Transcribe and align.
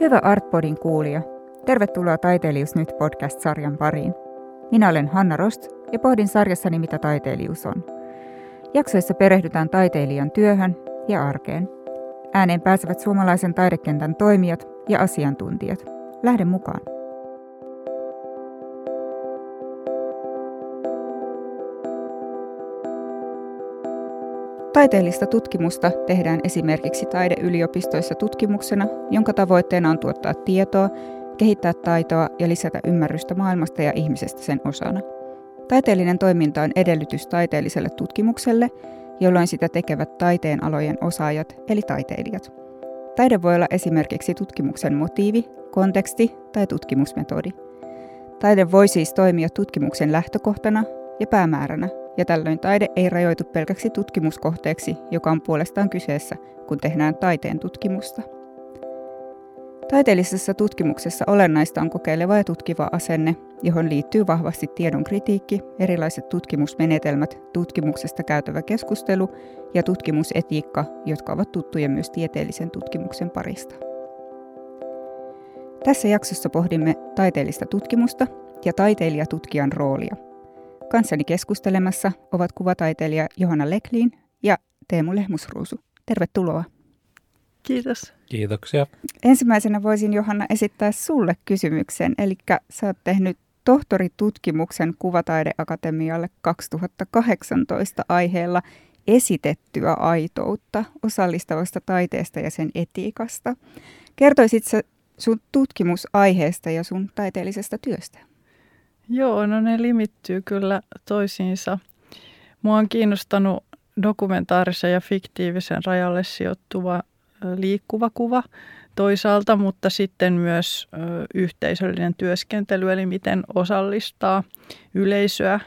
Hyvä 0.00 0.20
Artpodin 0.22 0.78
kuulija. 0.78 1.22
Tervetuloa 1.66 2.18
Taiteilijuus 2.18 2.74
nyt 2.74 2.92
podcast-sarjan 2.98 3.78
pariin. 3.78 4.14
Minä 4.70 4.88
olen 4.88 5.08
Hanna 5.08 5.36
Rost 5.36 5.68
ja 5.92 5.98
pohdin 5.98 6.28
sarjassani, 6.28 6.78
mitä 6.78 6.98
taiteilijuus 6.98 7.66
on. 7.66 7.84
Jaksoissa 8.74 9.14
perehdytään 9.14 9.70
taiteilijan 9.70 10.30
työhön 10.30 10.76
ja 11.08 11.28
arkeen. 11.28 11.68
Ääneen 12.32 12.60
pääsevät 12.60 13.00
suomalaisen 13.00 13.54
taidekentän 13.54 14.16
toimijat 14.16 14.68
ja 14.88 15.00
asiantuntijat. 15.00 15.84
Lähden 16.22 16.48
mukaan. 16.48 16.93
Taiteellista 24.74 25.26
tutkimusta 25.26 25.90
tehdään 26.06 26.40
esimerkiksi 26.44 27.06
taideyliopistoissa 27.06 28.14
tutkimuksena, 28.14 28.86
jonka 29.10 29.32
tavoitteena 29.32 29.90
on 29.90 29.98
tuottaa 29.98 30.34
tietoa, 30.34 30.90
kehittää 31.38 31.72
taitoa 31.74 32.28
ja 32.38 32.48
lisätä 32.48 32.80
ymmärrystä 32.86 33.34
maailmasta 33.34 33.82
ja 33.82 33.92
ihmisestä 33.94 34.42
sen 34.42 34.60
osana. 34.64 35.00
Taiteellinen 35.68 36.18
toiminta 36.18 36.62
on 36.62 36.70
edellytys 36.76 37.26
taiteelliselle 37.26 37.88
tutkimukselle, 37.90 38.70
jolloin 39.20 39.46
sitä 39.46 39.68
tekevät 39.68 40.18
taiteen 40.18 40.64
alojen 40.64 40.98
osaajat 41.00 41.56
eli 41.68 41.82
taiteilijat. 41.82 42.52
Taide 43.16 43.42
voi 43.42 43.54
olla 43.54 43.66
esimerkiksi 43.70 44.34
tutkimuksen 44.34 44.94
motiivi, 44.94 45.44
konteksti 45.70 46.34
tai 46.52 46.66
tutkimusmetodi. 46.66 47.50
Taide 48.38 48.70
voi 48.70 48.88
siis 48.88 49.14
toimia 49.14 49.48
tutkimuksen 49.48 50.12
lähtökohtana 50.12 50.84
ja 51.20 51.26
päämääränä 51.26 52.03
ja 52.16 52.24
tällöin 52.24 52.58
taide 52.58 52.88
ei 52.96 53.10
rajoitu 53.10 53.44
pelkäksi 53.44 53.90
tutkimuskohteeksi, 53.90 54.96
joka 55.10 55.30
on 55.30 55.40
puolestaan 55.40 55.90
kyseessä, 55.90 56.36
kun 56.68 56.78
tehdään 56.78 57.14
taiteen 57.16 57.58
tutkimusta. 57.58 58.22
Taiteellisessa 59.90 60.54
tutkimuksessa 60.54 61.24
olennaista 61.28 61.80
on 61.80 61.90
kokeileva 61.90 62.36
ja 62.36 62.44
tutkiva 62.44 62.88
asenne, 62.92 63.36
johon 63.62 63.88
liittyy 63.88 64.26
vahvasti 64.26 64.66
tiedon 64.66 65.04
kritiikki, 65.04 65.60
erilaiset 65.78 66.28
tutkimusmenetelmät, 66.28 67.38
tutkimuksesta 67.52 68.22
käytävä 68.22 68.62
keskustelu 68.62 69.28
ja 69.74 69.82
tutkimusetiikka, 69.82 70.84
jotka 71.06 71.32
ovat 71.32 71.52
tuttuja 71.52 71.88
myös 71.88 72.10
tieteellisen 72.10 72.70
tutkimuksen 72.70 73.30
parista. 73.30 73.74
Tässä 75.84 76.08
jaksossa 76.08 76.50
pohdimme 76.50 76.94
taiteellista 77.14 77.66
tutkimusta 77.66 78.26
ja 78.64 78.72
taiteilijatutkijan 78.72 79.72
roolia– 79.72 80.16
Kanssani 80.90 81.24
keskustelemassa 81.24 82.12
ovat 82.32 82.52
kuvataiteilija 82.52 83.26
Johanna 83.36 83.70
Leklin 83.70 84.12
ja 84.42 84.58
Teemu 84.88 85.14
Lehmusruusu. 85.14 85.80
Tervetuloa. 86.06 86.64
Kiitos. 87.62 88.12
Kiitoksia. 88.26 88.86
Ensimmäisenä 89.22 89.82
voisin 89.82 90.12
Johanna 90.12 90.46
esittää 90.50 90.92
sulle 90.92 91.36
kysymyksen. 91.44 92.14
Eli 92.18 92.36
sä 92.70 92.86
oot 92.86 92.96
tehnyt 93.04 93.38
tohtoritutkimuksen 93.64 94.94
Kuvataideakatemialle 94.98 96.30
2018 96.40 98.04
aiheella 98.08 98.62
esitettyä 99.06 99.92
aitoutta 99.92 100.84
osallistavasta 101.02 101.80
taiteesta 101.86 102.40
ja 102.40 102.50
sen 102.50 102.70
etiikasta. 102.74 103.56
Kertoisit 104.16 104.64
sä 104.64 104.82
sun 105.18 105.40
tutkimusaiheesta 105.52 106.70
ja 106.70 106.84
sun 106.84 107.10
taiteellisesta 107.14 107.78
työstä? 107.78 108.18
Joo, 109.08 109.46
no 109.46 109.60
ne 109.60 109.82
limittyy 109.82 110.42
kyllä 110.42 110.80
toisiinsa. 111.08 111.78
Mua 112.62 112.76
on 112.76 112.88
kiinnostanut 112.88 113.64
dokumentaarisen 114.02 114.92
ja 114.92 115.00
fiktiivisen 115.00 115.84
rajalle 115.84 116.24
sijoittuva 116.24 117.02
liikkuva 117.56 118.10
kuva 118.14 118.42
toisaalta, 118.94 119.56
mutta 119.56 119.90
sitten 119.90 120.32
myös 120.32 120.88
yhteisöllinen 121.34 122.14
työskentely, 122.14 122.92
eli 122.92 123.06
miten 123.06 123.44
osallistaa 123.54 124.44
yleisöä 124.94 125.60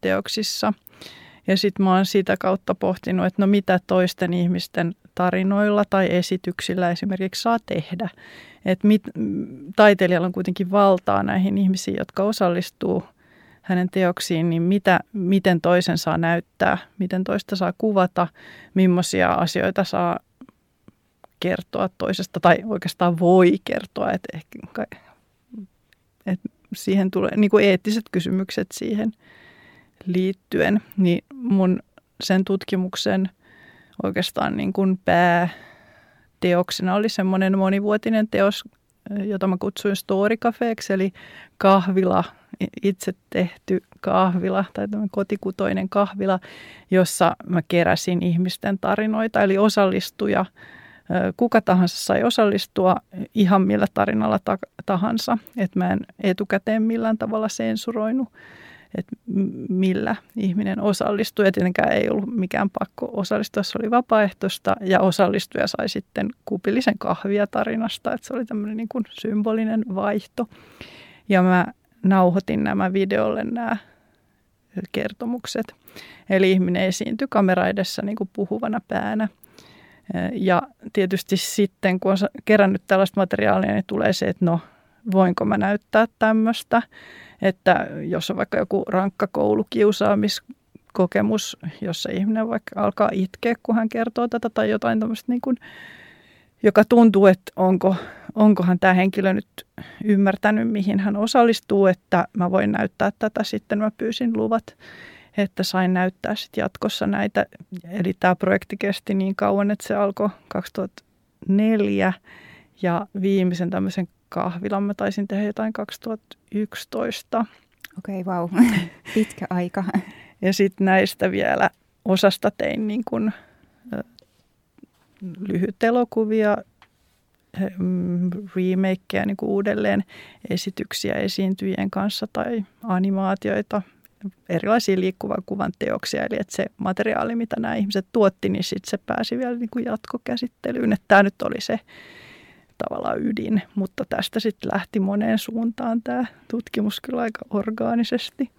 teoksissa. 0.00 0.72
Ja 1.46 1.56
sitten 1.56 1.84
mä 1.84 1.94
oon 1.94 2.06
sitä 2.06 2.36
kautta 2.40 2.74
pohtinut, 2.74 3.26
että 3.26 3.42
no 3.42 3.46
mitä 3.46 3.80
toisten 3.86 4.32
ihmisten 4.32 4.94
tarinoilla 5.18 5.84
tai 5.90 6.08
esityksillä 6.10 6.90
esimerkiksi 6.90 7.42
saa 7.42 7.58
tehdä. 7.66 8.08
Et 8.64 8.84
mit, 8.84 9.02
taiteilijalla 9.76 10.26
on 10.26 10.32
kuitenkin 10.32 10.70
valtaa 10.70 11.22
näihin 11.22 11.58
ihmisiin, 11.58 11.96
jotka 11.98 12.22
osallistuu 12.22 13.02
hänen 13.62 13.88
teoksiin, 13.90 14.50
niin 14.50 14.62
mitä, 14.62 15.00
miten 15.12 15.60
toisen 15.60 15.98
saa 15.98 16.18
näyttää, 16.18 16.78
miten 16.98 17.24
toista 17.24 17.56
saa 17.56 17.72
kuvata, 17.78 18.28
millaisia 18.74 19.32
asioita 19.32 19.84
saa 19.84 20.18
kertoa 21.40 21.88
toisesta 21.98 22.40
tai 22.40 22.56
oikeastaan 22.64 23.18
voi 23.18 23.58
kertoa, 23.64 24.12
että 24.12 24.28
ehkä 24.36 24.86
että 26.26 26.48
siihen 26.74 27.10
tulee 27.10 27.36
niin 27.36 27.50
kuin 27.50 27.64
eettiset 27.64 28.04
kysymykset 28.12 28.66
siihen 28.74 29.12
liittyen, 30.06 30.80
niin 30.96 31.24
mun 31.34 31.80
sen 32.22 32.44
tutkimuksen 32.44 33.30
oikeastaan 34.02 34.56
niin 34.56 34.72
kuin 34.72 35.00
pääteoksena 35.04 36.94
oli 36.94 37.08
semmoinen 37.08 37.58
monivuotinen 37.58 38.28
teos, 38.28 38.64
jota 39.24 39.46
mä 39.46 39.56
kutsuin 39.60 39.96
Story 39.96 40.36
Cafeeksi, 40.36 40.92
eli 40.92 41.12
kahvila, 41.58 42.24
itse 42.82 43.12
tehty 43.30 43.82
kahvila 44.00 44.64
tai 44.74 44.86
kotikutoinen 45.10 45.88
kahvila, 45.88 46.40
jossa 46.90 47.36
mä 47.46 47.62
keräsin 47.68 48.22
ihmisten 48.22 48.78
tarinoita, 48.78 49.42
eli 49.42 49.58
osallistuja. 49.58 50.44
Kuka 51.36 51.60
tahansa 51.60 51.96
sai 51.96 52.24
osallistua 52.24 52.96
ihan 53.34 53.62
millä 53.62 53.86
tarinalla 53.94 54.38
tahansa, 54.86 55.38
että 55.56 55.78
mä 55.78 55.92
en 55.92 56.00
etukäteen 56.20 56.82
millään 56.82 57.18
tavalla 57.18 57.48
sensuroinut 57.48 58.28
että 58.94 59.16
millä 59.68 60.16
ihminen 60.36 60.80
osallistui. 60.80 61.44
Ja 61.44 61.52
tietenkään 61.52 61.92
ei 61.92 62.10
ollut 62.10 62.36
mikään 62.36 62.70
pakko 62.78 63.10
osallistua, 63.12 63.62
se 63.62 63.78
oli 63.82 63.90
vapaaehtoista 63.90 64.76
ja 64.80 65.00
osallistuja 65.00 65.66
sai 65.66 65.88
sitten 65.88 66.28
kupillisen 66.44 66.98
kahvia 66.98 67.46
tarinasta, 67.46 68.14
että 68.14 68.26
se 68.26 68.34
oli 68.34 68.44
tämmöinen 68.44 68.76
niin 68.76 68.88
kuin 68.88 69.04
symbolinen 69.10 69.84
vaihto. 69.94 70.48
Ja 71.28 71.42
mä 71.42 71.66
nauhoitin 72.02 72.64
nämä 72.64 72.92
videolle 72.92 73.44
nämä 73.44 73.76
kertomukset. 74.92 75.74
Eli 76.30 76.52
ihminen 76.52 76.82
esiintyi 76.82 77.26
kamera 77.30 77.68
edessä 77.68 78.02
niin 78.02 78.16
kuin 78.16 78.30
puhuvana 78.32 78.80
päänä. 78.88 79.28
Ja 80.32 80.62
tietysti 80.92 81.36
sitten, 81.36 82.00
kun 82.00 82.12
on 82.12 82.18
kerännyt 82.44 82.82
tällaista 82.86 83.20
materiaalia, 83.20 83.72
niin 83.72 83.84
tulee 83.86 84.12
se, 84.12 84.28
että 84.28 84.44
no, 84.44 84.60
voinko 85.12 85.44
mä 85.44 85.58
näyttää 85.58 86.06
tämmöistä 86.18 86.82
että 87.42 87.86
jos 88.08 88.30
on 88.30 88.36
vaikka 88.36 88.58
joku 88.58 88.84
rankka 88.88 89.26
koulukiusaamiskokemus, 89.26 91.56
jossa 91.80 92.10
ihminen 92.12 92.48
vaikka 92.48 92.82
alkaa 92.82 93.10
itkeä, 93.12 93.54
kun 93.62 93.74
hän 93.74 93.88
kertoo 93.88 94.28
tätä 94.28 94.50
tai 94.50 94.70
jotain 94.70 95.00
tämmöistä 95.00 95.32
niin 95.32 95.40
kuin, 95.40 95.56
joka 96.62 96.84
tuntuu, 96.84 97.26
että 97.26 97.52
onko, 97.56 97.96
onkohan 98.34 98.78
tämä 98.78 98.94
henkilö 98.94 99.32
nyt 99.32 99.66
ymmärtänyt, 100.04 100.70
mihin 100.70 101.00
hän 101.00 101.16
osallistuu, 101.16 101.86
että 101.86 102.28
mä 102.32 102.50
voin 102.50 102.72
näyttää 102.72 103.10
tätä. 103.18 103.44
Sitten 103.44 103.78
mä 103.78 103.90
pyysin 103.98 104.36
luvat, 104.36 104.76
että 105.36 105.62
sain 105.62 105.94
näyttää 105.94 106.34
sitten 106.34 106.62
jatkossa 106.62 107.06
näitä. 107.06 107.46
Eli 107.90 108.12
tämä 108.20 108.36
projekti 108.36 108.76
kesti 108.76 109.14
niin 109.14 109.36
kauan, 109.36 109.70
että 109.70 109.88
se 109.88 109.94
alkoi 109.94 110.28
2004 110.48 112.12
ja 112.82 113.06
viimeisen 113.20 113.70
tämmöisen 113.70 114.08
kahvilan 114.28 114.82
mä 114.82 114.94
taisin 114.94 115.28
tehdä 115.28 115.44
jotain 115.44 115.72
2011. 115.72 117.44
Okei, 117.98 118.20
okay, 118.20 118.24
vau. 118.24 118.48
Wow. 118.48 118.64
Pitkä 119.14 119.46
aika. 119.50 119.84
Ja 120.42 120.52
sitten 120.52 120.84
näistä 120.84 121.30
vielä 121.30 121.70
osasta 122.04 122.50
tein 122.50 122.86
niin 122.86 123.02
kun, 123.04 123.32
lyhyt 125.48 125.82
elokuvia, 125.82 126.56
remakeja 128.56 129.26
niin 129.26 129.36
kuin 129.36 129.50
uudelleen 129.50 130.04
esityksiä 130.50 131.14
esiintyjien 131.14 131.90
kanssa 131.90 132.26
tai 132.32 132.64
animaatioita, 132.82 133.82
erilaisia 134.48 135.00
liikkuvan 135.00 135.42
kuvan 135.46 135.72
teoksia. 135.78 136.24
Eli 136.24 136.36
että 136.40 136.56
se 136.56 136.66
materiaali, 136.76 137.36
mitä 137.36 137.56
nämä 137.60 137.74
ihmiset 137.74 138.06
tuotti, 138.12 138.48
niin 138.48 138.64
sitten 138.64 138.90
se 138.90 138.98
pääsi 139.06 139.38
vielä 139.38 139.54
niin 139.54 139.70
kuin 139.70 139.84
jatkokäsittelyyn. 139.84 140.92
Että 140.92 141.04
tämä 141.08 141.22
nyt 141.22 141.42
oli 141.42 141.60
se 141.60 141.80
tavallaan 142.78 143.26
ydin, 143.26 143.62
mutta 143.74 144.04
tästä 144.08 144.40
sitten 144.40 144.70
lähti 144.72 145.00
moneen 145.00 145.38
suuntaan 145.38 146.02
tämä 146.02 146.24
tutkimus 146.50 147.00
kyllä 147.00 147.22
aika 147.22 147.40
orgaanisesti. 147.50 148.50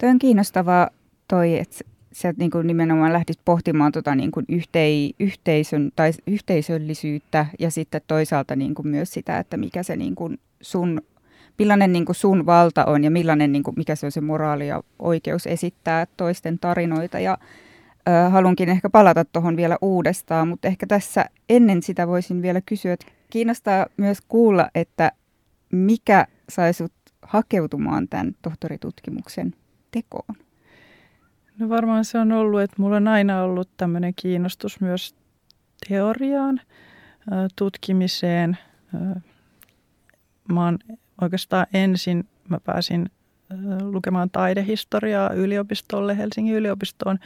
Toi 0.00 0.08
on 0.08 0.18
kiinnostavaa 0.18 0.90
toi, 1.28 1.58
että 1.58 1.84
sä 2.12 2.34
niin 2.36 2.50
kuin 2.50 2.66
nimenomaan 2.66 3.12
lähdit 3.12 3.38
pohtimaan 3.44 3.92
tota 3.92 4.14
niin 4.14 4.30
kuin 4.30 4.46
yhtei, 4.48 5.14
yhteisön, 5.20 5.92
tai 5.96 6.12
yhteisöllisyyttä 6.26 7.46
ja 7.58 7.70
sitten 7.70 8.00
toisaalta 8.06 8.56
niin 8.56 8.74
kuin 8.74 8.88
myös 8.88 9.12
sitä, 9.12 9.38
että 9.38 9.56
mikä 9.56 9.82
se 9.82 9.96
niin 9.96 10.14
kuin 10.14 10.38
sun, 10.60 11.02
millainen 11.58 11.92
niin 11.92 12.04
kuin 12.04 12.16
sun 12.16 12.46
valta 12.46 12.84
on 12.84 13.04
ja 13.04 13.10
millainen, 13.10 13.52
niin 13.52 13.62
kuin, 13.62 13.74
mikä 13.76 13.94
se 13.94 14.06
on 14.06 14.12
se 14.12 14.20
moraali 14.20 14.68
ja 14.68 14.82
oikeus 14.98 15.46
esittää 15.46 16.06
toisten 16.16 16.58
tarinoita. 16.58 17.18
Ja 17.18 17.38
Ö, 18.08 18.30
halunkin 18.30 18.68
ehkä 18.68 18.90
palata 18.90 19.24
tuohon 19.24 19.56
vielä 19.56 19.78
uudestaan, 19.82 20.48
mutta 20.48 20.68
ehkä 20.68 20.86
tässä 20.86 21.24
ennen 21.48 21.82
sitä 21.82 22.08
voisin 22.08 22.42
vielä 22.42 22.60
kysyä, 22.60 22.92
että 22.92 23.06
kiinnostaa 23.30 23.86
myös 23.96 24.18
kuulla, 24.28 24.68
että 24.74 25.12
mikä 25.72 26.26
sai 26.48 26.74
sut 26.74 26.92
hakeutumaan 27.22 28.08
tämän 28.08 28.32
tohtoritutkimuksen 28.42 29.54
tekoon? 29.90 30.36
No 31.58 31.68
varmaan 31.68 32.04
se 32.04 32.18
on 32.18 32.32
ollut, 32.32 32.60
että 32.60 32.76
mulla 32.78 32.96
on 32.96 33.08
aina 33.08 33.42
ollut 33.42 33.68
tämmöinen 33.76 34.12
kiinnostus 34.16 34.80
myös 34.80 35.14
teoriaan, 35.88 36.60
tutkimiseen. 37.56 38.58
Mä 40.52 40.64
oon 40.64 40.78
oikeastaan 41.20 41.66
ensin, 41.74 42.28
mä 42.48 42.60
pääsin 42.60 43.10
lukemaan 43.80 44.30
taidehistoriaa 44.30 45.32
yliopistolle, 45.32 46.18
Helsingin 46.18 46.54
yliopistoon, 46.54 47.18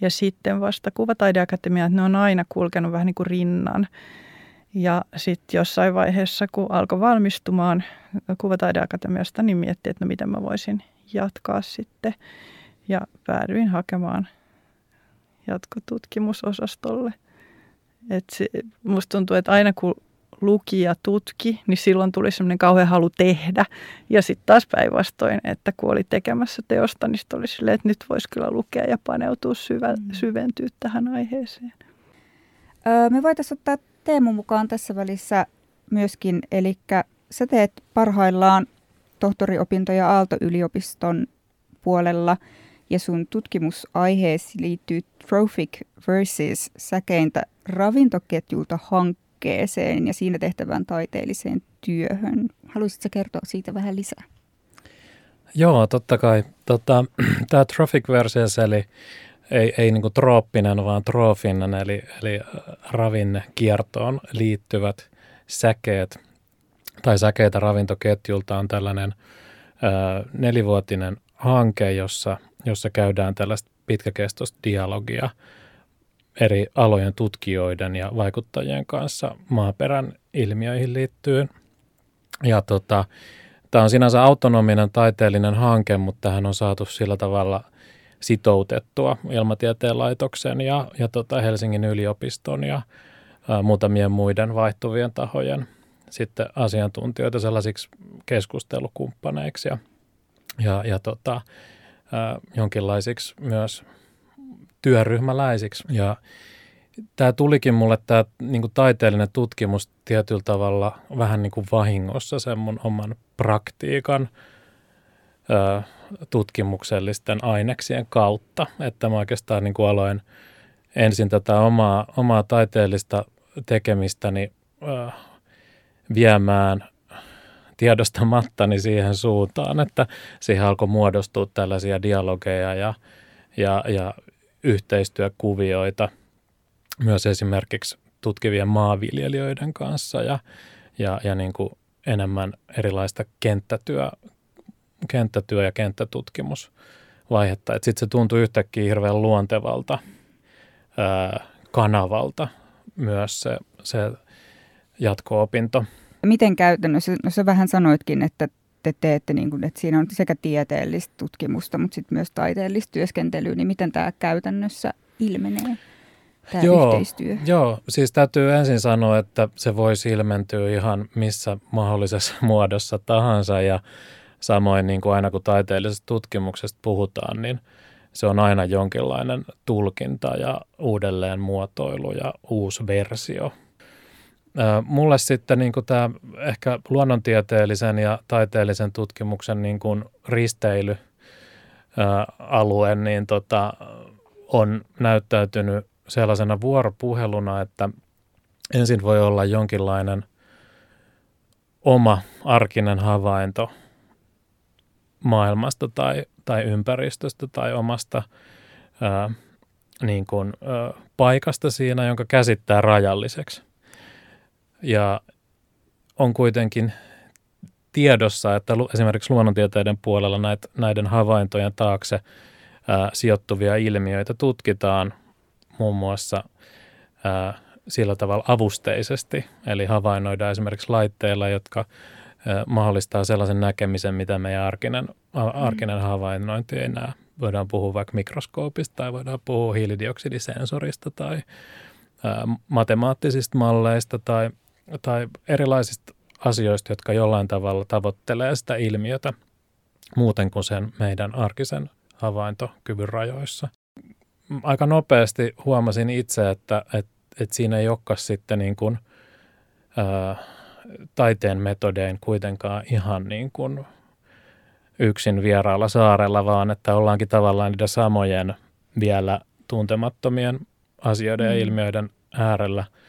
ja 0.00 0.10
sitten 0.10 0.60
vasta 0.60 0.90
kuvataideakatemia, 0.90 1.84
että 1.84 1.96
ne 1.96 2.02
on 2.02 2.16
aina 2.16 2.44
kulkenut 2.48 2.92
vähän 2.92 3.06
niin 3.06 3.14
kuin 3.14 3.26
rinnan. 3.26 3.88
Ja 4.74 5.04
sitten 5.16 5.58
jossain 5.58 5.94
vaiheessa, 5.94 6.46
kun 6.52 6.66
alkoi 6.68 7.00
valmistumaan 7.00 7.84
kuvataideakatemiasta, 8.38 9.42
niin 9.42 9.56
miettii, 9.56 9.90
että 9.90 10.04
no 10.04 10.08
miten 10.08 10.28
mä 10.28 10.42
voisin 10.42 10.82
jatkaa 11.12 11.62
sitten. 11.62 12.14
Ja 12.88 13.00
päädyin 13.26 13.68
hakemaan 13.68 14.28
jatkotutkimusosastolle. 15.46 17.14
Et 18.10 18.24
se, 18.32 18.46
musta 18.82 19.18
tuntuu, 19.18 19.36
että 19.36 19.52
aina 19.52 19.72
kun 19.72 19.94
luki 20.40 20.80
ja 20.80 20.94
tutki, 21.02 21.62
niin 21.66 21.76
silloin 21.76 22.12
tuli 22.12 22.30
semmoinen 22.30 22.58
kauhean 22.58 22.88
halu 22.88 23.10
tehdä. 23.10 23.64
Ja 24.10 24.22
sitten 24.22 24.46
taas 24.46 24.66
päinvastoin, 24.66 25.40
että 25.44 25.72
kun 25.76 25.92
oli 25.92 26.04
tekemässä 26.04 26.62
teosta, 26.68 27.08
niin 27.08 27.20
oli 27.34 27.46
silleen, 27.46 27.74
että 27.74 27.88
nyt 27.88 28.04
voisi 28.08 28.28
kyllä 28.32 28.50
lukea 28.50 28.84
ja 28.84 28.98
paneutua 29.06 29.54
syvä, 29.54 29.92
mm. 29.92 30.12
syventyä 30.12 30.68
tähän 30.80 31.08
aiheeseen. 31.08 31.72
Öö, 32.86 33.10
me 33.10 33.22
voitaisiin 33.22 33.58
ottaa 33.58 33.76
Teemu 34.04 34.32
mukaan 34.32 34.68
tässä 34.68 34.94
välissä 34.94 35.46
myöskin, 35.90 36.40
eli 36.52 36.78
sä 37.30 37.46
teet 37.46 37.72
parhaillaan 37.94 38.66
tohtoriopintoja 39.18 40.10
Aalto-yliopiston 40.10 41.26
puolella 41.82 42.36
ja 42.90 42.98
sun 42.98 43.26
tutkimusaiheesi 43.26 44.62
liittyy 44.62 45.00
Trophic 45.28 45.80
versus 46.08 46.70
säkeintä 46.76 47.42
ravintoketjulta 47.68 48.78
hankkeeseen 49.40 50.06
ja 50.06 50.14
siinä 50.14 50.38
tehtävään 50.38 50.86
taiteelliseen 50.86 51.62
työhön. 51.80 52.48
Haluaisitko 52.68 53.08
kertoa 53.12 53.40
siitä 53.44 53.74
vähän 53.74 53.96
lisää? 53.96 54.24
Joo, 55.54 55.86
totta 55.86 56.18
kai. 56.18 56.44
Tota, 56.66 57.04
Tämä 57.50 57.64
Trophic 57.64 58.08
versus 58.08 58.58
eli 58.58 58.84
ei, 59.50 59.74
ei 59.78 59.92
niin 59.92 60.12
trooppinen, 60.14 60.84
vaan 60.84 61.04
troofinen, 61.04 61.74
eli, 61.74 62.02
eli 62.22 62.40
ravinnekiertoon 62.90 64.20
liittyvät 64.32 65.10
säkeet 65.46 66.18
tai 67.02 67.18
säkeitä 67.18 67.60
ravintoketjulta 67.60 68.58
on 68.58 68.68
tällainen 68.68 69.14
ö, 69.82 70.28
nelivuotinen 70.32 71.16
hanke, 71.34 71.92
jossa, 71.92 72.36
jossa 72.64 72.90
käydään 72.90 73.34
tällaista 73.34 73.70
pitkäkestoista 73.86 74.58
dialogia 74.64 75.30
eri 76.40 76.66
alojen 76.74 77.14
tutkijoiden 77.14 77.96
ja 77.96 78.10
vaikuttajien 78.16 78.86
kanssa 78.86 79.36
maaperän 79.48 80.12
ilmiöihin 80.34 80.94
liittyen. 80.94 81.48
Ja 82.42 82.62
tota, 82.62 83.04
tämä 83.70 83.84
on 83.84 83.90
sinänsä 83.90 84.22
autonominen 84.22 84.90
taiteellinen 84.90 85.54
hanke, 85.54 85.96
mutta 85.96 86.28
tähän 86.28 86.46
on 86.46 86.54
saatu 86.54 86.84
sillä 86.84 87.16
tavalla 87.16 87.64
sitoutettua 88.20 89.16
Ilmatieteen 89.30 89.98
laitoksen 89.98 90.60
ja, 90.60 90.88
ja 90.98 91.08
tota 91.08 91.40
Helsingin 91.40 91.84
yliopiston 91.84 92.64
ja 92.64 92.82
ä, 93.50 93.62
muutamien 93.62 94.10
muiden 94.10 94.54
vaihtuvien 94.54 95.12
tahojen 95.12 95.68
sitten 96.10 96.46
asiantuntijoita 96.56 97.38
sellaisiksi 97.38 97.88
keskustelukumppaneiksi 98.26 99.68
ja, 99.68 99.78
ja, 100.58 100.82
ja 100.86 100.98
tota, 100.98 101.34
ä, 101.34 102.40
jonkinlaisiksi 102.56 103.34
myös 103.40 103.84
työryhmäläisiksi. 104.82 105.84
Ja 105.90 106.16
tämä 107.16 107.32
tulikin 107.32 107.74
mulle 107.74 107.98
tämä 108.06 108.24
niin 108.42 108.62
kuin 108.62 108.72
taiteellinen 108.74 109.28
tutkimus 109.32 109.90
tietyllä 110.04 110.42
tavalla 110.44 110.98
vähän 111.18 111.42
niin 111.42 111.50
kuin 111.50 111.66
vahingossa 111.72 112.38
sen 112.38 112.58
mun 112.58 112.80
oman 112.84 113.14
praktiikan 113.36 114.28
ö, 115.50 115.82
tutkimuksellisten 116.30 117.44
aineksien 117.44 118.06
kautta, 118.08 118.66
että 118.80 119.08
mä 119.08 119.16
oikeastaan 119.16 119.64
niin 119.64 119.74
kuin 119.74 119.88
aloin 119.88 120.22
ensin 120.96 121.28
tätä 121.28 121.60
omaa, 121.60 122.06
omaa 122.16 122.42
taiteellista 122.42 123.24
tekemistäni 123.66 124.52
ö, 124.82 125.10
viemään 126.14 126.84
tiedostamattani 127.76 128.80
siihen 128.80 129.14
suuntaan, 129.14 129.80
että 129.80 130.06
siihen 130.40 130.64
alkoi 130.64 130.88
muodostua 130.88 131.46
tällaisia 131.54 132.02
dialogeja 132.02 132.74
ja, 132.74 132.94
ja, 133.56 133.84
ja 133.88 134.14
yhteistyökuvioita 134.62 136.08
myös 137.04 137.26
esimerkiksi 137.26 137.98
tutkivien 138.20 138.68
maanviljelijöiden 138.68 139.72
kanssa 139.72 140.22
ja, 140.22 140.38
ja, 140.98 141.20
ja 141.24 141.34
niin 141.34 141.52
kuin 141.52 141.70
enemmän 142.06 142.52
erilaista 142.78 143.24
kenttätyö, 143.40 144.10
kenttätyö- 145.08 145.64
ja 145.64 145.72
kenttätutkimusvaihetta. 145.72 147.72
Sitten 147.72 148.00
se 148.00 148.06
tuntui 148.06 148.40
yhtäkkiä 148.40 148.84
hirveän 148.84 149.22
luontevalta 149.22 149.98
ää, 150.96 151.46
kanavalta 151.70 152.48
myös 152.96 153.40
se, 153.40 153.56
se 153.82 153.98
jatko-opinto. 154.98 155.84
Miten 156.26 156.56
käytännössä, 156.56 157.12
no 157.24 157.30
sä 157.30 157.46
vähän 157.46 157.68
sanoitkin, 157.68 158.22
että 158.22 158.48
te 158.82 158.94
teette, 159.00 159.32
niin 159.32 159.50
kuin, 159.50 159.64
että 159.64 159.80
siinä 159.80 159.98
on 159.98 160.06
sekä 160.12 160.34
tieteellistä 160.42 161.14
tutkimusta, 161.16 161.78
mutta 161.78 161.94
sitten 161.94 162.16
myös 162.18 162.30
taiteellista 162.30 162.92
työskentelyä, 162.92 163.54
niin 163.54 163.66
miten 163.66 163.92
tämä 163.92 164.12
käytännössä 164.18 164.94
ilmenee? 165.18 165.76
Tämä 166.52 166.64
joo, 166.64 166.86
yhteistyö. 166.86 167.36
Joo, 167.46 167.78
siis 167.88 168.12
täytyy 168.12 168.52
ensin 168.52 168.80
sanoa, 168.80 169.18
että 169.18 169.48
se 169.56 169.76
voisi 169.76 170.10
ilmentyä 170.10 170.70
ihan 170.70 171.08
missä 171.14 171.56
mahdollisessa 171.72 172.34
muodossa 172.46 172.98
tahansa 173.06 173.60
ja 173.60 173.80
samoin 174.40 174.86
niin 174.86 175.00
kuin 175.00 175.14
aina 175.14 175.30
kun 175.30 175.42
taiteellisesta 175.42 176.06
tutkimuksesta 176.06 176.78
puhutaan, 176.82 177.42
niin 177.42 177.60
se 178.12 178.26
on 178.26 178.38
aina 178.38 178.64
jonkinlainen 178.64 179.44
tulkinta 179.64 180.28
ja 180.28 180.60
uudelleen 180.78 181.40
muotoilu 181.40 182.12
ja 182.12 182.34
uusi 182.50 182.86
versio 182.86 183.52
Mulle 184.84 185.18
sitten 185.18 185.58
niin 185.58 185.72
tämä 185.86 186.10
ehkä 186.38 186.78
luonnontieteellisen 186.88 187.98
ja 187.98 188.18
taiteellisen 188.28 188.92
tutkimuksen 188.92 189.62
niin 189.62 189.78
kuin 189.78 190.04
risteily 190.28 190.96
alue 192.38 192.94
niin 192.94 193.26
tota, 193.26 193.72
on 194.48 194.82
näyttäytynyt 195.00 195.86
sellaisena 196.08 196.60
vuoropuheluna, 196.60 197.60
että 197.60 197.88
ensin 198.74 199.02
voi 199.02 199.20
olla 199.20 199.44
jonkinlainen 199.44 200.24
oma 201.82 202.22
arkinen 202.44 202.98
havainto 202.98 203.70
maailmasta 205.24 205.88
tai, 205.94 206.24
tai 206.44 206.62
ympäristöstä 206.62 207.46
tai 207.52 207.72
omasta 207.72 208.22
ää, 209.00 209.30
niin 210.02 210.26
kuin, 210.26 210.52
ää, 210.64 210.92
paikasta 211.16 211.70
siinä, 211.70 212.06
jonka 212.06 212.24
käsittää 212.28 212.80
rajalliseksi. 212.80 213.69
Ja 214.82 215.20
on 216.18 216.34
kuitenkin 216.34 216.92
tiedossa, 217.92 218.56
että 218.56 218.74
esimerkiksi 218.94 219.32
luonnontieteiden 219.32 219.98
puolella 220.02 220.38
näitä, 220.38 220.68
näiden 220.78 221.06
havaintojen 221.06 221.72
taakse 221.76 222.20
ää, 222.88 223.10
sijoittuvia 223.12 223.76
ilmiöitä 223.76 224.34
tutkitaan 224.34 225.14
muun 225.78 225.96
muassa 225.96 226.44
ää, 227.24 227.58
sillä 227.88 228.16
tavalla 228.16 228.44
avusteisesti, 228.48 229.44
eli 229.66 229.86
havainnoidaan 229.86 230.52
esimerkiksi 230.52 230.90
laitteilla, 230.90 231.48
jotka 231.48 231.84
ää, 232.46 232.64
mahdollistaa 232.66 233.24
sellaisen 233.24 233.60
näkemisen, 233.60 234.14
mitä 234.14 234.38
meidän 234.38 234.62
arkinen, 234.62 235.04
mm. 235.04 235.40
arkinen 235.54 236.00
havainnointi 236.00 236.76
ei 236.76 236.88
näe. 236.88 237.12
Voidaan 237.40 237.68
puhua 237.68 237.94
vaikka 237.94 238.14
mikroskoopista 238.14 238.96
tai 238.96 239.12
voidaan 239.12 239.38
puhua 239.44 239.74
hiilidioksidisensorista 239.74 241.10
tai 241.10 241.42
ää, 242.24 242.44
matemaattisista 242.68 243.58
malleista 243.58 244.18
tai 244.24 244.50
tai 245.02 245.28
erilaisista 245.48 246.14
asioista, 246.44 246.92
jotka 246.92 247.12
jollain 247.12 247.48
tavalla 247.48 247.84
tavoittelee 247.88 248.56
sitä 248.56 248.76
ilmiötä 248.76 249.32
muuten 250.16 250.50
kuin 250.50 250.64
sen 250.64 250.92
meidän 250.98 251.34
arkisen 251.34 251.90
havaintokyvyn 252.14 253.08
rajoissa. 253.08 253.68
Aika 254.62 254.86
nopeasti 254.86 255.54
huomasin 255.64 256.10
itse, 256.10 256.50
että, 256.50 256.84
että, 256.94 257.12
että 257.40 257.54
siinä 257.54 257.78
ei 257.78 257.88
olekaan 257.88 258.18
sitten 258.18 258.58
niin 258.58 258.76
kuin, 258.76 258.98
ää, 259.96 260.36
taiteen 261.14 261.58
metodein 261.58 262.18
kuitenkaan 262.20 262.82
ihan 262.92 263.24
niin 263.24 263.50
kuin 263.52 263.86
yksin 264.98 265.42
vieraalla 265.42 265.88
saarella, 265.88 266.44
vaan 266.44 266.70
että 266.70 266.94
ollaankin 266.94 267.28
tavallaan 267.28 267.72
niiden 267.72 267.88
samojen 267.88 268.54
vielä 269.00 269.40
tuntemattomien 269.68 270.58
asioiden 271.02 271.46
mm. 271.46 271.52
ja 271.52 271.58
ilmiöiden 271.58 272.10
äärellä– 272.34 272.84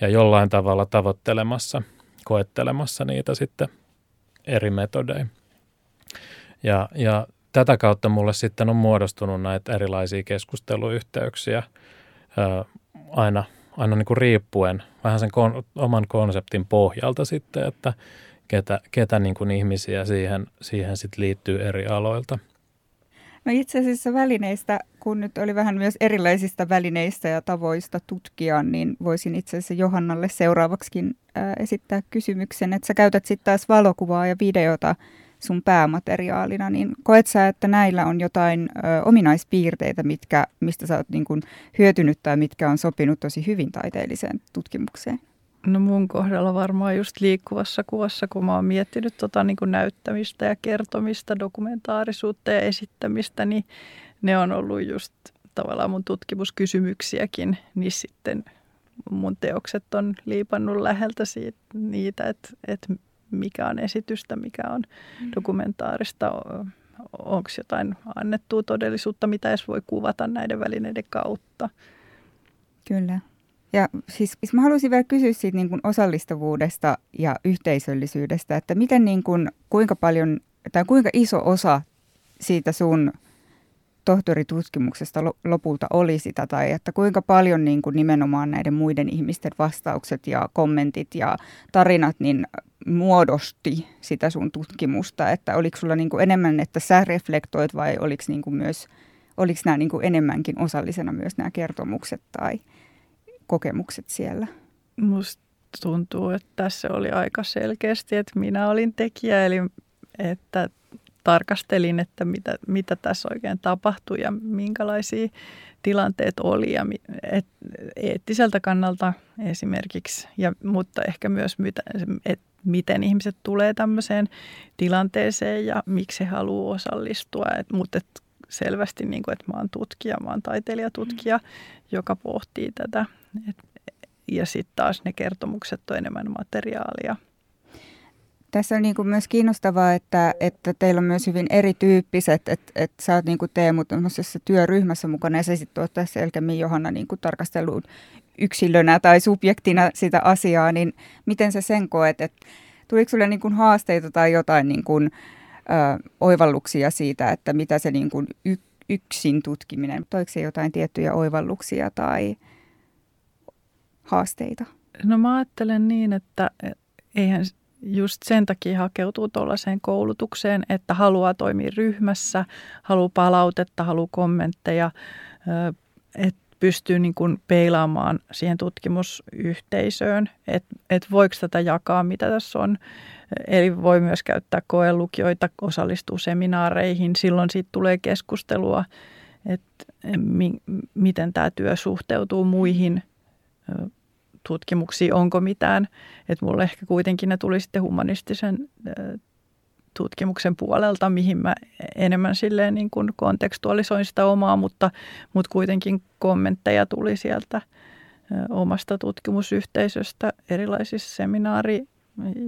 ja 0.00 0.08
jollain 0.08 0.48
tavalla 0.48 0.86
tavoittelemassa, 0.86 1.82
koettelemassa 2.24 3.04
niitä 3.04 3.34
sitten 3.34 3.68
eri 4.46 4.70
metodein. 4.70 5.30
Ja, 6.62 6.88
ja 6.94 7.26
tätä 7.52 7.76
kautta 7.76 8.08
mulle 8.08 8.32
sitten 8.32 8.68
on 8.68 8.76
muodostunut 8.76 9.42
näitä 9.42 9.74
erilaisia 9.74 10.22
keskusteluyhteyksiä 10.22 11.62
ää, 12.36 12.64
aina, 13.10 13.44
aina 13.76 13.96
niin 13.96 14.06
kuin 14.06 14.16
riippuen 14.16 14.82
vähän 15.04 15.20
sen 15.20 15.30
kon, 15.30 15.64
oman 15.76 16.04
konseptin 16.08 16.66
pohjalta 16.66 17.24
sitten, 17.24 17.66
että 17.66 17.92
ketä, 18.48 18.80
ketä 18.90 19.18
niin 19.18 19.34
kuin 19.34 19.50
ihmisiä 19.50 20.04
siihen, 20.04 20.46
siihen 20.60 20.96
sit 20.96 21.16
liittyy 21.16 21.62
eri 21.62 21.86
aloilta. 21.86 22.38
No 23.44 23.52
itse 23.54 23.78
asiassa 23.78 24.12
välineistä, 24.12 24.78
kun 25.00 25.20
nyt 25.20 25.38
oli 25.38 25.54
vähän 25.54 25.76
myös 25.76 25.94
erilaisista 26.00 26.68
välineistä 26.68 27.28
ja 27.28 27.42
tavoista 27.42 28.00
tutkia, 28.06 28.62
niin 28.62 28.96
voisin 29.04 29.34
itse 29.34 29.56
asiassa 29.56 29.74
Johannalle 29.74 30.28
seuraavaksikin 30.28 31.16
ää, 31.34 31.54
esittää 31.58 32.02
kysymyksen, 32.10 32.72
että 32.72 32.86
sä 32.86 32.94
käytät 32.94 33.26
sitten 33.26 33.44
taas 33.44 33.68
valokuvaa 33.68 34.26
ja 34.26 34.36
videota 34.40 34.94
sun 35.38 35.62
päämateriaalina, 35.62 36.70
niin 36.70 36.92
koet 37.02 37.26
sä, 37.26 37.48
että 37.48 37.68
näillä 37.68 38.06
on 38.06 38.20
jotain 38.20 38.68
ö, 38.76 39.02
ominaispiirteitä, 39.04 40.02
mitkä, 40.02 40.46
mistä 40.60 40.86
sä 40.86 40.96
oot 40.96 41.08
niin 41.08 41.24
kun 41.24 41.42
hyötynyt 41.78 42.18
tai 42.22 42.36
mitkä 42.36 42.70
on 42.70 42.78
sopinut 42.78 43.20
tosi 43.20 43.46
hyvin 43.46 43.72
taiteelliseen 43.72 44.40
tutkimukseen? 44.52 45.20
No 45.66 45.80
mun 45.80 46.08
kohdalla 46.08 46.54
varmaan 46.54 46.96
just 46.96 47.20
liikkuvassa 47.20 47.84
kuvassa, 47.86 48.28
kun 48.28 48.44
mä 48.44 48.54
oon 48.54 48.64
miettinyt 48.64 49.16
tota 49.16 49.44
niin 49.44 49.56
kuin 49.56 49.70
näyttämistä 49.70 50.44
ja 50.44 50.56
kertomista, 50.62 51.38
dokumentaarisuutta 51.38 52.50
ja 52.50 52.60
esittämistä, 52.60 53.44
niin 53.44 53.64
ne 54.22 54.38
on 54.38 54.52
ollut 54.52 54.86
just 54.86 55.12
tavallaan 55.54 55.90
mun 55.90 56.04
tutkimuskysymyksiäkin, 56.04 57.58
niin 57.74 57.92
sitten 57.92 58.44
mun 59.10 59.36
teokset 59.40 59.94
on 59.94 60.14
liipannut 60.24 60.76
läheltä 60.76 61.24
siitä, 61.24 61.58
niitä, 61.74 62.24
että, 62.24 62.48
että 62.68 62.94
mikä 63.30 63.66
on 63.66 63.78
esitystä, 63.78 64.36
mikä 64.36 64.62
on 64.70 64.82
mm. 65.20 65.30
dokumentaarista, 65.36 66.32
onko 67.18 67.50
jotain 67.58 67.94
annettua 68.14 68.62
todellisuutta, 68.62 69.26
mitä 69.26 69.48
edes 69.48 69.68
voi 69.68 69.82
kuvata 69.86 70.26
näiden 70.26 70.60
välineiden 70.60 71.04
kautta. 71.10 71.68
Kyllä. 72.88 73.20
Ja 73.72 73.88
siis, 74.08 74.32
siis 74.40 74.52
mä 74.52 74.62
haluaisin 74.62 74.90
vielä 74.90 75.04
kysyä 75.04 75.32
siitä 75.32 75.56
niin 75.56 75.68
kuin 75.68 75.80
osallistavuudesta 75.84 76.98
ja 77.18 77.36
yhteisöllisyydestä, 77.44 78.56
että 78.56 78.74
miten 78.74 79.04
niin 79.04 79.22
kuin, 79.22 79.48
kuinka 79.70 79.96
paljon 79.96 80.40
tai 80.72 80.84
kuinka 80.84 81.10
iso 81.12 81.42
osa 81.44 81.82
siitä 82.40 82.72
sun 82.72 83.12
tohtoritutkimuksesta 84.04 85.24
lopulta 85.44 85.86
oli 85.90 86.18
sitä, 86.18 86.46
tai 86.46 86.72
että 86.72 86.92
kuinka 86.92 87.22
paljon 87.22 87.64
niin 87.64 87.82
kuin 87.82 87.96
nimenomaan 87.96 88.50
näiden 88.50 88.74
muiden 88.74 89.08
ihmisten 89.08 89.52
vastaukset 89.58 90.26
ja 90.26 90.48
kommentit 90.52 91.14
ja 91.14 91.36
tarinat 91.72 92.16
niin 92.18 92.46
muodosti 92.86 93.86
sitä 94.00 94.30
sun 94.30 94.50
tutkimusta, 94.52 95.30
että 95.30 95.56
oliko 95.56 95.78
sulla 95.78 95.96
niin 95.96 96.08
kuin 96.08 96.22
enemmän, 96.22 96.60
että 96.60 96.80
sä 96.80 97.04
reflektoit 97.04 97.74
vai 97.74 97.96
oliko, 98.00 98.24
niin 98.28 98.42
kuin 98.42 98.54
myös, 98.54 98.86
oliko 99.36 99.60
nämä 99.64 99.76
niin 99.76 99.88
kuin 99.88 100.04
enemmänkin 100.04 100.60
osallisena 100.60 101.12
myös 101.12 101.36
nämä 101.38 101.50
kertomukset 101.50 102.22
tai 102.32 102.60
kokemukset 103.50 104.08
siellä? 104.08 104.46
Musta 104.96 105.42
tuntuu, 105.82 106.30
että 106.30 106.48
tässä 106.56 106.88
oli 106.92 107.10
aika 107.10 107.42
selkeästi, 107.42 108.16
että 108.16 108.38
minä 108.38 108.68
olin 108.68 108.94
tekijä, 108.94 109.46
eli 109.46 109.56
että 110.18 110.68
tarkastelin, 111.24 112.00
että 112.00 112.24
mitä, 112.24 112.54
mitä 112.66 112.96
tässä 112.96 113.28
oikein 113.32 113.58
tapahtui 113.58 114.20
ja 114.20 114.30
minkälaisia 114.30 115.28
tilanteet 115.82 116.40
oli 116.40 116.72
ja 116.72 116.86
et, 117.32 117.46
eettiseltä 117.96 118.60
kannalta 118.60 119.12
esimerkiksi, 119.46 120.28
ja, 120.36 120.52
mutta 120.64 121.02
ehkä 121.02 121.28
myös, 121.28 121.56
että 122.26 122.46
miten 122.64 123.02
ihmiset 123.02 123.36
tulee 123.42 123.74
tämmöiseen 123.74 124.28
tilanteeseen 124.76 125.66
ja 125.66 125.82
miksi 125.86 126.24
he 126.24 126.28
haluaa 126.28 126.74
osallistua. 126.74 127.46
Et, 127.58 127.66
mutta 127.72 127.98
et 127.98 128.06
selvästi, 128.48 129.06
niin 129.06 129.22
kuin, 129.22 129.32
että 129.32 129.44
mä 129.52 129.58
oon 129.58 129.70
tutkija, 129.70 130.16
mä 130.22 130.30
oon 130.30 130.42
taiteilijatutkija, 130.42 131.36
mm. 131.36 131.44
joka 131.92 132.16
pohtii 132.16 132.72
tätä. 132.74 133.06
Et, 133.48 133.56
ja 134.32 134.46
sitten 134.46 134.72
taas 134.76 135.02
ne 135.04 135.12
kertomukset 135.12 135.90
on 135.90 135.96
enemmän 135.96 136.26
materiaalia. 136.38 137.16
Tässä 138.50 138.76
on 138.76 138.82
niin 138.82 138.94
kuin 138.94 139.08
myös 139.08 139.28
kiinnostavaa, 139.28 139.94
että, 139.94 140.34
että 140.40 140.74
teillä 140.78 140.98
on 140.98 141.04
myös 141.04 141.26
hyvin 141.26 141.46
erityyppiset, 141.50 142.48
että, 142.48 142.72
että 142.76 143.02
sä 143.02 143.14
oot 143.14 143.24
niin 143.24 143.38
kuin 143.38 143.50
Teemu 143.54 143.84
työryhmässä 144.44 145.08
mukana 145.08 145.38
ja 145.38 145.42
sä 145.42 145.56
sitten 145.56 145.82
oot 145.82 145.94
tässä 145.94 146.20
Elkemmin 146.20 146.58
Johanna 146.58 146.90
niin 146.90 147.06
kuin 147.06 147.18
tarkasteluun 147.20 147.82
yksilönä 148.38 149.00
tai 149.00 149.20
subjektina 149.20 149.90
sitä 149.94 150.20
asiaa, 150.24 150.72
niin 150.72 150.92
miten 151.26 151.52
sä 151.52 151.60
sen 151.60 151.88
koet, 151.88 152.20
että 152.20 152.46
tuliko 152.88 153.08
sulle 153.08 153.26
niin 153.26 153.40
kuin 153.40 153.54
haasteita 153.54 154.10
tai 154.10 154.32
jotain 154.32 154.68
niin 154.68 154.84
kuin, 154.84 155.10
ö, 155.70 156.08
oivalluksia 156.20 156.90
siitä, 156.90 157.30
että 157.30 157.52
mitä 157.52 157.78
se 157.78 157.90
niin 157.90 158.10
kuin 158.10 158.26
y, 158.44 158.56
yksin 158.88 159.42
tutkiminen, 159.42 160.06
toiko 160.10 160.30
se 160.30 160.40
jotain 160.40 160.72
tiettyjä 160.72 161.14
oivalluksia 161.14 161.90
tai 161.90 162.36
haasteita? 164.10 164.64
No 165.04 165.18
mä 165.18 165.36
ajattelen 165.36 165.88
niin, 165.88 166.12
että 166.12 166.50
eihän 167.14 167.44
just 167.82 168.22
sen 168.24 168.46
takia 168.46 168.78
hakeutuu 168.78 169.28
tuollaiseen 169.28 169.80
koulutukseen, 169.80 170.62
että 170.68 170.94
haluaa 170.94 171.34
toimia 171.34 171.70
ryhmässä, 171.76 172.44
haluaa 172.82 173.10
palautetta, 173.14 173.84
haluaa 173.84 174.08
kommentteja, 174.10 174.90
että 176.14 176.40
pystyy 176.60 176.98
niin 176.98 177.14
kuin 177.14 177.42
peilaamaan 177.48 178.18
siihen 178.32 178.58
tutkimusyhteisöön, 178.58 180.30
että 180.46 180.76
et 180.90 181.06
voiko 181.10 181.34
tätä 181.40 181.60
jakaa, 181.60 182.02
mitä 182.02 182.28
tässä 182.30 182.58
on. 182.58 182.78
Eli 183.46 183.82
voi 183.82 184.00
myös 184.00 184.22
käyttää 184.22 184.62
koelukijoita, 184.66 185.48
osallistua 185.62 186.18
seminaareihin. 186.18 187.16
Silloin 187.16 187.50
siitä 187.50 187.68
tulee 187.72 187.98
keskustelua, 187.98 188.84
että 189.46 189.84
mi- 190.16 190.62
miten 190.94 191.32
tämä 191.32 191.50
työ 191.50 191.76
suhteutuu 191.76 192.44
muihin 192.44 193.02
tutkimuksiin, 194.48 195.14
onko 195.14 195.40
mitään. 195.40 195.88
Että 196.28 196.46
mulle 196.46 196.62
ehkä 196.62 196.86
kuitenkin 196.86 197.28
ne 197.28 197.36
tuli 197.36 197.60
sitten 197.60 197.82
humanistisen 197.82 198.68
tutkimuksen 199.96 200.56
puolelta, 200.56 201.10
mihin 201.10 201.38
mä 201.38 201.54
enemmän 201.96 202.34
silleen 202.34 202.74
niin 202.74 202.90
kuin 202.90 203.08
kontekstualisoin 203.16 204.04
sitä 204.04 204.26
omaa, 204.26 204.56
mutta, 204.56 204.90
mutta 205.34 205.48
kuitenkin 205.52 206.02
kommentteja 206.18 206.86
tuli 206.86 207.16
sieltä 207.16 207.62
omasta 208.48 208.98
tutkimusyhteisöstä 208.98 210.32
erilaisissa 210.50 211.16
seminaari- 211.16 211.86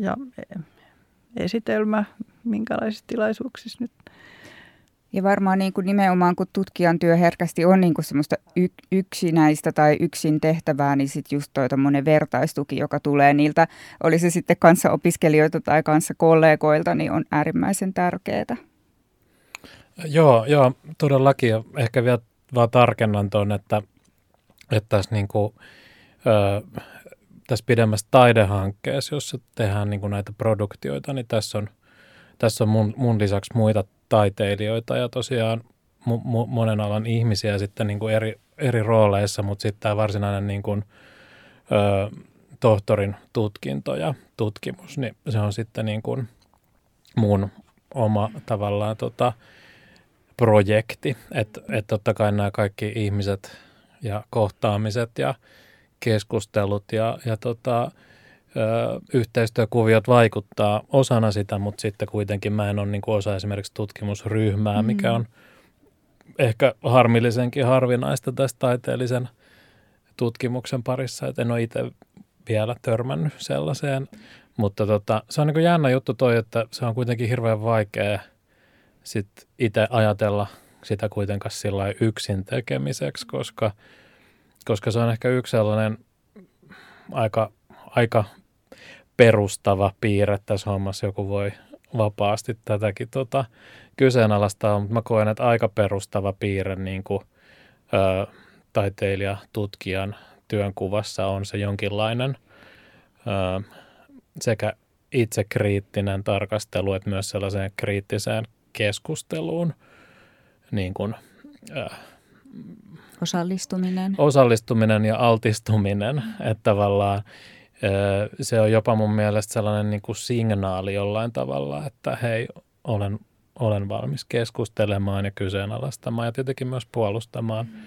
ja 0.01 0.17
esitelmä, 1.37 2.05
minkälaisissa 2.45 3.05
tilaisuuksissa 3.07 3.79
nyt 3.81 3.91
ja 5.13 5.23
varmaan 5.23 5.59
niin 5.59 5.73
kuin 5.73 5.87
nimenomaan, 5.87 6.37
kun 6.37 6.47
tutkijan 6.53 6.99
työ 6.99 7.17
herkästi 7.17 7.65
on 7.65 7.81
niin 7.81 7.95
kuin 7.95 8.05
semmoista 8.05 8.37
y- 8.57 8.69
yksinäistä 8.93 9.73
tai 9.73 9.97
yksin 10.01 10.41
tehtävää, 10.41 10.97
niin 10.97 11.09
sitten 11.09 11.37
just 11.37 11.51
toi 11.55 11.69
vertaistuki, 12.05 12.77
joka 12.77 13.01
tulee 13.01 13.35
niiltä, 13.35 13.69
oli 14.03 14.19
se 14.19 14.31
sitten 14.31 14.57
kanssa 14.61 14.91
opiskelijoita 14.91 15.61
tai 15.61 15.83
kanssa 15.83 16.15
kollegoilta, 16.15 16.95
niin 16.95 17.13
on 17.13 17.25
äärimmäisen 17.31 17.95
tärkeää. 17.95 18.57
Joo, 20.05 20.45
joo, 20.45 20.73
todellakin. 20.99 21.51
Ja 21.51 21.65
ehkä 21.77 22.05
vielä 22.05 22.19
vaan 22.55 22.71
tarkennan 22.71 23.31
tuon, 23.31 23.53
että, 23.53 23.83
että 24.73 24.89
tässä, 24.89 25.15
niin 25.15 25.29
kuin, 25.29 25.55
ö, 26.27 26.63
tässä 27.47 27.65
pidemmässä 27.67 28.07
taidehankkeessa, 28.11 29.15
jossa 29.15 29.39
tehdään 29.55 29.91
niin 29.91 30.01
kuin 30.01 30.11
näitä 30.11 30.33
produktioita, 30.39 31.13
niin 31.13 31.27
tässä 31.29 31.59
on, 31.59 31.69
tässä 32.39 32.65
on 32.65 32.69
mun, 32.69 32.95
mun 32.97 33.19
lisäksi 33.19 33.51
muita 33.55 33.85
taiteilijoita 34.13 34.97
ja 34.97 35.09
tosiaan 35.09 35.61
mu- 36.09 36.25
mu- 36.25 36.47
monen 36.47 36.81
alan 36.81 37.07
ihmisiä 37.07 37.59
sitten 37.59 37.87
niin 37.87 37.99
kuin 37.99 38.15
eri, 38.15 38.41
eri 38.59 38.83
rooleissa, 38.83 39.43
mutta 39.43 39.63
sitten 39.63 39.81
tämä 39.81 39.97
varsinainen 39.97 40.47
niin 40.47 40.63
kuin, 40.63 40.85
ö, 41.73 42.17
tohtorin 42.61 43.17
tutkinto 43.33 43.95
ja 43.95 44.15
tutkimus, 44.37 44.99
niin 44.99 45.17
se 45.29 45.39
on 45.39 45.53
sitten 45.53 45.85
niin 45.85 46.03
kuin 46.03 46.29
mun 47.17 47.49
oma 47.95 48.31
tavallaan 48.47 48.97
tota, 48.97 49.33
projekti. 50.37 51.17
Että 51.31 51.61
et 51.71 51.87
totta 51.87 52.15
kai 52.15 52.33
nämä 52.33 52.51
kaikki 52.51 52.93
ihmiset 52.95 53.57
ja 54.03 54.25
kohtaamiset 54.31 55.19
ja 55.19 55.35
keskustelut 56.01 56.85
ja, 56.93 57.19
ja 57.25 57.37
tota, 57.37 57.91
yhteistyökuviot 59.15 60.09
vaikuttaa 60.09 60.83
osana 60.89 61.33
sitä, 61.33 61.59
mutta 61.59 61.81
sitten 61.81 62.09
kuitenkin 62.09 62.53
mä 62.53 62.71
en 62.71 62.79
ole 62.79 62.87
niin 62.87 63.03
kuin 63.03 63.15
osa 63.15 63.37
esimerkiksi 63.37 63.75
tutkimusryhmää, 63.75 64.83
mm. 64.83 64.87
mikä 64.87 65.13
on 65.13 65.27
ehkä 66.39 66.75
harmillisenkin 66.83 67.67
harvinaista 67.67 68.33
tästä 68.33 68.59
taiteellisen 68.59 69.29
tutkimuksen 70.17 70.83
parissa, 70.83 71.27
että 71.27 71.43
en 71.43 71.51
ole 71.51 71.63
itse 71.63 71.81
vielä 72.49 72.77
törmännyt 72.83 73.33
sellaiseen. 73.37 74.09
Mutta 74.57 74.87
tota, 74.87 75.23
se 75.31 75.41
on 75.41 75.47
niin 75.47 75.55
kuin 75.55 75.65
jännä 75.65 75.91
juttu 75.91 76.15
toi, 76.15 76.37
että 76.37 76.67
se 76.71 76.85
on 76.85 76.95
kuitenkin 76.95 77.29
hirveän 77.29 77.63
vaikea 77.63 78.21
sit 79.05 79.29
itse 79.59 79.87
ajatella 79.91 80.47
sitä 80.85 81.09
kuitenkaan 81.09 81.51
sillä 81.51 81.85
yksin 82.01 82.45
tekemiseksi, 82.45 83.27
koska, 83.27 83.73
koska 84.65 84.91
se 84.91 84.99
on 84.99 85.11
ehkä 85.11 85.29
yksi 85.29 85.51
sellainen 85.51 85.99
aika, 87.13 87.53
aika 87.87 88.25
perustava 89.17 89.93
piirre 90.01 90.39
tässä 90.47 90.71
hommassa. 90.71 91.07
Joku 91.07 91.29
voi 91.29 91.53
vapaasti 91.97 92.59
tätäkin 92.65 93.09
tota, 93.11 93.45
kyseenalaistaa, 93.97 94.79
mutta 94.79 94.95
mä 94.95 95.03
koen, 95.05 95.29
että 95.29 95.47
aika 95.47 95.69
perustava 95.69 96.33
piirre 96.33 96.77
niin 96.77 97.05
kuin, 97.05 97.21
ö, 97.95 98.27
taiteilija, 98.73 99.37
tutkijan 99.53 100.17
työnkuvassa 100.49 101.27
on 101.27 101.45
se 101.45 101.59
jonkinlainen 101.59 102.37
ö, 103.27 103.63
sekä 104.41 104.73
itsekriittinen 105.13 106.25
tarkastelu, 106.25 106.95
että 106.95 107.11
myös 107.11 107.31
sellaiseen 107.31 107.73
kriittiseen 107.77 108.45
keskusteluun. 108.73 109.75
Niin 110.71 110.95
kuin, 110.95 111.15
ö, 111.77 111.87
osallistuminen. 113.23 114.15
Osallistuminen 114.19 115.05
ja 115.05 115.17
altistuminen, 115.17 116.23
että 116.41 116.61
tavallaan 116.63 117.23
se 118.41 118.61
on 118.61 118.73
jopa 118.73 118.95
mun 118.95 119.13
mielestä 119.13 119.53
sellainen 119.53 119.91
niin 119.91 120.03
kuin 120.03 120.17
signaali 120.17 120.95
jollain 120.95 121.33
tavalla, 121.33 121.87
että 121.87 122.19
hei, 122.23 122.49
olen, 122.85 123.19
olen 123.59 123.89
valmis 123.89 124.25
keskustelemaan 124.25 125.25
ja 125.25 125.31
kyseenalaistamaan 125.31 126.27
ja 126.27 126.33
tietenkin 126.33 126.69
myös 126.69 126.87
puolustamaan 126.87 127.67
mm. 127.67 127.81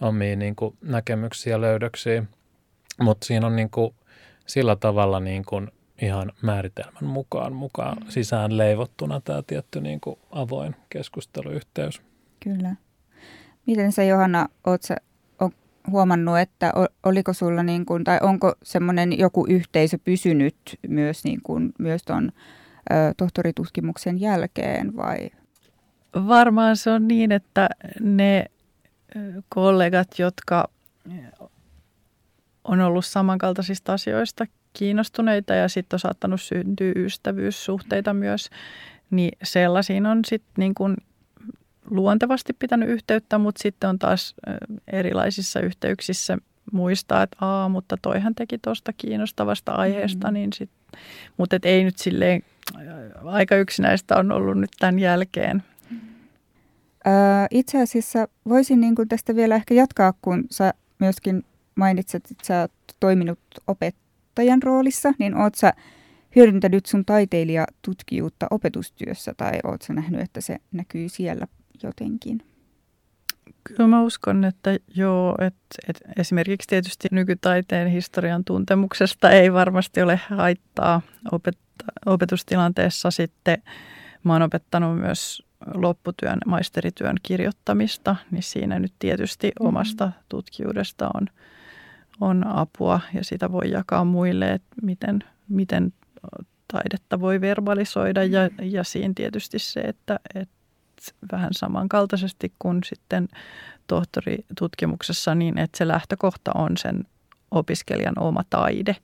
omia 0.00 0.36
niin 0.36 0.56
kuin, 0.56 0.76
näkemyksiä 0.82 1.52
ja 1.52 1.60
löydöksiä. 1.60 2.24
Mutta 3.00 3.26
siinä 3.26 3.46
on 3.46 3.56
niin 3.56 3.70
kuin, 3.70 3.94
sillä 4.46 4.76
tavalla 4.76 5.20
niin 5.20 5.44
kuin, 5.44 5.70
ihan 6.02 6.32
määritelmän 6.42 7.04
mukaan, 7.04 7.52
mukaan 7.52 7.98
mm. 7.98 8.06
sisään 8.08 8.56
leivottuna 8.56 9.20
tämä 9.20 9.42
tietty 9.46 9.80
niin 9.80 10.00
kuin, 10.00 10.18
avoin 10.30 10.76
keskusteluyhteys. 10.88 12.02
Kyllä. 12.40 12.76
Miten 13.66 13.92
sä 13.92 14.02
Johanna, 14.02 14.48
oot 14.66 14.82
sä 14.82 14.96
huomannut, 15.90 16.38
että 16.38 16.72
oliko 17.02 17.32
sulla 17.32 17.62
niin 17.62 17.86
kuin, 17.86 18.04
tai 18.04 18.18
onko 18.22 18.54
semmoinen 18.62 19.18
joku 19.18 19.46
yhteisö 19.48 19.98
pysynyt 20.04 20.56
myös, 20.88 21.24
niin 21.24 21.40
kuin, 21.42 21.72
myös 21.78 22.02
ton 22.02 22.32
ö, 22.90 22.94
tohtoritutkimuksen 23.16 24.20
jälkeen 24.20 24.96
vai? 24.96 25.30
Varmaan 26.14 26.76
se 26.76 26.90
on 26.90 27.08
niin, 27.08 27.32
että 27.32 27.68
ne 28.00 28.44
kollegat, 29.48 30.18
jotka 30.18 30.70
on 32.64 32.80
ollut 32.80 33.04
samankaltaisista 33.04 33.92
asioista 33.92 34.46
kiinnostuneita 34.72 35.54
ja 35.54 35.68
sitten 35.68 35.94
on 35.94 36.00
saattanut 36.00 36.40
syntyä 36.40 36.92
ystävyyssuhteita 36.96 38.14
myös, 38.14 38.50
niin 39.10 39.38
sellaisiin 39.42 40.06
on 40.06 40.24
sitten 40.24 40.52
niin 40.56 40.74
kuin 40.74 40.96
luontevasti 41.90 42.52
pitänyt 42.52 42.88
yhteyttä, 42.88 43.38
mutta 43.38 43.62
sitten 43.62 43.90
on 43.90 43.98
taas 43.98 44.34
erilaisissa 44.92 45.60
yhteyksissä 45.60 46.38
muistaa, 46.72 47.22
että 47.22 47.36
aa, 47.40 47.68
mutta 47.68 47.96
toihan 48.02 48.34
teki 48.34 48.58
tuosta 48.58 48.92
kiinnostavasta 48.92 49.72
aiheesta, 49.72 50.28
mm. 50.28 50.34
niin 50.34 50.52
sit, 50.52 50.70
mutta 51.36 51.56
et 51.56 51.64
ei 51.64 51.84
nyt 51.84 51.98
silleen, 51.98 52.42
aika 53.24 53.56
yksinäistä 53.56 54.16
on 54.16 54.32
ollut 54.32 54.58
nyt 54.58 54.70
tämän 54.78 54.98
jälkeen. 54.98 55.62
itse 57.50 57.82
asiassa 57.82 58.28
voisin 58.48 58.80
niin 58.80 58.94
kuin 58.94 59.08
tästä 59.08 59.36
vielä 59.36 59.54
ehkä 59.54 59.74
jatkaa, 59.74 60.14
kun 60.22 60.44
sä 60.50 60.74
myöskin 60.98 61.44
mainitset, 61.74 62.24
että 62.30 62.46
sä 62.46 62.60
oot 62.60 62.72
toiminut 63.00 63.38
opettajan 63.66 64.62
roolissa, 64.62 65.12
niin 65.18 65.36
oot 65.36 65.54
sä 65.54 65.72
hyödyntänyt 66.36 66.86
sun 66.86 67.04
taiteilijatutkijuutta 67.04 68.46
opetustyössä 68.50 69.34
tai 69.36 69.52
oot 69.64 69.82
sä 69.82 69.92
nähnyt, 69.92 70.20
että 70.20 70.40
se 70.40 70.58
näkyy 70.72 71.08
siellä 71.08 71.46
jotenkin? 71.82 72.42
Kyllä 73.64 73.88
mä 73.88 74.02
uskon, 74.02 74.44
että 74.44 74.78
joo, 74.96 75.34
että, 75.40 75.66
että 75.88 76.04
esimerkiksi 76.16 76.68
tietysti 76.68 77.08
nykytaiteen 77.10 77.88
historian 77.88 78.44
tuntemuksesta 78.44 79.30
ei 79.30 79.52
varmasti 79.52 80.02
ole 80.02 80.20
haittaa 80.28 81.02
opetta, 81.32 81.84
opetustilanteessa 82.06 83.10
sitten. 83.10 83.62
Mä 84.24 84.32
oon 84.32 84.42
opettanut 84.42 84.98
myös 84.98 85.42
lopputyön, 85.74 86.38
maisterityön 86.46 87.16
kirjoittamista, 87.22 88.16
niin 88.30 88.42
siinä 88.42 88.78
nyt 88.78 88.92
tietysti 88.98 89.46
mm-hmm. 89.46 89.68
omasta 89.68 90.12
tutkijuudesta 90.28 91.10
on, 91.14 91.26
on 92.20 92.46
apua 92.46 93.00
ja 93.14 93.24
sitä 93.24 93.52
voi 93.52 93.70
jakaa 93.70 94.04
muille, 94.04 94.52
että 94.52 94.76
miten, 94.82 95.24
miten 95.48 95.92
taidetta 96.72 97.20
voi 97.20 97.40
verbalisoida 97.40 98.24
ja, 98.24 98.50
ja 98.62 98.84
siinä 98.84 99.14
tietysti 99.16 99.58
se, 99.58 99.80
että, 99.80 100.20
että 100.34 100.59
vähän 101.32 101.50
samankaltaisesti 101.52 102.52
kuin 102.58 102.80
sitten 102.84 103.28
tohtoritutkimuksessa 103.86 105.34
niin, 105.34 105.58
että 105.58 105.78
se 105.78 105.88
lähtökohta 105.88 106.50
on 106.54 106.76
sen 106.76 107.04
opiskelijan 107.50 108.18
oma 108.18 108.44
taide 108.50 108.96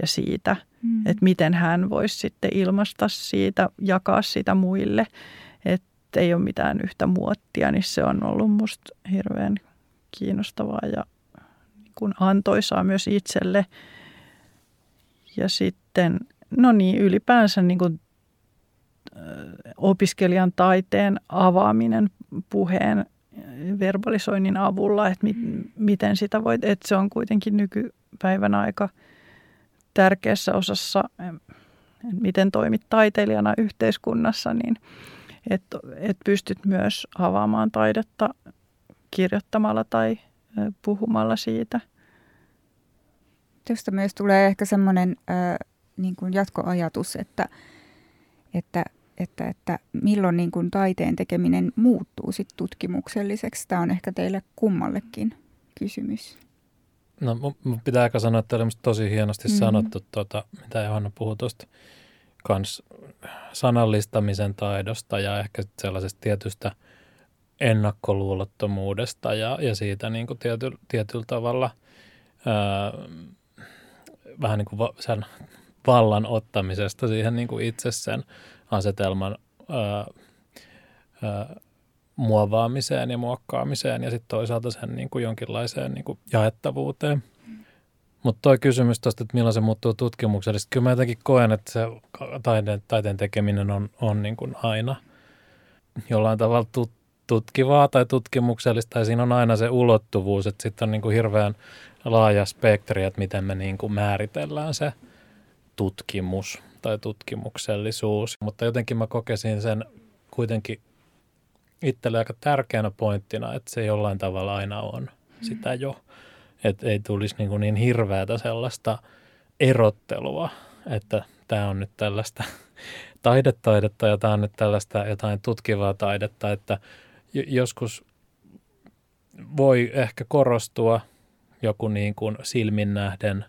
ja 0.00 0.06
siitä, 0.06 0.56
mm. 0.82 1.06
että 1.06 1.24
miten 1.24 1.54
hän 1.54 1.90
voisi 1.90 2.18
sitten 2.18 2.50
ilmaista 2.54 3.08
siitä, 3.08 3.68
jakaa 3.80 4.22
sitä 4.22 4.54
muille, 4.54 5.06
että 5.64 6.20
ei 6.20 6.34
ole 6.34 6.42
mitään 6.42 6.80
yhtä 6.84 7.06
muottia, 7.06 7.72
niin 7.72 7.82
se 7.82 8.04
on 8.04 8.24
ollut 8.24 8.50
musta 8.50 8.96
hirveän 9.10 9.54
kiinnostavaa 10.18 10.80
ja 10.96 11.04
niin 11.82 11.92
kuin 11.94 12.14
antoisaa 12.20 12.84
myös 12.84 13.08
itselle. 13.08 13.66
Ja 15.36 15.48
sitten, 15.48 16.20
no 16.56 16.72
niin, 16.72 16.98
ylipäänsä 16.98 17.62
niin 17.62 17.78
kuin 17.78 18.00
opiskelijan 19.76 20.52
taiteen 20.56 21.20
avaaminen 21.28 22.10
puheen 22.50 23.06
verbalisoinnin 23.78 24.56
avulla, 24.56 25.08
että 25.08 25.26
mit, 25.26 25.36
miten 25.76 26.16
sitä 26.16 26.44
voi, 26.44 26.54
että 26.62 26.88
se 26.88 26.96
on 26.96 27.10
kuitenkin 27.10 27.56
nykypäivän 27.56 28.54
aika 28.54 28.88
tärkeässä 29.94 30.54
osassa, 30.54 31.04
miten 32.20 32.50
toimit 32.50 32.82
taiteilijana 32.88 33.54
yhteiskunnassa, 33.58 34.54
niin 34.54 34.76
että 35.50 35.78
et 35.96 36.16
pystyt 36.24 36.58
myös 36.66 37.06
avaamaan 37.18 37.70
taidetta 37.70 38.28
kirjoittamalla 39.10 39.84
tai 39.84 40.18
puhumalla 40.82 41.36
siitä. 41.36 41.80
Tästä 43.64 43.90
myös 43.90 44.14
tulee 44.14 44.46
ehkä 44.46 44.64
semmoinen 44.64 45.16
äh, 45.30 45.56
niin 45.96 46.16
jatkoajatus, 46.32 47.16
että, 47.16 47.48
että 48.54 48.84
että, 49.18 49.48
että 49.48 49.78
milloin 49.92 50.36
niin 50.36 50.50
kuin 50.50 50.70
taiteen 50.70 51.16
tekeminen 51.16 51.72
muuttuu 51.76 52.32
sit 52.32 52.48
tutkimukselliseksi. 52.56 53.68
Tämä 53.68 53.82
on 53.82 53.90
ehkä 53.90 54.12
teille 54.12 54.42
kummallekin 54.56 55.34
kysymys. 55.78 56.38
No 57.20 57.34
mun 57.64 57.80
pitää 57.84 58.02
aika 58.02 58.18
sanoa, 58.18 58.38
että 58.38 58.56
oli 58.56 58.64
tosi 58.82 59.10
hienosti 59.10 59.48
mm-hmm. 59.48 59.58
sanottu, 59.58 60.04
tuota, 60.12 60.44
mitä 60.62 60.82
Johanna 60.82 61.10
puhui 61.14 61.36
tuosta 61.36 61.66
kans 62.44 62.82
sanallistamisen 63.52 64.54
taidosta 64.54 65.18
ja 65.20 65.40
ehkä 65.40 65.62
sellaisesta 65.78 66.20
tietystä 66.20 66.72
ennakkoluulottomuudesta 67.60 69.34
ja, 69.34 69.58
ja 69.60 69.74
siitä 69.74 70.10
niin 70.10 70.26
kuin 70.26 70.38
tiety, 70.38 70.70
tietyllä 70.88 71.24
tavalla 71.26 71.70
ää, 72.46 72.92
vähän 74.40 74.58
niin 74.58 74.66
kuin 74.66 74.78
va, 74.78 74.94
sen 75.00 75.24
vallan 75.86 76.26
ottamisesta 76.26 77.08
siihen 77.08 77.36
niin 77.36 77.48
kuin 77.48 77.66
itse 77.66 77.92
sen 77.92 78.24
asetelman 78.74 79.38
ää, 79.68 80.06
ää, 81.22 81.56
muovaamiseen 82.16 83.10
ja 83.10 83.18
muokkaamiseen 83.18 84.02
ja 84.02 84.10
sitten 84.10 84.28
toisaalta 84.28 84.70
sen 84.70 84.96
niin 84.96 85.10
kuin 85.10 85.24
jonkinlaiseen 85.24 85.92
niin 85.92 86.04
kuin 86.04 86.18
jaettavuuteen. 86.32 87.22
Mutta 88.22 88.38
toi 88.42 88.58
kysymys 88.58 89.00
tuosta, 89.00 89.24
että 89.24 89.34
milloin 89.34 89.54
se 89.54 89.60
muuttuu 89.60 89.94
tutkimuksellisesti, 89.94 90.68
kyllä 90.70 90.84
mä 90.84 90.90
jotenkin 90.90 91.18
koen, 91.22 91.52
että 91.52 91.72
se 91.72 91.80
taiteen, 92.42 92.82
taiteen 92.88 93.16
tekeminen 93.16 93.70
on, 93.70 93.90
on 94.00 94.22
niin 94.22 94.36
kuin 94.36 94.54
aina 94.62 94.96
jollain 96.10 96.38
tavalla 96.38 96.66
tut, 96.72 96.90
tutkivaa 97.26 97.88
tai 97.88 98.06
tutkimuksellista 98.06 98.98
ja 98.98 99.04
siinä 99.04 99.22
on 99.22 99.32
aina 99.32 99.56
se 99.56 99.70
ulottuvuus, 99.70 100.46
että 100.46 100.62
sitten 100.62 100.86
on 100.86 100.90
niin 100.90 101.02
kuin 101.02 101.14
hirveän 101.14 101.54
laaja 102.04 102.44
spektri, 102.44 103.04
että 103.04 103.18
miten 103.18 103.44
me 103.44 103.54
niin 103.54 103.78
kuin 103.78 103.92
määritellään 103.92 104.74
se 104.74 104.92
tutkimus 105.76 106.62
tai 106.84 106.98
tutkimuksellisuus, 106.98 108.36
mutta 108.40 108.64
jotenkin 108.64 108.96
mä 108.96 109.06
kokesin 109.06 109.62
sen 109.62 109.84
kuitenkin 110.30 110.80
itselle 111.82 112.18
aika 112.18 112.34
tärkeänä 112.40 112.90
pointtina, 112.90 113.54
että 113.54 113.70
se 113.70 113.84
jollain 113.84 114.18
tavalla 114.18 114.56
aina 114.56 114.80
on 114.80 115.10
sitä 115.42 115.74
jo. 115.74 116.00
Että 116.64 116.86
ei 116.86 117.00
tulisi 117.00 117.34
niin, 117.38 117.60
niin 117.60 117.76
hirveätä 117.76 118.38
sellaista 118.38 118.98
erottelua, 119.60 120.48
että 120.86 121.24
tämä 121.48 121.68
on 121.68 121.80
nyt 121.80 121.90
tällaista 121.96 122.44
taidetaidetta 123.22 124.06
ja 124.06 124.18
tämä 124.18 124.32
on 124.32 124.40
nyt 124.40 124.52
tällaista 124.56 125.06
jotain 125.06 125.40
tutkivaa 125.40 125.94
taidetta, 125.94 126.52
että 126.52 126.78
joskus 127.34 128.04
voi 129.56 129.90
ehkä 129.94 130.24
korostua 130.28 131.00
joku 131.62 131.88
niin 131.88 132.14
kuin 132.14 132.36
silmin 132.42 132.94
nähden 132.94 133.44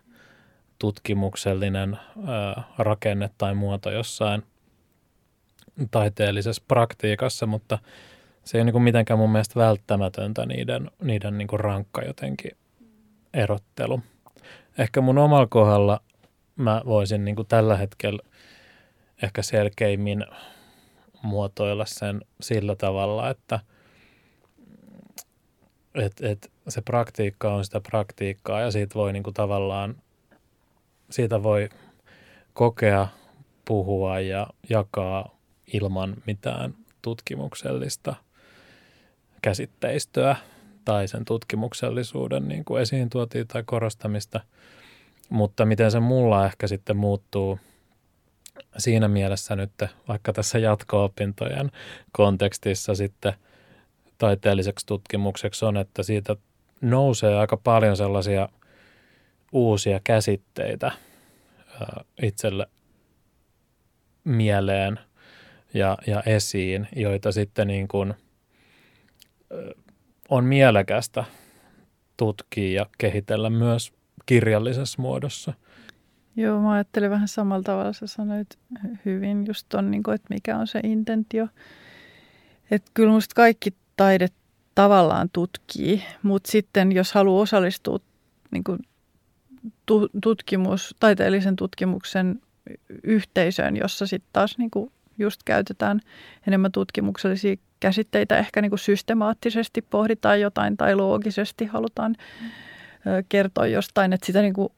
tutkimuksellinen 0.79 1.97
ää, 2.27 2.63
rakenne 2.77 3.29
tai 3.37 3.55
muoto 3.55 3.91
jossain 3.91 4.43
taiteellisessa 5.91 6.63
praktiikassa, 6.67 7.45
mutta 7.45 7.79
se 8.43 8.57
ei 8.57 8.61
ole 8.61 8.71
niin 8.71 8.81
mitenkään 8.81 9.19
mun 9.19 9.31
mielestä 9.31 9.59
välttämätöntä 9.59 10.45
niiden, 10.45 10.91
niiden 11.03 11.37
niin 11.37 11.47
rankka 11.53 12.01
jotenkin 12.01 12.51
erottelu. 13.33 14.01
ehkä 14.77 15.01
mun 15.01 15.17
omalla 15.17 15.47
kohdalla 15.47 16.01
mä 16.55 16.81
voisin 16.85 17.25
niin 17.25 17.35
tällä 17.47 17.77
hetkellä 17.77 18.21
ehkä 19.23 19.41
selkeimmin 19.41 20.25
muotoilla 21.21 21.85
sen 21.85 22.21
sillä 22.41 22.75
tavalla, 22.75 23.29
että 23.29 23.59
et, 25.95 26.13
et 26.21 26.51
se 26.67 26.81
praktiikka 26.81 27.53
on 27.53 27.65
sitä 27.65 27.81
praktiikkaa 27.81 28.61
ja 28.61 28.71
siitä 28.71 28.95
voi 28.95 29.13
niin 29.13 29.23
tavallaan, 29.33 29.95
siitä 31.09 31.43
voi 31.43 31.69
kokea, 32.53 33.07
puhua 33.65 34.19
ja 34.19 34.47
jakaa 34.69 35.37
ilman 35.73 36.15
mitään 36.25 36.75
tutkimuksellista 37.01 38.15
käsitteistöä 39.41 40.35
tai 40.85 41.07
sen 41.07 41.25
tutkimuksellisuuden 41.25 42.47
niin 42.47 42.65
kuin 42.65 42.81
esiin 42.81 43.09
tuotiin 43.09 43.47
tai 43.47 43.63
korostamista. 43.65 44.41
Mutta 45.29 45.65
miten 45.65 45.91
se 45.91 45.99
mulla 45.99 46.45
ehkä 46.45 46.67
sitten 46.67 46.97
muuttuu 46.97 47.59
siinä 48.77 49.07
mielessä 49.07 49.55
nyt, 49.55 49.71
vaikka 50.07 50.33
tässä 50.33 50.59
jatko-opintojen 50.59 51.71
kontekstissa 52.11 52.95
sitten 52.95 53.33
taiteelliseksi 54.17 54.85
tutkimukseksi 54.85 55.65
on, 55.65 55.77
että 55.77 56.03
siitä 56.03 56.35
nousee 56.81 57.37
aika 57.37 57.57
paljon 57.57 57.97
sellaisia 57.97 58.49
uusia 59.55 59.99
käsitteitä 60.03 60.91
itselle 62.21 62.67
mieleen 64.23 64.99
ja, 65.73 65.97
ja 66.07 66.23
esiin, 66.25 66.87
joita 66.95 67.31
sitten 67.31 67.67
niin 67.67 67.87
kuin 67.87 68.13
on 70.29 70.45
mielekästä 70.45 71.23
tutkia 72.17 72.81
ja 72.81 72.85
kehitellä 72.97 73.49
myös 73.49 73.93
kirjallisessa 74.25 75.01
muodossa. 75.01 75.53
Joo, 76.35 76.61
mä 76.61 76.71
ajattelin 76.71 77.09
vähän 77.09 77.27
samalla 77.27 77.63
tavalla, 77.63 77.93
sä 77.93 78.07
sanoit 78.07 78.59
hyvin 79.05 79.45
just 79.47 79.65
ton, 79.69 79.91
niin 79.91 80.03
kuin, 80.03 80.15
että 80.15 80.33
mikä 80.33 80.57
on 80.57 80.67
se 80.67 80.79
intentio. 80.83 81.47
Että 82.71 82.91
kyllä 82.93 83.11
musta 83.11 83.35
kaikki 83.35 83.73
taide 83.97 84.27
tavallaan 84.75 85.29
tutkii, 85.33 86.03
mutta 86.23 86.51
sitten 86.51 86.91
jos 86.91 87.13
haluaa 87.13 87.41
osallistua 87.41 87.99
niin 88.51 88.63
kuin 88.63 88.79
tutkimus, 90.21 90.95
taiteellisen 90.99 91.55
tutkimuksen 91.55 92.41
yhteisöön, 93.03 93.77
jossa 93.77 94.07
sitten 94.07 94.29
taas 94.33 94.57
niin 94.57 94.71
kuin 94.71 94.91
just 95.17 95.43
käytetään 95.45 95.99
enemmän 96.47 96.71
tutkimuksellisia 96.71 97.55
käsitteitä, 97.79 98.37
ehkä 98.37 98.61
niin 98.61 98.69
kuin 98.69 98.79
systemaattisesti 98.79 99.81
pohditaan 99.81 100.41
jotain 100.41 100.77
tai 100.77 100.95
loogisesti 100.95 101.65
halutaan 101.65 102.15
kertoa 103.29 103.67
jostain, 103.67 104.13
että 104.13 104.25
sitä 104.25 104.41
niin 104.41 104.53
kuin 104.53 104.69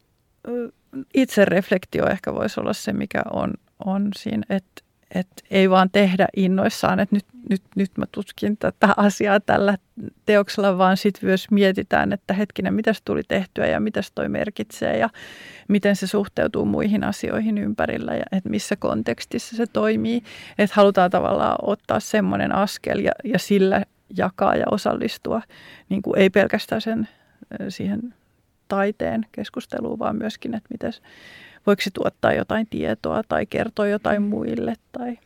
itse 1.13 1.45
reflektio 1.45 2.07
ehkä 2.07 2.33
voisi 2.33 2.59
olla 2.59 2.73
se, 2.73 2.93
mikä 2.93 3.21
on, 3.33 3.53
on 3.85 4.09
siinä, 4.17 4.43
että 4.49 4.83
että 5.15 5.43
ei 5.51 5.69
vaan 5.69 5.89
tehdä 5.91 6.27
innoissaan, 6.35 6.99
että 6.99 7.15
nyt, 7.15 7.25
nyt, 7.49 7.61
nyt 7.75 7.91
mä 7.97 8.05
tutkin 8.11 8.57
tätä 8.57 8.93
asiaa 8.97 9.39
tällä 9.39 9.77
teoksella, 10.25 10.77
vaan 10.77 10.97
sitten 10.97 11.27
myös 11.27 11.51
mietitään, 11.51 12.13
että 12.13 12.33
hetkinen, 12.33 12.73
mitä 12.73 12.93
tuli 13.05 13.21
tehtyä 13.27 13.67
ja 13.67 13.79
mitä 13.79 14.01
toi 14.15 14.29
merkitsee 14.29 14.97
ja 14.97 15.09
miten 15.67 15.95
se 15.95 16.07
suhteutuu 16.07 16.65
muihin 16.65 17.03
asioihin 17.03 17.57
ympärillä 17.57 18.15
ja 18.15 18.23
että 18.31 18.49
missä 18.49 18.75
kontekstissa 18.75 19.55
se 19.55 19.65
toimii. 19.67 20.23
Että 20.57 20.75
halutaan 20.75 21.11
tavallaan 21.11 21.55
ottaa 21.61 21.99
semmoinen 21.99 22.55
askel 22.55 22.99
ja, 22.99 23.11
ja 23.23 23.39
sillä 23.39 23.85
jakaa 24.17 24.55
ja 24.55 24.65
osallistua, 24.71 25.41
niin 25.89 26.01
kuin 26.01 26.19
ei 26.19 26.29
pelkästään 26.29 26.81
sen, 26.81 27.07
siihen 27.69 28.13
taiteen 28.67 29.25
keskusteluun, 29.31 29.99
vaan 29.99 30.15
myöskin, 30.15 30.53
että 30.53 30.69
miten 30.71 30.93
voiko 31.67 31.81
se 31.81 31.89
tuottaa 31.93 32.33
jotain 32.33 32.67
tietoa 32.69 33.21
tai 33.27 33.45
kertoa 33.45 33.87
jotain 33.87 34.21
muille. 34.21 34.73
Tai... 34.91 35.19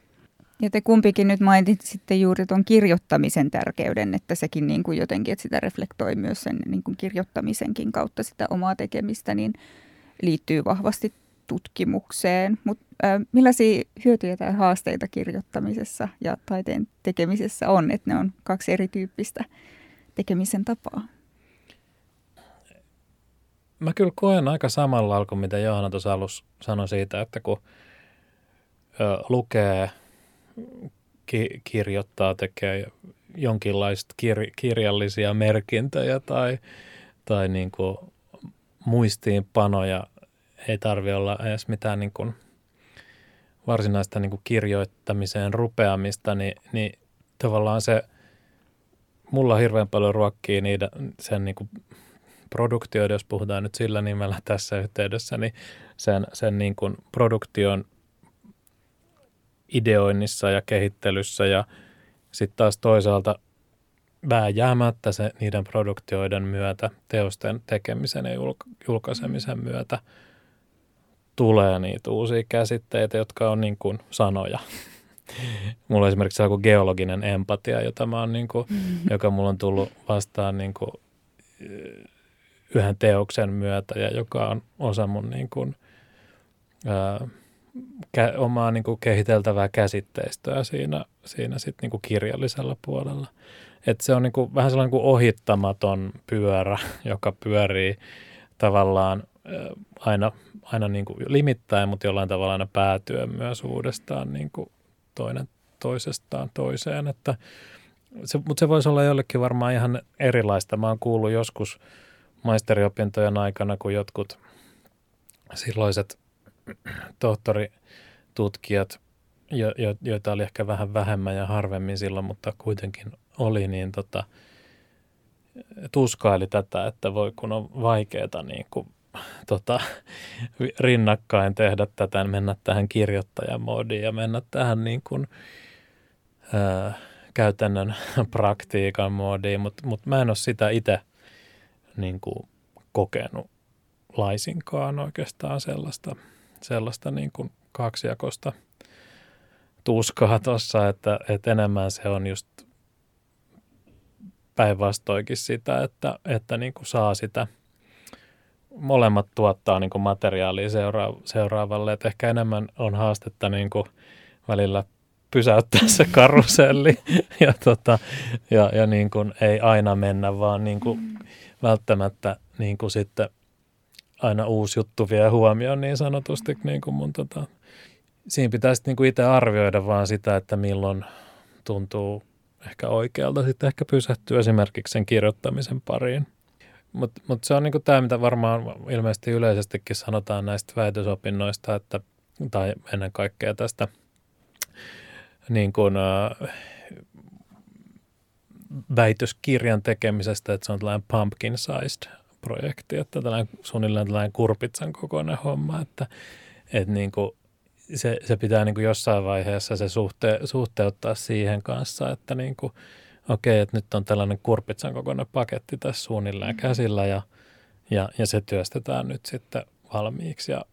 Ja 0.62 0.70
te 0.70 0.82
kumpikin 0.82 1.28
nyt 1.28 1.40
mainitsitte 1.40 2.16
juuri 2.16 2.46
tuon 2.46 2.66
kirjoittamisen 2.66 3.52
tärkeyden, 3.52 4.14
että 4.14 4.36
sekin 4.36 4.68
niin 4.68 4.84
kuin 4.84 4.98
jotenkin, 4.98 5.32
että 5.32 5.42
sitä 5.42 5.60
reflektoi 5.60 6.16
myös 6.16 6.42
sen 6.42 6.60
niin 6.66 6.84
kuin 6.84 6.98
kirjoittamisenkin 6.98 7.92
kautta 7.92 8.24
sitä 8.24 8.48
omaa 8.50 8.76
tekemistä, 8.76 9.36
niin 9.36 9.54
liittyy 10.22 10.66
vahvasti 10.66 11.14
tutkimukseen. 11.48 12.58
Mutta 12.64 12.86
äh, 13.06 13.22
millaisia 13.32 13.84
hyötyjä 14.06 14.38
tai 14.38 14.54
haasteita 14.54 15.08
kirjoittamisessa 15.08 16.08
ja 16.22 16.38
taiteen 16.46 16.88
tekemisessä 17.04 17.70
on, 17.70 17.92
että 17.92 18.12
ne 18.12 18.18
on 18.18 18.34
kaksi 18.44 18.72
erityyppistä 18.72 19.46
tekemisen 20.16 20.66
tapaa? 20.66 21.08
Mä 23.82 23.94
kyllä 23.96 24.12
koen 24.16 24.48
aika 24.48 24.70
samalla 24.70 25.26
kuin 25.26 25.40
mitä 25.40 25.58
Johanna 25.58 25.90
tuossa 25.90 26.14
alussa 26.14 26.44
sanoi 26.62 26.88
siitä, 26.88 27.22
että 27.22 27.40
kun 27.40 27.62
ö, 29.00 29.18
lukee, 29.30 29.90
ki- 31.26 31.62
kirjoittaa, 31.64 32.36
tekee 32.36 32.88
jonkinlaista 33.36 34.16
kir- 34.22 34.52
kirjallisia 34.56 35.34
merkintöjä 35.34 36.20
tai, 36.20 36.60
tai 37.26 37.48
niin 37.48 37.72
kuin 37.72 37.98
muistiinpanoja, 38.86 40.04
ei 40.68 40.78
tarvi 40.78 41.14
olla 41.14 41.38
edes 41.44 41.68
mitään 41.68 42.00
niin 42.00 42.12
kuin 42.14 42.34
varsinaista 43.68 44.20
niin 44.20 44.30
kuin 44.30 44.42
kirjoittamiseen 44.44 45.54
rupeamista, 45.54 46.36
niin, 46.36 46.56
niin 46.72 47.00
tavallaan 47.38 47.82
se 47.82 48.04
mulla 49.32 49.58
hirveän 49.58 49.88
paljon 49.88 50.16
ruokkii 50.16 50.62
niitä, 50.62 50.90
sen 51.20 51.46
niin 51.46 51.56
kuin 51.56 51.70
produktioida, 52.52 53.14
jos 53.14 53.26
puhutaan 53.26 53.64
nyt 53.64 53.76
sillä 53.76 54.02
nimellä 54.02 54.38
tässä 54.46 54.80
yhteydessä, 54.80 55.38
niin 55.38 55.54
sen, 55.98 56.28
sen 56.34 56.58
niin 56.58 56.76
kuin 56.76 56.98
produktion 57.12 57.86
ideoinnissa 59.74 60.50
ja 60.50 60.62
kehittelyssä 60.66 61.46
ja 61.46 61.64
sitten 62.32 62.58
taas 62.58 62.78
toisaalta 62.78 63.40
vääjäämättä 64.30 65.12
se 65.12 65.32
niiden 65.40 65.64
produktioiden 65.64 66.44
myötä, 66.44 66.90
teosten 67.08 67.62
tekemisen 67.68 68.26
ja 68.26 68.32
julkaisemisen 68.88 69.64
myötä 69.64 70.00
tulee 71.36 71.80
niitä 71.80 72.12
uusia 72.12 72.44
käsitteitä, 72.50 73.18
jotka 73.18 73.52
on 73.52 73.62
niin 73.62 73.78
kuin 73.80 74.00
sanoja. 74.12 74.60
Mulla 75.88 76.06
on 76.06 76.08
esimerkiksi 76.08 76.42
joku 76.42 76.58
geologinen 76.58 77.24
empatia, 77.24 77.82
jota 77.82 78.06
mä 78.06 78.20
oon 78.20 78.34
niin 78.34 78.48
kuin, 78.48 78.66
mm-hmm. 78.70 79.00
joka 79.10 79.30
mulla 79.30 79.50
on 79.50 79.58
tullut 79.58 79.90
vastaan 80.10 80.58
niin 80.58 80.74
kuin, 80.74 80.92
yhden 82.76 82.98
teoksen 83.00 83.50
myötä 83.50 84.00
ja 84.00 84.08
joka 84.08 84.48
on 84.48 84.62
osa 84.80 85.08
mun 85.08 85.30
niin 85.30 85.50
kuin, 85.50 85.76
ää, 86.88 87.28
kä, 88.12 88.34
omaa 88.38 88.72
niin 88.72 88.84
kuin 88.84 89.00
kehiteltävää 89.00 89.70
käsitteistöä 89.70 90.64
siinä, 90.64 91.06
siinä 91.26 91.60
sit 91.60 91.76
niin 91.82 91.90
kuin 91.90 92.02
kirjallisella 92.02 92.78
puolella. 92.86 93.28
Et 93.88 94.02
se 94.02 94.16
on 94.16 94.24
niin 94.24 94.34
kuin, 94.34 94.56
vähän 94.56 94.72
sellainen 94.72 94.92
kuin 94.92 95.04
ohittamaton 95.04 96.12
pyörä, 96.28 96.78
joka 97.06 97.32
pyörii 97.44 97.98
tavallaan 98.58 99.24
aina, 100.00 100.32
aina 100.64 100.88
niin 100.88 101.06
kuin 101.06 101.18
limittäin, 101.28 101.90
mutta 101.90 102.08
jollain 102.08 102.30
tavalla 102.30 102.52
aina 102.52 102.68
päätyä 102.74 103.26
myös 103.26 103.64
uudestaan 103.64 104.34
niin 104.34 104.50
kuin 104.54 104.72
toinen 105.16 105.50
toisestaan 105.80 106.50
toiseen. 106.54 107.08
Että 107.08 107.36
se, 108.24 108.38
mutta 108.38 108.60
se 108.60 108.70
voisi 108.70 108.90
olla 108.90 109.04
jollekin 109.04 109.42
varmaan 109.42 109.74
ihan 109.74 110.02
erilaista. 110.20 110.78
Mä 110.78 110.88
oon 110.88 111.00
kuullut 111.00 111.32
joskus– 111.32 111.80
maisteriopintojen 112.44 113.38
aikana, 113.38 113.78
kun 113.78 113.94
jotkut 113.94 114.40
silloiset 115.54 116.20
tohtoritutkijat, 117.20 119.00
jo, 119.52 119.74
jo, 119.78 119.96
joita 120.02 120.32
oli 120.32 120.44
ehkä 120.44 120.68
vähän 120.68 120.94
vähemmän 120.94 121.36
ja 121.36 121.46
harvemmin 121.46 121.98
silloin, 121.98 122.26
mutta 122.26 122.54
kuitenkin 122.58 123.12
oli, 123.38 123.68
niin 123.68 123.92
tota, 123.92 124.24
tuskaili 125.92 126.48
tätä, 126.48 126.88
että 126.88 127.14
voi 127.14 127.32
kun 127.36 127.52
on 127.52 127.70
vaikeaa 127.82 128.44
niin 128.44 128.66
kuin, 128.72 128.88
tota, 129.48 129.80
rinnakkain 130.80 131.56
tehdä 131.56 131.88
tätä, 131.96 132.24
mennä 132.24 132.56
tähän 132.64 132.88
kirjoittajamoodiin 132.88 134.04
ja 134.04 134.12
mennä 134.12 134.42
tähän 134.52 134.84
niin 134.84 135.02
kuin, 135.04 135.28
ää, 136.54 136.94
käytännön 137.34 137.96
praktiikan 138.32 139.12
moodiin, 139.12 139.60
mutta 139.60 139.88
mut 139.88 140.06
mä 140.06 140.22
en 140.22 140.30
ole 140.30 140.36
sitä 140.36 140.70
itse– 140.70 141.00
niin 141.98 142.20
kuin 142.22 142.50
kokenut 142.92 143.50
laisinkaan 144.18 145.00
oikeastaan 145.00 145.62
sellaista, 145.62 146.16
sellaista 146.62 147.12
niin 147.12 147.32
kuin 147.32 147.52
kaksijakosta 147.72 148.52
tuskaa 149.84 150.40
tuossa, 150.40 150.90
että, 150.90 151.20
että 151.30 151.52
enemmän 151.52 151.92
se 151.92 152.10
on 152.10 152.28
just 152.28 152.48
päinvastoinkin 154.56 155.38
sitä, 155.38 155.84
että, 155.84 156.20
että 156.26 156.58
niin 156.58 156.74
kuin 156.74 156.86
saa 156.86 157.16
sitä 157.16 157.48
molemmat 158.76 159.28
tuottaa 159.36 159.80
niin 159.80 159.90
kuin 159.90 160.02
materiaalia 160.02 160.70
seura- 160.70 161.14
seuraavalle, 161.26 161.94
että 161.94 162.08
ehkä 162.08 162.30
enemmän 162.30 162.68
on 162.80 162.96
haastetta 162.96 163.50
niin 163.50 163.70
kuin 163.70 163.86
välillä 164.48 164.84
pysäyttää 165.32 165.88
se 165.88 166.06
karuselli 166.12 167.00
ja, 167.40 167.54
tota, 167.64 168.00
ja, 168.52 168.70
ja 168.74 168.88
niin 168.88 169.10
kuin 169.10 169.34
ei 169.42 169.60
aina 169.60 169.96
mennä, 169.96 170.40
vaan 170.40 170.64
niin 170.64 170.80
kuin 170.80 171.00
mm 171.00 171.12
välttämättä 171.64 172.38
niin 172.58 172.78
kuin 172.78 172.92
sitten 172.92 173.30
aina 174.22 174.48
uusi 174.48 174.80
juttu 174.80 175.10
vie 175.10 175.30
huomioon 175.30 175.82
niin 175.82 175.98
sanotusti. 175.98 176.58
Niin 176.64 176.82
kuin 176.82 176.94
mun, 176.94 177.14
tota, 177.14 177.46
siinä 178.28 178.50
pitäisi 178.50 178.84
niin 178.86 178.96
kuin 178.96 179.10
itse 179.10 179.24
arvioida 179.24 179.86
vaan 179.86 180.08
sitä, 180.08 180.36
että 180.36 180.58
milloin 180.58 181.06
tuntuu 181.64 182.24
ehkä 182.68 182.88
oikealta 182.88 183.44
sitten 183.44 183.68
ehkä 183.68 183.86
pysähtyä 183.86 184.40
esimerkiksi 184.40 184.92
sen 184.92 185.06
kirjoittamisen 185.06 185.82
pariin. 185.82 186.28
Mutta 186.94 187.22
mut 187.28 187.44
se 187.44 187.54
on 187.54 187.64
niinku 187.64 187.80
tämä, 187.80 188.02
mitä 188.02 188.22
varmaan 188.22 188.64
ilmeisesti 188.90 189.32
yleisestikin 189.32 189.96
sanotaan 189.96 190.46
näistä 190.46 190.74
väitösopinnoista, 190.76 191.76
että, 191.76 192.00
tai 192.52 192.74
ennen 192.94 193.12
kaikkea 193.12 193.54
tästä 193.54 193.88
niin 195.54 195.74
kuin, 195.74 195.94
äh, 195.98 196.54
väitöskirjan 198.96 199.82
tekemisestä, 199.82 200.54
että 200.54 200.66
se 200.66 200.72
on 200.72 200.80
tällainen 200.80 201.06
pumpkin-sized 201.08 202.10
projekti, 202.42 202.98
että 202.98 203.22
tällainen, 203.22 203.50
suunnilleen 203.64 204.08
tällainen 204.08 204.32
kurpitsan 204.32 204.94
kokoinen 204.94 205.38
homma, 205.38 205.82
että, 205.82 206.08
että 206.74 206.94
niin 206.94 207.12
kuin 207.12 207.32
se, 207.96 208.20
se 208.26 208.38
pitää 208.38 208.66
niin 208.66 208.76
kuin 208.76 208.86
jossain 208.86 209.24
vaiheessa 209.24 209.76
se 209.76 209.90
suhte, 209.90 210.40
suhteuttaa 210.44 211.16
siihen 211.16 211.64
kanssa, 211.64 212.10
että 212.10 212.36
niin 212.36 212.56
kuin, 212.56 212.74
okei, 213.30 213.60
että 213.60 213.78
nyt 213.78 213.94
on 213.94 214.06
tällainen 214.06 214.40
kurpitsan 214.44 214.94
kokoinen 214.94 215.26
paketti 215.32 215.78
tässä 215.78 216.04
suunnilleen 216.04 216.56
mm. 216.56 216.60
käsillä 216.60 217.06
ja, 217.06 217.22
ja, 217.90 218.10
ja 218.18 218.28
se 218.28 218.42
työstetään 218.42 219.08
nyt 219.08 219.26
sitten 219.26 219.66
valmiiksi 219.94 220.52
ja 220.52 220.66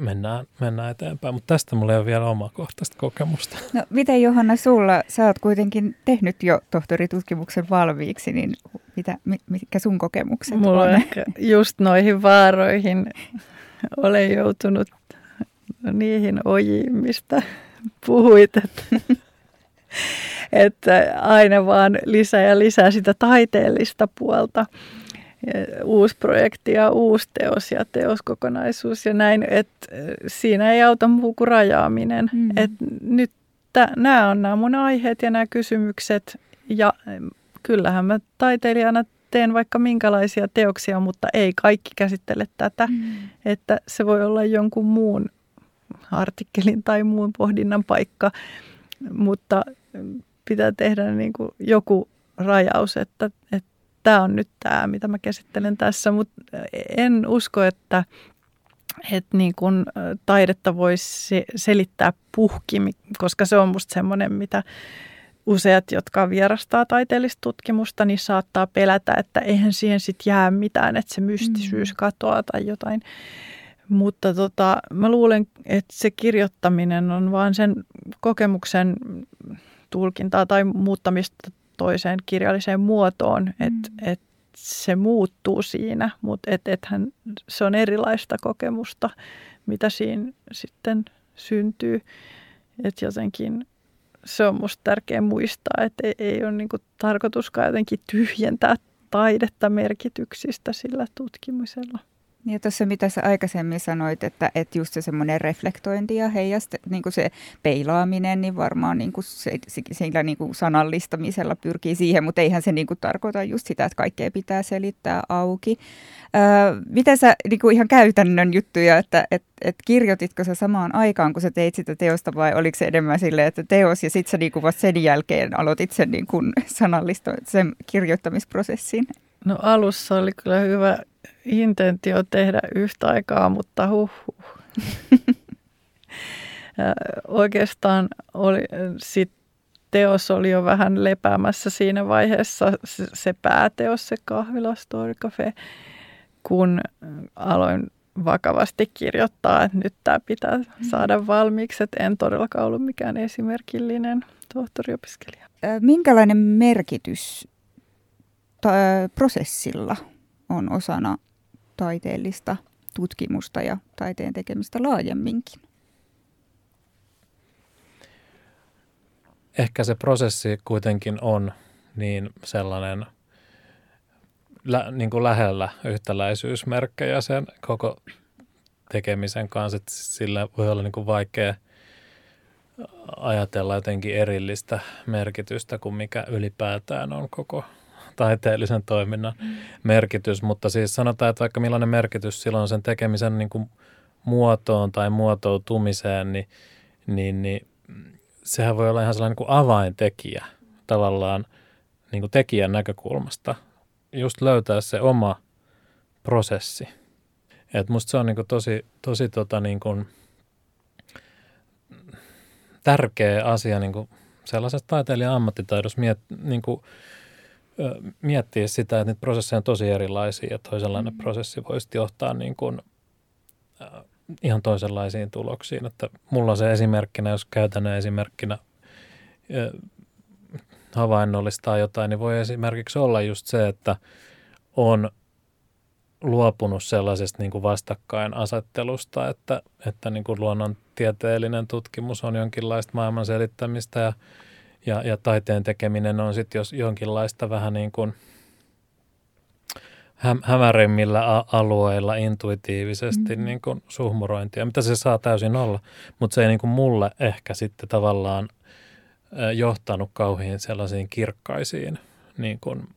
mennään, 0.00 0.46
mennään 0.60 0.90
eteenpäin. 0.90 1.34
Mutta 1.34 1.54
tästä 1.54 1.76
mulla 1.76 1.92
ei 1.92 1.98
ole 1.98 2.06
vielä 2.06 2.26
omakohtaista 2.26 2.96
kokemusta. 2.98 3.58
No 3.72 3.82
miten 3.90 4.22
Johanna 4.22 4.56
sulla, 4.56 5.02
sä 5.08 5.26
oot 5.26 5.38
kuitenkin 5.38 5.96
tehnyt 6.04 6.42
jo 6.42 6.60
tohtoritutkimuksen 6.70 7.70
valmiiksi, 7.70 8.32
niin 8.32 8.52
mitä, 8.96 9.16
mitkä 9.50 9.78
sun 9.78 9.98
kokemukset 9.98 10.58
Mulla 10.60 10.82
on? 10.82 10.90
ehkä 10.90 11.24
just 11.38 11.80
noihin 11.80 12.22
vaaroihin 12.22 13.06
olen 13.96 14.32
joutunut 14.32 14.88
niihin 15.92 16.40
ojiin, 16.44 16.92
mistä 16.92 17.42
puhuit, 18.06 18.56
että, 18.56 18.82
että 20.52 21.14
aina 21.20 21.66
vaan 21.66 21.98
lisää 22.04 22.42
ja 22.42 22.58
lisää 22.58 22.90
sitä 22.90 23.14
taiteellista 23.18 24.08
puolta. 24.18 24.66
Uusi 25.84 26.16
projekti 26.16 26.72
ja 26.72 26.90
uusi 26.90 27.28
teos 27.38 27.72
ja 27.72 27.84
teoskokonaisuus 27.84 29.06
ja 29.06 29.14
näin, 29.14 29.46
että 29.50 29.86
siinä 30.26 30.72
ei 30.72 30.82
auta 30.82 31.08
muu 31.08 31.34
kuin 31.34 31.48
rajaaminen. 31.48 32.30
Mm. 32.32 32.50
Että 32.56 32.84
nyt 33.00 33.30
t- 33.72 33.96
nämä 33.96 34.28
on 34.28 34.42
nämä 34.42 34.56
mun 34.56 34.74
aiheet 34.74 35.22
ja 35.22 35.30
nämä 35.30 35.46
kysymykset 35.46 36.40
ja 36.68 36.92
kyllähän 37.62 38.04
mä 38.04 38.20
taiteilijana 38.38 39.04
teen 39.30 39.54
vaikka 39.54 39.78
minkälaisia 39.78 40.48
teoksia, 40.48 41.00
mutta 41.00 41.28
ei 41.32 41.52
kaikki 41.62 41.90
käsittele 41.96 42.48
tätä, 42.56 42.86
mm. 42.86 43.12
että 43.44 43.78
se 43.88 44.06
voi 44.06 44.24
olla 44.24 44.44
jonkun 44.44 44.86
muun 44.86 45.26
artikkelin 46.12 46.82
tai 46.82 47.02
muun 47.04 47.30
pohdinnan 47.38 47.84
paikka, 47.84 48.30
mutta 49.12 49.64
pitää 50.48 50.72
tehdä 50.76 51.10
niin 51.10 51.32
kuin 51.32 51.50
joku 51.58 52.08
rajaus, 52.36 52.96
että, 52.96 53.30
että 53.52 53.69
tämä 54.02 54.22
on 54.22 54.36
nyt 54.36 54.48
tämä, 54.60 54.86
mitä 54.86 55.08
mä 55.08 55.18
käsittelen 55.18 55.76
tässä, 55.76 56.10
mutta 56.10 56.42
en 56.96 57.26
usko, 57.26 57.62
että, 57.62 58.04
että 59.12 59.36
niin 59.36 59.52
kuin 59.56 59.84
taidetta 60.26 60.76
voisi 60.76 61.44
selittää 61.56 62.12
puhki, 62.36 62.80
koska 63.18 63.44
se 63.44 63.58
on 63.58 63.68
musta 63.68 63.94
semmoinen, 63.94 64.32
mitä 64.32 64.62
useat, 65.46 65.92
jotka 65.92 66.30
vierastaa 66.30 66.86
taiteellista 66.86 67.38
tutkimusta, 67.40 68.04
niin 68.04 68.18
saattaa 68.18 68.66
pelätä, 68.66 69.14
että 69.18 69.40
eihän 69.40 69.72
siihen 69.72 70.00
sitten 70.00 70.30
jää 70.30 70.50
mitään, 70.50 70.96
että 70.96 71.14
se 71.14 71.20
mystisyys 71.20 71.92
mm. 71.92 71.96
katoaa 71.96 72.42
tai 72.42 72.66
jotain. 72.66 73.00
Mutta 73.88 74.34
tota, 74.34 74.78
mä 74.92 75.08
luulen, 75.08 75.46
että 75.66 75.94
se 75.96 76.10
kirjoittaminen 76.10 77.10
on 77.10 77.32
vaan 77.32 77.54
sen 77.54 77.74
kokemuksen 78.20 78.96
tulkintaa 79.90 80.46
tai 80.46 80.64
muuttamista 80.64 81.50
toiseen 81.80 82.18
kirjalliseen 82.26 82.80
muotoon, 82.80 83.42
mm. 83.42 83.66
että 83.66 83.90
et 84.02 84.20
se 84.56 84.96
muuttuu 84.96 85.62
siinä, 85.62 86.10
mutta 86.22 86.50
et, 86.50 86.68
ethän 86.68 87.12
se 87.48 87.64
on 87.64 87.74
erilaista 87.74 88.36
kokemusta, 88.40 89.10
mitä 89.66 89.90
siinä 89.90 90.32
sitten 90.52 91.04
syntyy. 91.34 92.00
Että 92.84 93.04
jotenkin 93.04 93.66
se 94.24 94.46
on 94.46 94.60
musta 94.60 94.80
tärkeää 94.84 95.20
muistaa, 95.20 95.84
että 95.84 96.06
ei, 96.06 96.14
ei 96.18 96.44
ole 96.44 96.52
niinku 96.52 96.76
tarkoituskaan 96.98 97.66
jotenkin 97.66 98.00
tyhjentää 98.10 98.74
taidetta 99.10 99.70
merkityksistä 99.70 100.72
sillä 100.72 101.06
tutkimisella. 101.14 101.98
Ja 102.46 102.60
tuossa 102.60 102.86
mitä 102.86 103.08
sä 103.08 103.20
aikaisemmin 103.24 103.80
sanoit, 103.80 104.24
että, 104.24 104.50
että 104.54 104.78
just 104.78 104.92
se 104.92 105.02
semmoinen 105.02 105.40
reflektointi 105.40 106.16
ja 106.16 106.28
heijast, 106.28 106.74
niin 106.90 107.02
kuin 107.02 107.12
se 107.12 107.30
peilaaminen, 107.62 108.40
niin 108.40 108.56
varmaan 108.56 108.98
niin 108.98 109.12
kuin 109.12 109.24
se, 109.24 109.58
sillä 109.92 110.22
niin 110.22 110.36
kuin 110.36 110.54
sanallistamisella 110.54 111.56
pyrkii 111.56 111.94
siihen, 111.94 112.24
mutta 112.24 112.40
eihän 112.40 112.62
se 112.62 112.72
niin 112.72 112.86
kuin 112.86 112.98
tarkoita 113.00 113.42
just 113.42 113.66
sitä, 113.66 113.84
että 113.84 113.96
kaikkea 113.96 114.30
pitää 114.30 114.62
selittää 114.62 115.22
auki. 115.28 115.76
Öö, 116.36 116.80
miten 116.88 117.18
sä 117.18 117.34
niin 117.50 117.58
kuin 117.58 117.74
ihan 117.74 117.88
käytännön 117.88 118.54
juttuja, 118.54 118.98
että 118.98 119.26
et, 119.30 119.42
et 119.62 119.76
kirjoititko 119.84 120.44
sä 120.44 120.54
samaan 120.54 120.94
aikaan, 120.94 121.32
kun 121.32 121.42
sä 121.42 121.50
teit 121.50 121.74
sitä 121.74 121.96
teosta 121.96 122.32
vai 122.34 122.54
oliko 122.54 122.78
se 122.78 122.84
enemmän 122.84 123.18
silleen, 123.18 123.48
että 123.48 123.64
teos 123.68 124.02
ja 124.04 124.10
sitten 124.10 124.30
sä 124.30 124.36
niin 124.36 124.52
kuin 124.52 124.62
vasta 124.62 124.80
sen 124.80 125.02
jälkeen 125.02 125.60
aloitit 125.60 125.90
sen 125.90 126.10
niin 126.10 126.26
kuin 126.26 126.52
sanallista, 126.66 127.34
sen 127.48 127.72
kirjoittamisprosessin? 127.86 129.06
No 129.44 129.58
alussa 129.62 130.14
oli 130.14 130.30
kyllä 130.42 130.60
hyvä 130.60 130.98
intentio 131.44 132.22
tehdä 132.22 132.60
yhtä 132.74 133.06
aikaa, 133.06 133.48
mutta 133.48 133.88
huh. 133.88 134.10
Oikeastaan 137.28 138.08
oli, 138.34 138.64
sit 138.98 139.30
teos 139.90 140.30
oli 140.30 140.50
jo 140.50 140.64
vähän 140.64 141.04
lepäämässä 141.04 141.70
siinä 141.70 142.08
vaiheessa, 142.08 142.72
se, 142.84 143.06
se 143.12 143.32
pääteos, 143.42 144.08
se 144.08 144.16
kahvila 144.24 144.74
Story 144.74 145.14
Cafe, 145.14 145.52
kun 146.42 146.80
aloin 147.36 147.86
vakavasti 148.24 148.90
kirjoittaa, 148.94 149.64
että 149.64 149.78
nyt 149.84 149.94
tämä 150.04 150.20
pitää 150.20 150.60
saada 150.90 151.26
valmiiksi, 151.26 151.82
että 151.82 152.06
en 152.06 152.16
todellakaan 152.16 152.66
ollut 152.66 152.84
mikään 152.84 153.16
esimerkillinen 153.16 154.24
tohtoriopiskelija. 154.54 155.46
Minkälainen 155.80 156.36
merkitys 156.36 157.48
prosessilla 159.14 159.96
on 160.50 160.72
osana 160.72 161.18
taiteellista 161.76 162.56
tutkimusta 162.94 163.62
ja 163.62 163.76
taiteen 163.96 164.32
tekemistä 164.32 164.82
laajemminkin? 164.82 165.60
Ehkä 169.58 169.84
se 169.84 169.94
prosessi 169.94 170.58
kuitenkin 170.64 171.18
on 171.22 171.52
niin 171.96 172.30
sellainen 172.44 173.06
lä, 174.64 174.90
niin 174.90 175.10
kuin 175.10 175.24
lähellä 175.24 175.68
yhtäläisyysmerkkejä 175.84 177.20
sen 177.20 177.46
koko 177.60 177.96
tekemisen 178.92 179.48
kanssa, 179.48 179.76
että 179.76 179.92
sillä 179.94 180.48
voi 180.58 180.68
olla 180.68 180.82
niin 180.82 180.92
kuin 180.92 181.06
vaikea 181.06 181.54
ajatella 183.16 183.74
jotenkin 183.74 184.14
erillistä 184.14 184.80
merkitystä 185.06 185.78
kuin 185.78 185.94
mikä 185.94 186.24
ylipäätään 186.28 187.12
on 187.12 187.28
koko 187.30 187.64
taiteellisen 188.16 188.82
toiminnan 188.82 189.32
mm. 189.40 189.56
merkitys, 189.82 190.42
mutta 190.42 190.68
siis 190.68 190.94
sanotaan, 190.94 191.30
että 191.30 191.40
vaikka 191.40 191.60
millainen 191.60 191.88
merkitys 191.88 192.42
silloin 192.42 192.68
sen 192.68 192.82
tekemisen 192.82 193.38
niin 193.38 193.50
kuin 193.50 193.70
muotoon 194.24 194.92
tai 194.92 195.10
muotoutumiseen, 195.10 196.32
niin, 196.32 196.48
niin, 197.06 197.42
niin 197.42 197.66
sehän 198.44 198.76
voi 198.76 198.90
olla 198.90 199.02
ihan 199.02 199.14
sellainen 199.14 199.30
niin 199.30 199.46
kuin 199.46 199.56
avaintekijä 199.58 200.44
tavallaan 200.86 201.46
niin 202.12 202.22
kuin 202.22 202.30
tekijän 202.30 202.72
näkökulmasta. 202.72 203.54
Just 204.12 204.42
löytää 204.42 204.80
se 204.80 205.00
oma 205.00 205.36
prosessi. 206.22 206.88
Et 207.74 207.88
musta 207.88 208.10
se 208.10 208.16
on 208.16 208.26
niin 208.26 208.36
kuin 208.36 208.46
tosi, 208.46 208.86
tosi 209.02 209.28
tota 209.28 209.60
niin 209.60 209.80
kuin 209.80 210.06
tärkeä 212.82 213.44
asia 213.44 213.78
niin 213.78 213.92
kuin 213.92 214.08
sellaisessa 214.44 214.86
taiteilijan 214.86 215.34
ammattitaidossa 215.34 216.00
miet, 216.00 216.18
niin 216.42 216.62
kuin 216.62 216.80
miettiä 218.22 218.68
sitä, 218.68 219.00
että 219.00 219.10
niitä 219.10 219.20
prosesseja 219.20 219.58
on 219.58 219.62
tosi 219.62 219.90
erilaisia 219.90 220.48
ja 220.50 220.58
toisenlainen 220.58 221.12
mm. 221.14 221.18
prosessi 221.18 221.62
voisi 221.68 221.88
johtaa 221.94 222.34
niin 222.34 222.56
kuin, 222.56 222.80
äh, 223.82 223.88
ihan 224.42 224.62
toisenlaisiin 224.62 225.30
tuloksiin. 225.30 225.86
Että 225.86 226.08
mulla 226.30 226.50
on 226.50 226.56
se 226.56 226.72
esimerkkinä, 226.72 227.30
jos 227.30 227.44
käytännön 227.44 227.98
esimerkkinä 227.98 228.54
äh, 228.54 229.80
havainnollistaa 230.94 231.78
jotain, 231.78 232.08
niin 232.08 232.18
voi 232.18 232.38
esimerkiksi 232.38 232.98
olla 232.98 233.22
just 233.22 233.46
se, 233.46 233.68
että 233.68 233.96
on 234.76 235.10
luopunut 236.22 236.82
sellaisesta 236.82 237.42
niin 237.42 237.50
kuin 237.50 237.62
vastakkainasettelusta, 237.62 239.28
että, 239.28 239.62
että 239.86 240.10
niin 240.10 240.24
kuin 240.24 240.40
luonnontieteellinen 240.40 241.66
tutkimus 241.66 242.24
on 242.24 242.34
jonkinlaista 242.34 242.92
maailman 242.94 243.26
selittämistä 243.26 244.00
ja 244.00 244.12
ja, 244.86 245.02
ja 245.02 245.16
taiteen 245.16 245.62
tekeminen 245.62 246.20
on 246.20 246.34
sitten 246.34 246.58
jos 246.58 246.72
jonkinlaista 246.72 247.50
vähän 247.50 247.72
niin 247.72 247.92
kuin 247.92 248.14
häm- 250.16 250.42
hämärimmillä 250.44 251.44
alueilla 251.52 252.14
intuitiivisesti 252.14 253.36
mm. 253.36 253.44
niin 253.44 253.60
kuin 253.60 253.82
suhmurointia, 253.88 254.66
mitä 254.66 254.82
se 254.82 254.96
saa 254.96 255.18
täysin 255.18 255.56
olla, 255.56 255.80
mutta 256.18 256.34
se 256.34 256.42
ei 256.42 256.48
niin 256.48 256.58
kuin 256.58 256.70
mulle 256.70 257.10
ehkä 257.20 257.54
sitten 257.54 257.88
tavallaan 257.88 258.48
johtanut 259.54 260.10
kauhean 260.12 260.60
sellaisiin 260.60 261.08
kirkkaisiin 261.08 261.98
niin 262.38 262.58
kuin, 262.60 262.88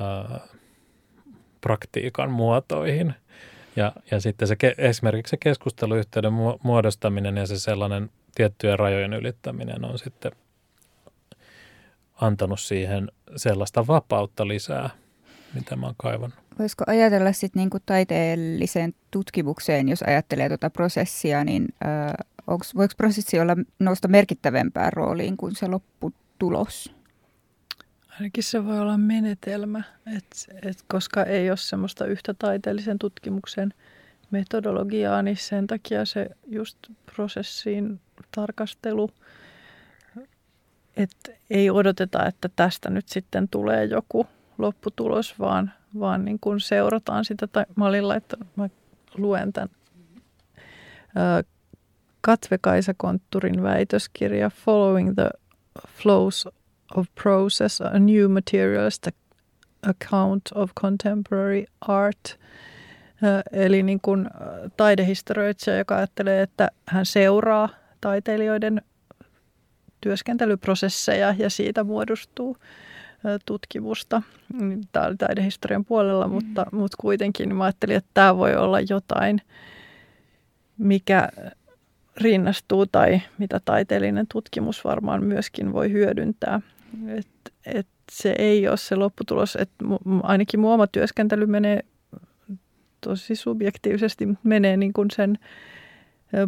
ää, 0.00 0.40
praktiikan 1.60 2.30
muotoihin. 2.30 3.14
Ja, 3.76 3.92
ja 4.10 4.20
sitten 4.20 4.48
se, 4.48 4.56
esimerkiksi 4.78 5.30
se 5.30 5.36
keskusteluyhteyden 5.36 6.32
muodostaminen 6.62 7.36
ja 7.36 7.46
se 7.46 7.58
sellainen 7.58 8.10
tiettyjen 8.34 8.78
rajojen 8.78 9.12
ylittäminen 9.12 9.84
on 9.84 9.98
sitten 9.98 10.32
antanut 12.20 12.60
siihen 12.60 13.10
sellaista 13.36 13.86
vapautta 13.86 14.48
lisää, 14.48 14.90
mitä 15.54 15.76
mä 15.76 15.86
oon 15.86 15.94
kaivannut. 15.98 16.38
Voisiko 16.58 16.84
ajatella 16.86 17.32
sitten 17.32 17.60
niinku 17.60 17.78
taiteelliseen 17.86 18.94
tutkimukseen, 19.10 19.88
jos 19.88 20.02
ajattelee 20.02 20.48
tuota 20.48 20.70
prosessia, 20.70 21.44
niin 21.44 21.68
äh, 21.86 22.12
onks, 22.46 22.74
voiko 22.74 22.94
prosessi 22.96 23.40
olla 23.40 23.56
nousta 23.78 24.08
merkittävämpään 24.08 24.92
rooliin 24.92 25.36
kuin 25.36 25.56
se 25.56 25.68
lopputulos? 25.68 26.94
Ainakin 28.20 28.44
se 28.44 28.64
voi 28.64 28.80
olla 28.80 28.98
menetelmä, 28.98 29.82
et, 30.16 30.46
et 30.62 30.84
koska 30.88 31.24
ei 31.24 31.50
ole 31.50 31.56
semmoista 31.56 32.06
yhtä 32.06 32.34
taiteellisen 32.34 32.98
tutkimuksen 32.98 33.74
metodologiaa, 34.30 35.22
niin 35.22 35.36
sen 35.36 35.66
takia 35.66 36.04
se 36.04 36.28
just 36.46 36.78
prosessin 37.14 38.00
tarkastelu, 38.34 39.10
että 40.96 41.32
ei 41.50 41.70
odoteta, 41.70 42.26
että 42.26 42.48
tästä 42.56 42.90
nyt 42.90 43.08
sitten 43.08 43.48
tulee 43.48 43.84
joku 43.84 44.26
lopputulos, 44.58 45.38
vaan, 45.38 45.72
vaan 46.00 46.24
niin 46.24 46.38
kuin 46.40 46.60
seurataan 46.60 47.24
sitä. 47.24 47.46
Tai 47.46 47.66
mä 47.76 47.86
olin 47.86 48.08
laittanut, 48.08 48.48
mä 48.56 48.68
luen 49.16 49.52
tämän 49.52 49.68
Katve 52.20 52.58
Kaisa 52.60 52.94
Kontturin 52.96 53.62
väitöskirja 53.62 54.50
Following 54.50 55.14
the 55.14 55.30
Flows 55.88 56.48
of 56.94 57.06
Process, 57.22 57.80
a 57.80 57.98
New 57.98 58.30
Materialist 58.30 59.08
Account 59.88 60.42
of 60.54 60.70
Contemporary 60.80 61.64
Art. 61.80 62.38
Eli 63.52 63.82
niin 63.82 64.00
kuin 64.00 64.28
taidehistorioitsija, 64.76 65.78
joka 65.78 65.96
ajattelee, 65.96 66.42
että 66.42 66.68
hän 66.88 67.06
seuraa 67.06 67.68
taiteilijoiden 68.00 68.82
työskentelyprosesseja 70.00 71.34
ja 71.38 71.50
siitä 71.50 71.84
muodostuu 71.84 72.56
tutkimusta 73.46 74.22
taidehistorian 75.18 75.84
puolella, 75.84 76.26
mm. 76.26 76.34
mutta, 76.34 76.66
mutta 76.72 76.96
kuitenkin 77.00 77.56
mä 77.56 77.64
ajattelin, 77.64 77.96
että 77.96 78.10
tämä 78.14 78.36
voi 78.36 78.56
olla 78.56 78.80
jotain, 78.80 79.40
mikä 80.78 81.28
rinnastuu 82.16 82.86
tai 82.86 83.20
mitä 83.38 83.60
taiteellinen 83.64 84.26
tutkimus 84.32 84.84
varmaan 84.84 85.24
myöskin 85.24 85.72
voi 85.72 85.92
hyödyntää. 85.92 86.60
Et, 87.08 87.28
et 87.66 87.86
se 88.12 88.34
ei 88.38 88.68
ole 88.68 88.76
se 88.76 88.96
lopputulos, 88.96 89.56
että 89.56 89.84
ainakin 90.22 90.60
mun 90.60 90.72
oma 90.72 90.86
työskentely 90.86 91.46
menee 91.46 91.80
tosi 93.00 93.36
subjektiivisesti, 93.36 94.28
menee 94.42 94.76
niin 94.76 94.92
kuin 94.92 95.10
sen 95.10 95.38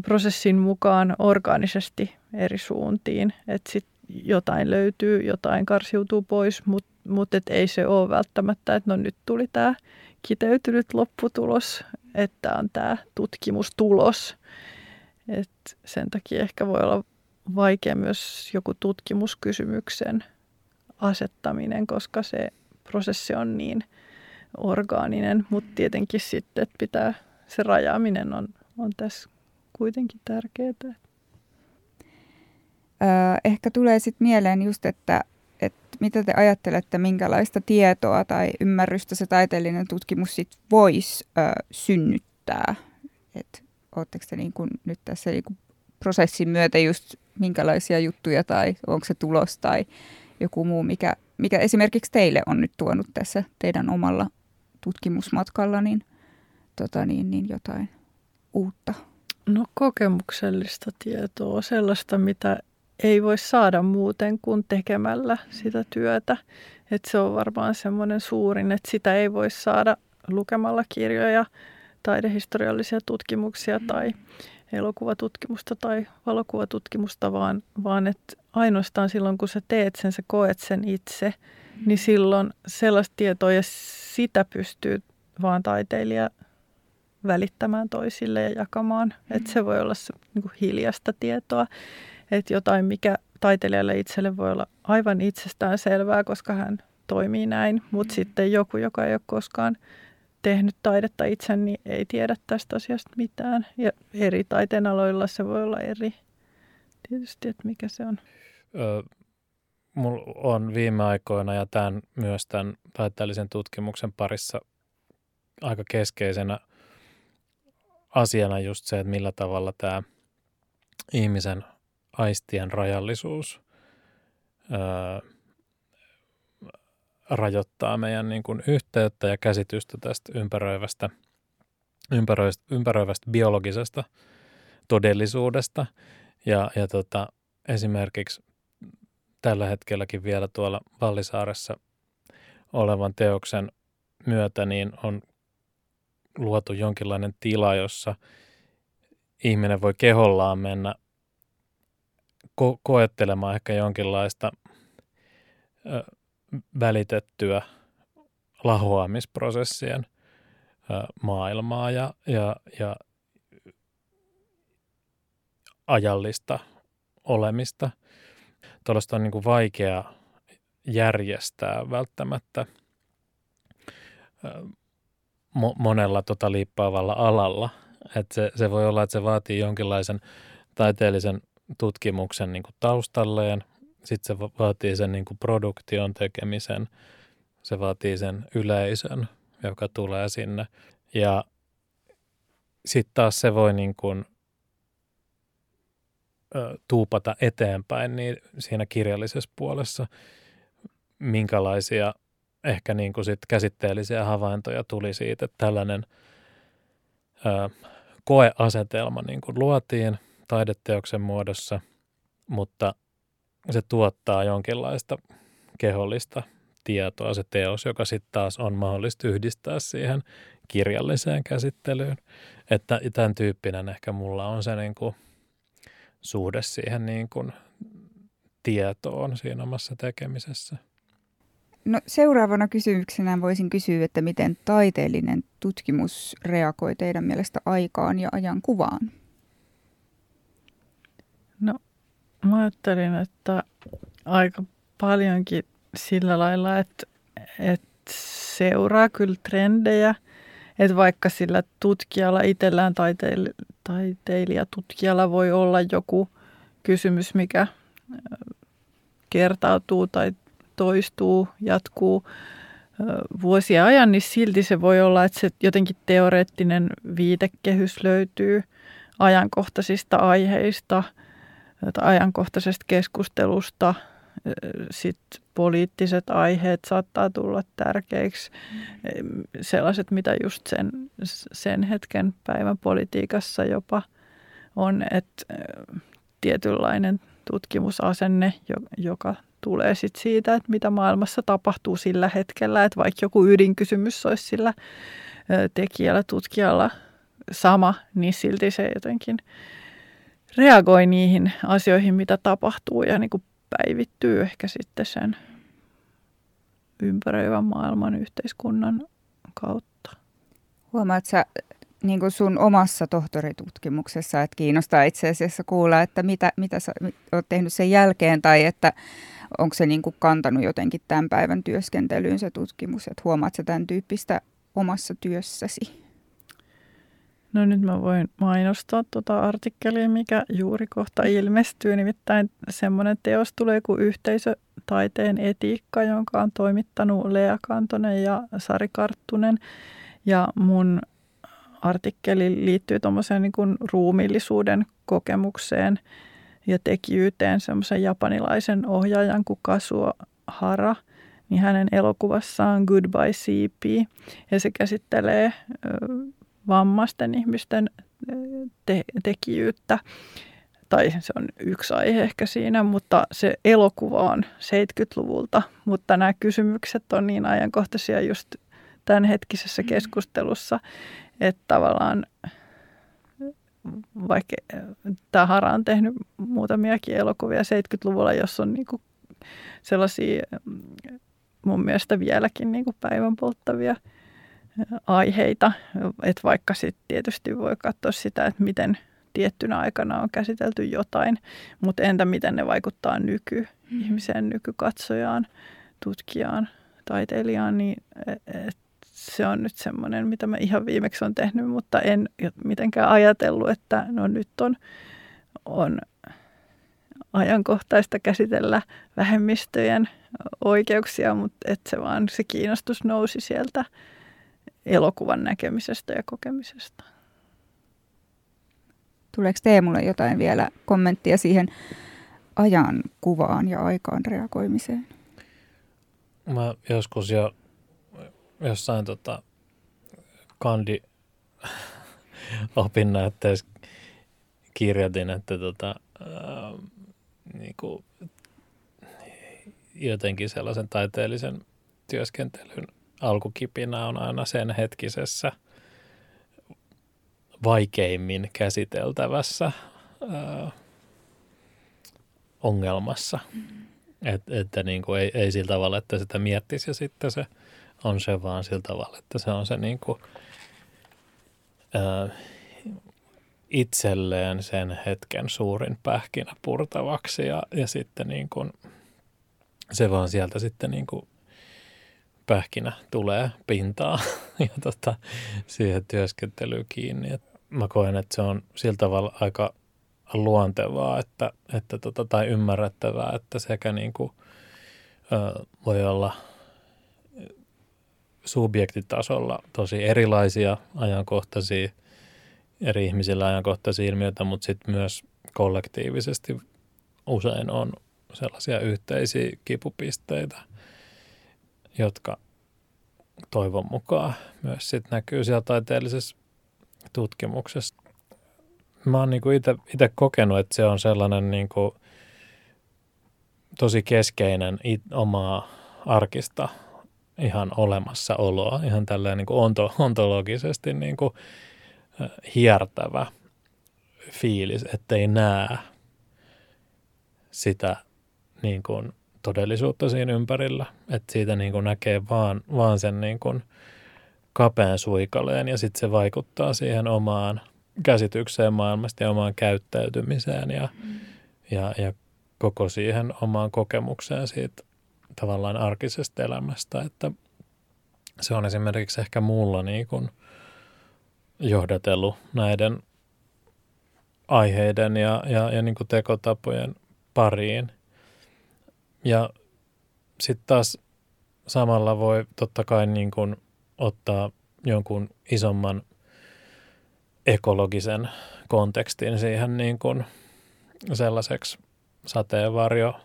prosessin 0.05 0.59
mukaan 0.59 1.17
orgaanisesti 1.19 2.18
eri 2.33 2.59
suuntiin. 2.59 3.33
Että 3.49 3.73
sit 3.73 3.87
jotain 4.09 4.71
löytyy, 4.71 5.23
jotain 5.23 5.67
karsiutuu 5.67 6.23
pois, 6.23 6.67
mutta 6.67 6.91
mut 7.09 7.35
et 7.35 7.49
ei 7.51 7.67
se 7.67 7.87
ole 7.87 8.09
välttämättä, 8.09 8.75
että 8.75 8.91
no 8.91 8.97
nyt 8.97 9.17
tuli 9.27 9.49
tämä 9.53 9.75
kiteytynyt 10.23 10.95
lopputulos, 10.95 11.85
että 12.15 12.55
on 12.55 12.71
tämä 12.73 12.97
tutkimustulos. 13.15 14.37
Et 15.29 15.51
sen 15.85 16.11
takia 16.11 16.43
ehkä 16.43 16.67
voi 16.67 16.81
olla 16.81 17.05
vaikea 17.55 17.95
myös 17.95 18.51
joku 18.55 18.75
tutkimuskysymyksen 18.81 20.25
asettaminen, 20.99 21.87
koska 21.87 22.23
se 22.23 22.49
prosessi 22.85 23.35
on 23.35 23.59
niin 23.59 23.85
orgaaninen, 24.57 25.47
mutta 25.51 25.71
tietenkin 25.75 26.21
sitten, 26.21 26.63
että 26.63 26.75
pitää, 26.79 27.15
se 27.47 27.63
rajaaminen 27.63 28.33
on, 28.35 28.49
on 28.79 28.91
tässä 28.97 29.31
kuitenkin 29.73 30.21
tärkeää. 30.25 30.95
Ehkä 33.45 33.71
tulee 33.71 33.99
sitten 33.99 34.29
mieleen 34.29 34.63
just, 34.63 34.87
että, 34.87 35.25
että 35.61 35.97
mitä 36.01 36.25
te 36.25 36.33
ajattelette, 36.37 36.99
minkälaista 36.99 37.61
tietoa 37.61 38.25
tai 38.25 38.51
ymmärrystä 38.61 39.15
se 39.15 39.27
taiteellinen 39.27 39.89
tutkimus 39.89 40.35
sit 40.35 40.49
voisi 40.71 41.27
synnyttää? 41.71 42.75
Et 43.35 43.69
Oletteko 43.97 44.25
te 44.31 44.37
niin 44.37 44.53
kuin 44.53 44.71
nyt 44.85 45.01
tässä 45.05 45.31
niin 45.31 45.45
kuin 45.45 45.59
prosessin 46.01 46.49
myötä 46.49 46.79
just 46.79 47.15
minkälaisia 47.39 47.99
juttuja 47.99 48.45
tai 48.45 48.77
onko 48.87 49.05
se 49.05 49.15
tulos 49.15 49.59
tai 49.59 49.87
joku 50.41 50.65
muu, 50.65 50.83
mikä, 50.83 51.13
mikä 51.39 51.59
esimerkiksi 51.59 52.13
teille 52.13 52.43
on 52.47 52.61
nyt 52.61 52.73
tuonut 52.77 53.07
tässä 53.15 53.45
teidän 53.59 53.91
omalla 53.91 54.27
tutkimusmatkalla, 54.81 55.81
niin, 55.81 56.05
tota 56.77 57.07
niin, 57.07 57.31
niin 57.31 57.49
jotain 57.49 57.89
uutta? 58.53 58.95
No 59.47 59.65
kokemuksellista 59.75 60.91
tietoa, 61.05 61.63
sellaista 61.63 62.19
mitä 62.19 62.59
ei 63.03 63.23
voi 63.23 63.39
saada 63.39 63.83
muuten 63.83 64.39
kuin 64.43 64.65
tekemällä 64.69 65.37
sitä 65.51 65.85
työtä. 65.91 66.37
Et 66.91 67.05
se 67.05 67.19
on 67.19 67.35
varmaan 67.35 67.75
semmoinen 67.75 68.21
suurin, 68.21 68.73
että 68.73 68.91
sitä 68.91 69.15
ei 69.15 69.33
voi 69.33 69.51
saada 69.51 69.97
lukemalla 70.29 70.85
kirjoja 70.89 71.45
taidehistoriallisia 72.03 72.99
tutkimuksia 73.07 73.81
tai 73.87 74.13
elokuvatutkimusta 74.73 75.77
tai 75.77 76.07
valokuvatutkimusta, 76.27 77.33
vaan, 77.33 77.63
vaan 77.85 78.07
että 78.07 78.35
ainoastaan 78.53 79.09
silloin, 79.09 79.39
kun 79.39 79.49
sä 79.49 79.61
teet 79.69 79.95
sen, 79.97 80.13
sä 80.13 80.23
koet 80.27 80.59
sen 80.59 80.89
itse, 80.89 81.35
niin 81.87 81.99
silloin 81.99 82.51
sellaista 82.67 83.13
tietoa 83.17 83.53
ja 83.53 83.63
sitä 84.15 84.45
pystyy 84.45 85.03
vaan 85.43 85.63
taiteilija 85.63 86.31
välittämään 87.27 87.89
toisille 87.89 88.43
ja 88.43 88.51
jakamaan. 88.51 89.09
Mm. 89.09 89.37
Että 89.37 89.53
se 89.53 89.65
voi 89.65 89.81
olla 89.81 89.95
se 89.95 90.15
niin 90.35 90.51
hiljasta 90.61 91.13
tietoa, 91.21 91.67
että 92.31 92.55
jotain, 92.55 92.85
mikä 92.85 93.15
taiteilijalle 93.41 93.99
itselle 93.99 94.37
voi 94.37 94.53
olla 94.53 94.67
aivan 94.85 95.21
itsestään 95.21 95.79
selvää, 95.79 96.25
koska 96.25 96.53
hän 96.53 96.79
toimii 97.07 97.47
näin, 97.47 97.83
mutta 97.91 98.13
mm. 98.13 98.15
sitten 98.15 98.53
joku, 98.53 98.77
joka 98.77 99.07
ei 99.07 99.15
ole 99.15 99.21
koskaan 99.27 99.77
tehnyt 100.43 100.77
taidetta 100.83 101.25
itse, 101.25 101.57
niin 101.57 101.81
ei 101.87 102.05
tiedä 102.05 102.37
tästä 102.47 102.77
asiasta 102.77 103.11
mitään. 103.17 103.67
Ja 103.77 103.91
eri 104.15 104.45
taiteen 104.49 104.87
aloilla 104.87 105.27
se 105.27 105.45
voi 105.45 105.63
olla 105.63 105.81
eri 105.81 106.15
tietysti, 107.09 107.49
että 107.49 107.63
mikä 107.69 107.89
se 107.89 108.07
on. 108.07 108.19
Ö, 108.75 109.03
mulla 109.95 110.33
on 110.37 110.75
viime 110.75 111.05
aikoina 111.05 111.55
ja 111.55 111.67
tämän, 111.67 112.03
myös 112.15 112.47
tämän 112.47 112.75
taiteellisen 112.97 113.49
tutkimuksen 113.49 114.13
parissa 114.13 114.61
aika 115.63 115.83
keskeisenä 115.91 116.59
asiana 118.15 118.61
just 118.61 118.85
se, 118.85 119.01
että 119.01 119.11
millä 119.11 119.33
tavalla 119.33 119.73
tämä 119.79 120.03
ihmisen 121.13 121.65
aistien 122.19 122.73
rajallisuus 122.73 123.61
ö, 124.73 125.29
rajoittaa 127.31 127.97
meidän 127.97 128.29
niin 128.29 128.43
kuin 128.43 128.63
yhteyttä 128.67 129.29
ja 129.29 129.37
käsitystä 129.39 129.99
tästä 130.01 130.33
ympäröivästä, 130.39 131.11
ympäröivästä, 132.13 132.65
ympäröivästä 132.71 133.31
biologisesta 133.31 134.05
todellisuudesta. 134.89 135.87
Ja, 136.47 136.71
ja 136.77 136.89
tota, 136.89 137.29
esimerkiksi 137.69 138.43
tällä 139.43 139.67
hetkelläkin 139.67 140.23
vielä 140.23 140.49
tuolla 140.49 140.81
Vallisaaressa 141.01 141.79
olevan 142.73 143.15
teoksen 143.15 143.73
myötä 144.27 144.67
niin 144.67 144.93
on 145.03 145.23
luotu 146.39 146.73
jonkinlainen 146.73 147.35
tila, 147.41 147.75
jossa 147.75 148.15
ihminen 149.45 149.81
voi 149.81 149.95
kehollaan 149.99 150.59
mennä 150.59 150.95
ko- 152.61 152.79
koettelemaan 152.83 153.55
ehkä 153.55 153.73
jonkinlaista 153.73 154.53
välitettyä 156.81 157.63
lahoamisprosessien 158.65 160.07
maailmaa 161.23 161.91
ja, 161.91 162.15
ja, 162.27 162.57
ja 162.79 162.97
ajallista 165.87 166.59
olemista. 167.25 167.91
Tuollaista 168.85 169.17
on 169.17 169.23
niin 169.23 169.31
kuin 169.31 169.45
vaikea 169.45 170.05
järjestää 170.87 171.91
välttämättä 171.91 172.67
monella 175.79 176.23
tota 176.23 176.53
liippaavalla 176.53 177.13
alalla. 177.13 177.71
Et 178.17 178.27
se, 178.33 178.51
se 178.55 178.71
voi 178.71 178.87
olla, 178.87 179.03
että 179.03 179.13
se 179.13 179.23
vaatii 179.23 179.59
jonkinlaisen 179.59 180.21
taiteellisen 180.75 181.41
tutkimuksen 181.79 182.53
niin 182.53 182.63
kuin 182.63 182.75
taustalleen, 182.81 183.65
sitten 184.05 184.37
se 184.37 184.39
vaatii 184.59 184.97
sen 184.97 185.13
niin 185.13 185.25
kuin 185.25 185.39
produktion 185.39 186.15
tekemisen, 186.15 186.89
se 187.63 187.79
vaatii 187.79 188.19
sen 188.19 188.47
yleisön 188.55 189.29
joka 189.63 189.89
tulee 189.95 190.29
sinne. 190.29 190.67
Ja 191.15 191.45
sitten 192.87 193.15
taas 193.15 193.41
se 193.41 193.55
voi 193.55 193.73
niin 193.73 193.95
kuin, 193.97 194.25
ö, 196.55 196.79
tuupata 196.89 197.37
eteenpäin 197.41 198.17
niin 198.17 198.37
siinä 198.59 198.87
kirjallisessa 198.87 199.51
puolessa, 199.57 200.07
minkälaisia 201.19 202.15
ehkä 202.65 202.95
niin 202.95 203.13
kuin 203.13 203.25
sit 203.25 203.39
käsitteellisiä 203.49 204.25
havaintoja 204.25 204.85
tuli 204.85 205.15
siitä, 205.15 205.45
että 205.45 205.55
tällainen 205.59 206.07
ö, 207.47 207.71
koeasetelma 208.25 209.23
niin 209.23 209.41
kuin 209.41 209.59
luotiin 209.59 210.19
taideteoksen 210.49 211.21
muodossa, 211.21 211.81
mutta 212.47 212.95
se 213.71 213.83
tuottaa 213.83 214.45
jonkinlaista 214.45 215.17
kehollista 215.79 216.43
tietoa, 216.85 217.35
se 217.35 217.45
teos, 217.51 217.85
joka 217.85 218.05
sitten 218.05 218.29
taas 218.33 218.59
on 218.59 218.75
mahdollista 218.75 219.29
yhdistää 219.29 219.81
siihen 219.81 220.23
kirjalliseen 220.69 221.45
käsittelyyn. 221.45 222.17
Että 222.71 223.01
tämän 223.13 223.35
tyyppinen 223.35 223.89
ehkä 223.89 224.13
mulla 224.13 224.47
on 224.47 224.63
se 224.63 224.77
niin 224.77 224.95
kuin 224.95 225.15
suhde 226.21 226.63
siihen 226.63 227.07
niin 227.07 227.29
kuin 227.29 227.53
tietoon 228.63 229.37
siinä 229.37 229.63
omassa 229.63 229.97
tekemisessä. 229.97 230.77
No, 231.85 232.01
seuraavana 232.07 232.69
kysymyksenä 232.69 233.41
voisin 233.41 233.71
kysyä, 233.71 234.05
että 234.05 234.23
miten 234.23 234.57
taiteellinen 234.65 235.43
tutkimus 235.61 236.37
reagoi 236.45 236.97
teidän 236.97 237.25
mielestä 237.25 237.61
aikaan 237.67 238.19
ja 238.19 238.29
ajan 238.33 238.63
kuvaan? 238.63 239.13
No, 241.61 241.75
mä 242.45 242.57
ajattelin, 242.57 243.15
että 243.15 243.63
aika 244.25 244.63
paljonkin 245.01 245.65
sillä 245.97 246.39
lailla, 246.39 246.79
että, 246.79 247.07
että 247.59 248.13
seuraa 248.57 249.09
kyllä 249.09 249.37
trendejä, 249.49 250.15
että 250.79 250.97
vaikka 250.97 251.29
sillä 251.29 251.63
tutkijalla 251.81 252.41
itsellään 252.41 252.95
taiteil- 252.95 253.67
taiteilijatutkijalla 253.85 255.31
voi 255.31 255.53
olla 255.53 255.79
joku 255.93 256.29
kysymys, 256.83 257.35
mikä 257.35 257.67
kertautuu 259.31 260.07
tai 260.07 260.33
toistuu, 260.77 261.49
jatkuu 261.61 262.25
vuosia 263.43 263.85
ajan, 263.85 264.13
niin 264.13 264.23
silti 264.23 264.63
se 264.63 264.81
voi 264.81 265.01
olla, 265.01 265.25
että 265.25 265.41
se 265.41 265.51
jotenkin 265.63 265.97
teoreettinen 266.07 266.91
viitekehys 267.17 268.05
löytyy 268.05 268.63
ajankohtaisista 269.19 270.17
aiheista 270.17 271.03
ajankohtaisesta 272.01 272.85
keskustelusta. 272.87 273.95
Sitten 274.91 275.43
poliittiset 275.55 276.31
aiheet 276.31 276.81
saattaa 276.87 277.31
tulla 277.31 277.63
tärkeiksi. 277.77 278.51
Sellaiset, 279.61 280.11
mitä 280.11 280.37
just 280.43 280.67
sen, 280.67 280.91
sen 281.53 281.83
hetken 281.83 282.35
päivän 282.47 282.79
politiikassa 282.79 283.65
jopa 283.65 284.03
on, 284.77 285.05
että 285.11 285.55
tietynlainen 286.41 287.21
tutkimusasenne, 287.51 288.55
joka 288.97 289.35
tulee 289.61 289.95
sit 289.95 290.17
siitä, 290.17 290.55
että 290.55 290.71
mitä 290.71 290.91
maailmassa 290.91 291.43
tapahtuu 291.47 291.97
sillä 291.97 292.31
hetkellä. 292.35 292.85
Että 292.85 292.97
vaikka 292.97 293.19
joku 293.23 293.47
ydinkysymys 293.47 294.27
olisi 294.27 294.45
sillä 294.45 294.75
tekijällä, 295.75 296.23
tutkijalla 296.27 296.91
sama, 297.53 297.95
niin 298.15 298.33
silti 298.33 298.71
se 298.71 298.91
jotenkin 298.95 299.37
reagoi 300.57 301.07
niihin 301.07 301.53
asioihin, 301.67 302.15
mitä 302.15 302.39
tapahtuu 302.43 303.03
ja 303.03 303.19
niin 303.19 303.31
kuin 303.31 303.43
päivittyy 303.71 304.41
ehkä 304.41 304.69
sitten 304.69 305.07
sen 305.07 305.37
ympäröivän 307.03 307.65
maailman 307.65 308.15
yhteiskunnan 308.15 309.07
kautta. 309.55 310.17
Huomaat 310.93 311.27
sä 311.27 311.45
niin 312.03 312.21
kuin 312.21 312.31
sun 312.31 312.59
omassa 312.59 313.07
tohtoritutkimuksessa, 313.07 314.43
että 314.43 314.57
kiinnostaa 314.57 315.03
itse 315.03 315.29
asiassa 315.29 315.65
kuulla, 315.65 316.03
että 316.03 316.23
mitä, 316.23 316.53
mitä 316.57 316.81
sä 316.81 316.93
oot 317.33 317.47
tehnyt 317.49 317.73
sen 317.73 317.91
jälkeen 317.91 318.43
tai 318.43 318.65
että 318.65 318.93
onko 319.59 319.75
se 319.75 319.87
niin 319.87 320.03
kuin 320.03 320.17
kantanut 320.19 320.63
jotenkin 320.63 321.01
tämän 321.09 321.29
päivän 321.29 321.63
työskentelyyn 321.65 322.39
se 322.39 322.51
tutkimus, 322.51 323.09
että 323.09 323.23
huomaat 323.25 323.55
sä 323.55 323.63
tämän 323.63 323.87
tyyppistä 323.87 324.41
omassa 324.75 325.15
työssäsi? 325.21 326.08
No 327.59 327.65
nyt 327.65 327.81
mä 327.81 328.03
voin 328.03 328.29
mainostaa 328.41 329.05
tuota 329.11 329.41
artikkelia, 329.41 330.09
mikä 330.09 330.45
juuri 330.53 330.87
kohta 330.87 331.23
ilmestyy. 331.23 331.97
Nimittäin 331.97 332.51
semmoinen 332.69 333.19
teos 333.23 333.53
tulee 333.53 333.81
kuin 333.81 334.01
yhteisötaiteen 334.01 335.39
etiikka, 335.39 336.03
jonka 336.03 336.43
on 336.43 336.53
toimittanut 336.53 337.27
Lea 337.27 337.59
Kantonen 337.63 338.23
ja 338.23 338.43
Sari 338.59 338.89
Karttunen. 338.93 339.59
Ja 340.27 340.49
mun 340.55 341.01
artikkeli 341.83 342.65
liittyy 342.65 343.01
tuommoiseen 343.01 343.43
niin 343.43 343.77
ruumillisuuden 343.93 344.87
kokemukseen 345.07 345.99
ja 346.67 346.79
tekijyyteen 346.85 347.61
semmoisen 347.61 348.03
japanilaisen 348.03 348.87
ohjaajan 348.87 349.45
kuin 349.45 349.59
Kasuo 349.63 350.13
Hara, 350.47 350.97
niin 351.49 351.61
hänen 351.61 351.89
elokuvassaan 351.93 352.85
Goodbye 352.85 353.33
CP. 353.33 354.09
Ja 354.51 354.61
se 354.61 354.71
käsittelee 354.71 355.53
vammaisten 356.69 357.35
ihmisten 357.35 357.91
te- 358.87 359.05
tekijyyttä. 359.23 359.99
Tai 360.89 361.11
se 361.11 361.33
on 361.37 361.49
yksi 361.61 361.95
aihe 361.95 362.23
ehkä 362.23 362.47
siinä, 362.47 362.83
mutta 362.83 363.23
se 363.33 363.55
elokuva 363.65 364.33
on 364.33 364.45
70-luvulta. 364.45 365.63
Mutta 365.85 366.17
nämä 366.17 366.33
kysymykset 366.41 367.13
on 367.13 367.27
niin 367.27 367.47
ajankohtaisia 367.47 368.21
just 368.21 368.55
tämänhetkisessä 369.05 369.83
mm. 369.83 369.89
keskustelussa, 369.89 370.81
että 371.41 371.63
tavallaan 371.69 372.27
vaikka 374.29 374.57
tämä 375.33 375.47
Hara 375.47 375.73
on 375.73 375.85
tehnyt 375.85 376.15
muutamiakin 376.37 377.17
elokuvia 377.17 377.61
70-luvulla, 377.61 378.33
jos 378.33 378.61
on 378.61 378.73
niinku 378.73 379.01
sellaisia 379.83 380.43
mun 381.67 381.85
mielestä 381.85 382.19
vieläkin 382.19 382.73
niinku 382.73 382.95
päivän 383.01 383.37
polttavia 383.37 383.97
aiheita. 385.07 385.73
Että 386.23 386.41
vaikka 386.45 386.75
sitten 386.75 387.05
tietysti 387.09 387.59
voi 387.59 387.77
katsoa 387.79 388.13
sitä, 388.13 388.47
että 388.47 388.63
miten 388.63 388.99
tiettynä 389.33 389.79
aikana 389.79 390.21
on 390.21 390.29
käsitelty 390.33 390.85
jotain, 390.85 391.39
mutta 391.81 392.03
entä 392.03 392.25
miten 392.25 392.57
ne 392.57 392.67
vaikuttaa 392.67 393.19
nyky-ihmiseen, 393.19 394.45
mm. 394.45 394.51
nykykatsojaan, 394.51 395.47
tutkijaan, 396.05 396.69
taiteilijaan, 397.05 397.79
niin 397.79 398.03
e, 398.27 398.33
et 398.67 398.77
se 399.05 399.47
on 399.47 399.63
nyt 399.63 399.77
semmoinen, 399.77 400.29
mitä 400.29 400.47
mä 400.47 400.57
ihan 400.57 400.87
viimeksi 400.87 401.25
on 401.25 401.35
tehnyt, 401.35 401.69
mutta 401.69 402.01
en 402.01 402.29
mitenkään 402.65 403.09
ajatellut, 403.09 403.71
että 403.71 404.07
no 404.09 404.27
nyt 404.27 404.49
on, 404.61 404.77
on 405.65 405.99
ajankohtaista 407.33 408.19
käsitellä 408.19 408.83
vähemmistöjen 409.17 410.09
oikeuksia, 410.65 411.35
mutta 411.35 411.57
että 411.65 411.91
se 411.91 412.01
vaan 412.01 412.29
se 412.29 412.45
kiinnostus 412.45 413.05
nousi 413.05 413.41
sieltä 413.41 413.85
elokuvan 414.87 415.45
näkemisestä 415.45 416.13
ja 416.13 416.23
kokemisesta. 416.25 417.05
Tuleeko 419.37 419.59
Teemulle 419.63 420.03
jotain 420.03 420.39
vielä 420.39 420.69
kommenttia 420.85 421.39
siihen 421.39 421.69
ajan 422.57 423.03
kuvaan 423.21 423.69
ja 423.69 423.81
aikaan 423.85 424.27
reagoimiseen? 424.27 425.07
Mä 426.47 426.75
joskus 426.89 427.31
jo 427.31 427.55
jossain 428.61 429.05
tota, 429.05 429.43
kandi 430.59 431.03
opinnäytteessä 432.77 433.67
kirjoitin, 434.75 435.31
että 435.31 435.59
tota, 435.59 435.95
ää, 436.21 436.73
niin 437.55 437.75
kuin, 437.81 438.05
jotenkin 439.95 440.49
sellaisen 440.49 440.89
taiteellisen 440.89 441.61
työskentelyn 442.11 442.87
alkukipinä 443.21 444.07
on 444.07 444.23
aina 444.23 444.45
sen 444.45 444.75
hetkisessä 444.79 445.53
vaikeimmin 447.65 448.51
käsiteltävässä 448.53 449.73
ää, 450.33 450.71
ongelmassa. 452.63 453.39
Mm. 453.55 453.63
Et, 454.25 454.43
että 454.51 454.83
niin 454.83 455.03
kuin 455.03 455.21
ei, 455.21 455.31
ei 455.35 455.53
sillä 455.53 455.69
tavalla, 455.69 455.99
että 455.99 456.19
sitä 456.19 456.39
miettisi 456.39 456.91
ja 456.91 456.95
sitten 456.95 457.31
se 457.31 457.47
on 458.05 458.21
se 458.21 458.43
vaan 458.43 458.65
sillä 458.65 458.81
tavalla, 458.83 459.19
että 459.19 459.39
se 459.39 459.51
on 459.51 459.67
se 459.67 459.77
niin 459.77 459.99
kuin, 459.99 460.19
ää, 461.95 462.29
itselleen 463.71 464.63
sen 464.63 464.99
hetken 465.07 465.49
suurin 465.49 465.99
pähkinä 466.03 466.53
purtavaksi 466.63 467.47
ja, 467.47 467.63
ja 467.75 467.87
sitten 467.87 468.29
niin 468.29 468.49
kuin, 468.49 468.73
se 469.93 470.11
vaan 470.11 470.29
sieltä 470.29 470.59
sitten 470.59 470.91
niin 470.91 471.07
kuin 471.07 471.29
pähkinä 472.49 472.93
tulee 473.11 473.51
pintaa 473.67 474.19
ja 474.59 474.69
tota, 474.83 475.15
siihen 475.67 476.05
työskentelyyn 476.05 476.87
kiinni. 476.89 477.33
Et 477.33 477.43
mä 477.71 477.89
koen, 477.89 478.17
että 478.17 478.35
se 478.35 478.43
on 478.43 478.63
sillä 478.75 478.97
tavalla 478.99 479.37
aika 479.41 479.75
luontevaa 480.35 481.19
että, 481.19 481.53
että 481.73 481.99
tota, 481.99 482.25
tai 482.25 482.47
ymmärrettävää, 482.47 483.33
että 483.35 483.59
sekä 483.59 483.93
niin 483.93 484.13
kuin, 484.13 484.33
ö, 485.33 485.65
voi 485.87 486.05
olla 486.05 486.37
subjektitasolla 488.45 489.59
tosi 489.73 490.05
erilaisia 490.05 490.77
ajankohtaisia, 490.97 491.89
eri 492.81 493.07
ihmisillä 493.07 493.47
ajankohtaisia 493.47 494.07
ilmiöitä, 494.09 494.45
mutta 494.45 494.67
sitten 494.67 494.95
myös 494.95 495.23
kollektiivisesti 495.55 496.57
usein 497.27 497.71
on 497.71 497.93
sellaisia 498.33 498.81
yhteisiä 498.81 499.51
kipupisteitä, 499.65 500.61
jotka 501.99 502.39
toivon 503.51 503.87
mukaan 503.91 504.35
myös 504.63 504.91
sit 504.91 505.11
näkyy 505.11 505.45
siellä 505.45 505.61
taiteellisessa 505.61 506.37
tutkimuksessa. 507.13 507.95
Mä 509.05 509.19
oon 509.19 509.31
niinku 509.31 509.51
itse 509.51 510.11
kokenut, 510.15 510.59
että 510.59 510.77
se 510.77 510.85
on 510.85 510.99
sellainen 510.99 511.51
niinku 511.51 511.97
tosi 513.79 514.03
keskeinen 514.03 514.79
it, 514.85 515.03
omaa 515.13 515.69
arkista 516.07 516.69
ihan 517.39 517.71
olemassaoloa, 517.77 518.81
ihan 518.85 519.07
tälleen 519.07 519.39
niinku 519.39 519.59
onto, 519.59 519.95
ontologisesti 519.99 520.95
niinku, 520.95 521.35
hiertävä 522.55 523.27
fiilis, 524.33 524.85
ettei 524.95 525.27
näe 525.27 525.79
sitä 527.51 527.97
niin 528.63 528.83
kuin 528.83 529.13
todellisuutta 529.43 530.09
siinä 530.09 530.33
ympärillä. 530.33 530.87
Että 531.11 531.33
siitä 531.33 531.57
niin 531.57 531.73
kuin 531.73 531.85
näkee 531.85 532.23
vaan, 532.31 532.61
vaan 532.77 532.99
sen 532.99 533.21
niin 533.21 533.39
kuin 533.39 533.63
kapean 534.53 534.99
suikaleen 534.99 535.69
ja 535.69 535.79
sitten 535.79 536.01
se 536.01 536.11
vaikuttaa 536.11 536.73
siihen 536.73 537.09
omaan 537.09 537.61
käsitykseen 538.03 538.73
maailmasta 538.73 539.23
ja 539.23 539.31
omaan 539.31 539.55
käyttäytymiseen 539.55 540.71
ja, 540.71 540.89
mm. 541.05 541.21
ja, 541.71 541.95
ja 541.99 542.13
koko 542.59 542.89
siihen 542.89 543.35
omaan 543.41 543.71
kokemukseen 543.71 544.49
siitä 544.49 544.83
tavallaan 545.41 545.77
arkisesta 545.77 546.43
elämästä. 546.43 547.03
Että 547.03 547.31
se 548.41 548.55
on 548.55 548.67
esimerkiksi 548.67 549.21
ehkä 549.21 549.41
mulla 549.41 549.83
niin 549.83 550.07
kuin 550.07 550.29
johdatellut 551.61 552.35
näiden 552.53 553.03
aiheiden 554.49 555.17
ja, 555.17 555.43
ja, 555.47 555.71
ja 555.71 555.83
niin 555.83 555.95
kuin 555.95 556.09
tekotapojen 556.09 556.95
pariin. 557.35 557.93
Ja 559.25 559.51
sitten 560.41 560.67
taas 560.67 560.99
samalla 561.67 562.19
voi 562.19 562.45
totta 562.57 562.85
kai 562.85 563.07
niin 563.07 563.31
kuin 563.31 563.57
ottaa 563.99 564.51
jonkun 564.87 565.31
isomman 565.51 566.03
ekologisen 567.47 568.29
kontekstin 568.69 569.39
siihen 569.39 569.77
niin 569.77 569.99
kuin 569.99 570.25
sellaiseksi 571.13 571.79
sateenvarjo 572.27 573.21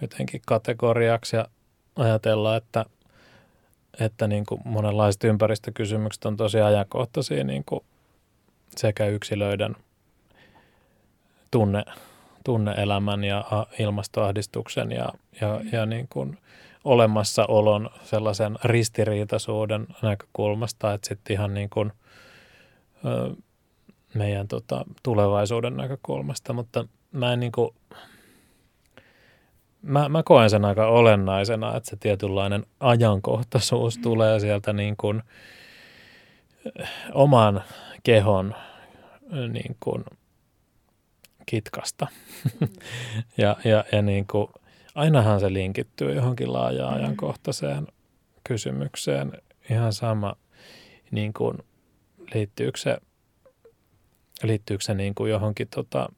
jotenkin 0.00 0.42
kategoriaksi 0.46 1.36
ja 1.36 1.46
ajatella, 1.96 2.56
että, 2.56 2.84
että 4.00 4.26
niin 4.26 4.46
kuin 4.46 4.60
monenlaiset 4.64 5.24
ympäristökysymykset 5.24 6.24
on 6.24 6.36
tosi 6.36 6.60
ajankohtaisia 6.60 7.44
niin 7.44 7.64
kuin 7.64 7.84
sekä 8.76 9.06
yksilöiden 9.06 9.76
tunne, 11.50 11.84
tunneelämän 12.44 13.24
ja 13.24 13.44
ilmastoahdistuksen 13.78 14.92
ja, 14.92 15.08
ja, 15.40 15.60
ja 15.72 15.86
niin 15.86 16.08
kuin 16.08 16.38
olemassaolon 16.84 17.90
sellaisen 18.04 18.58
ristiriitaisuuden 18.64 19.86
näkökulmasta, 20.02 20.92
että 20.92 21.08
sitten 21.08 21.34
ihan 21.34 21.54
niin 21.54 21.70
kuin, 21.70 21.92
ö, 23.04 23.34
meidän 24.14 24.48
tota, 24.48 24.84
tulevaisuuden 25.02 25.76
näkökulmasta, 25.76 26.52
mutta 26.52 26.88
mä 27.12 27.32
en 27.32 27.40
niin 27.40 27.52
kuin, 27.52 27.70
mä, 29.82 30.08
mä 30.08 30.22
koen 30.22 30.50
sen 30.50 30.64
aika 30.64 30.86
olennaisena, 30.86 31.76
että 31.76 31.90
se 31.90 31.96
tietynlainen 31.96 32.66
ajankohtaisuus 32.80 33.98
tulee 33.98 34.40
sieltä 34.40 34.72
niin 34.72 34.96
kuin 34.96 35.22
oman 37.14 37.62
kehon 38.02 38.54
niin 39.30 39.76
kuin 39.80 40.04
kitkasta. 41.46 42.06
ja, 43.38 43.56
ja, 43.64 43.84
ja 43.92 44.02
niin 44.02 44.26
kuin, 44.26 44.48
ainahan 44.94 45.40
se 45.40 45.52
linkittyy 45.52 46.14
johonkin 46.14 46.52
laajaan 46.52 46.94
mm. 46.94 47.04
ajankohtaiseen 47.04 47.86
kysymykseen. 48.44 49.32
Ihan 49.70 49.92
sama, 49.92 50.36
niin 51.10 51.32
kuin, 51.32 51.58
liittyykö 52.34 52.78
se, 52.78 52.98
liittyykö 54.42 54.84
se 54.84 54.94
niin 54.94 55.14
kuin 55.14 55.30
johonkin 55.30 55.68
tota, 55.68 56.08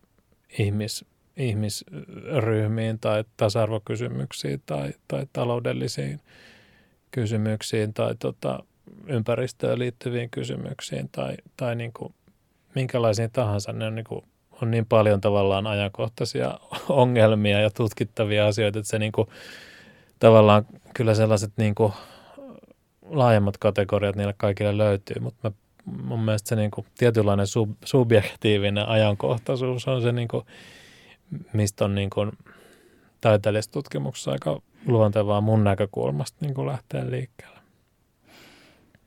ihmis, 0.58 1.04
ihmisryhmiin 1.36 2.98
tai 2.98 3.24
tasa-arvokysymyksiin 3.36 4.62
tai, 4.66 4.92
tai 5.08 5.26
taloudellisiin 5.32 6.20
kysymyksiin 7.10 7.94
tai 7.94 8.14
tota, 8.18 8.64
ympäristöön 9.06 9.78
liittyviin 9.78 10.30
kysymyksiin 10.30 11.08
tai, 11.12 11.36
tai 11.56 11.76
niin 11.76 11.92
kuin 11.92 12.14
minkälaisiin 12.74 13.30
tahansa. 13.30 13.72
Ne 13.72 13.86
on 13.86 13.94
niin 13.94 14.04
kuin 14.04 14.24
on 14.62 14.70
niin 14.70 14.86
paljon 14.86 15.20
tavallaan 15.20 15.66
ajankohtaisia 15.66 16.58
ongelmia 16.88 17.60
ja 17.60 17.70
tutkittavia 17.70 18.46
asioita, 18.46 18.78
että 18.78 18.90
se 18.90 18.98
niin 18.98 19.12
kuin, 19.12 19.28
tavallaan 20.18 20.66
kyllä 20.94 21.14
sellaiset 21.14 21.52
niin 21.56 21.74
kuin, 21.74 21.92
laajemmat 23.02 23.58
kategoriat 23.58 24.16
niille 24.16 24.34
kaikille 24.36 24.78
löytyy, 24.78 25.16
mutta 25.20 25.50
mä, 25.50 25.56
mun 26.02 26.20
mielestä 26.20 26.48
se 26.48 26.56
niin 26.56 26.70
kuin, 26.70 26.86
tietynlainen 26.98 27.46
sub, 27.46 27.70
subjektiivinen 27.84 28.88
ajankohtaisuus 28.88 29.88
on 29.88 30.02
se, 30.02 30.12
niin 30.12 30.28
kuin, 30.28 30.44
mistä 31.52 31.84
on 31.84 31.94
niin 31.94 32.10
kuin, 32.10 32.32
taiteellisessa 33.20 33.72
tutkimuksessa 33.72 34.32
aika 34.32 34.60
luontevaa 34.86 35.40
mun 35.40 35.64
näkökulmasta 35.64 36.38
niin 36.40 36.54
kuin 36.54 36.66
lähteä 36.66 37.10
liikkeelle. 37.10 37.54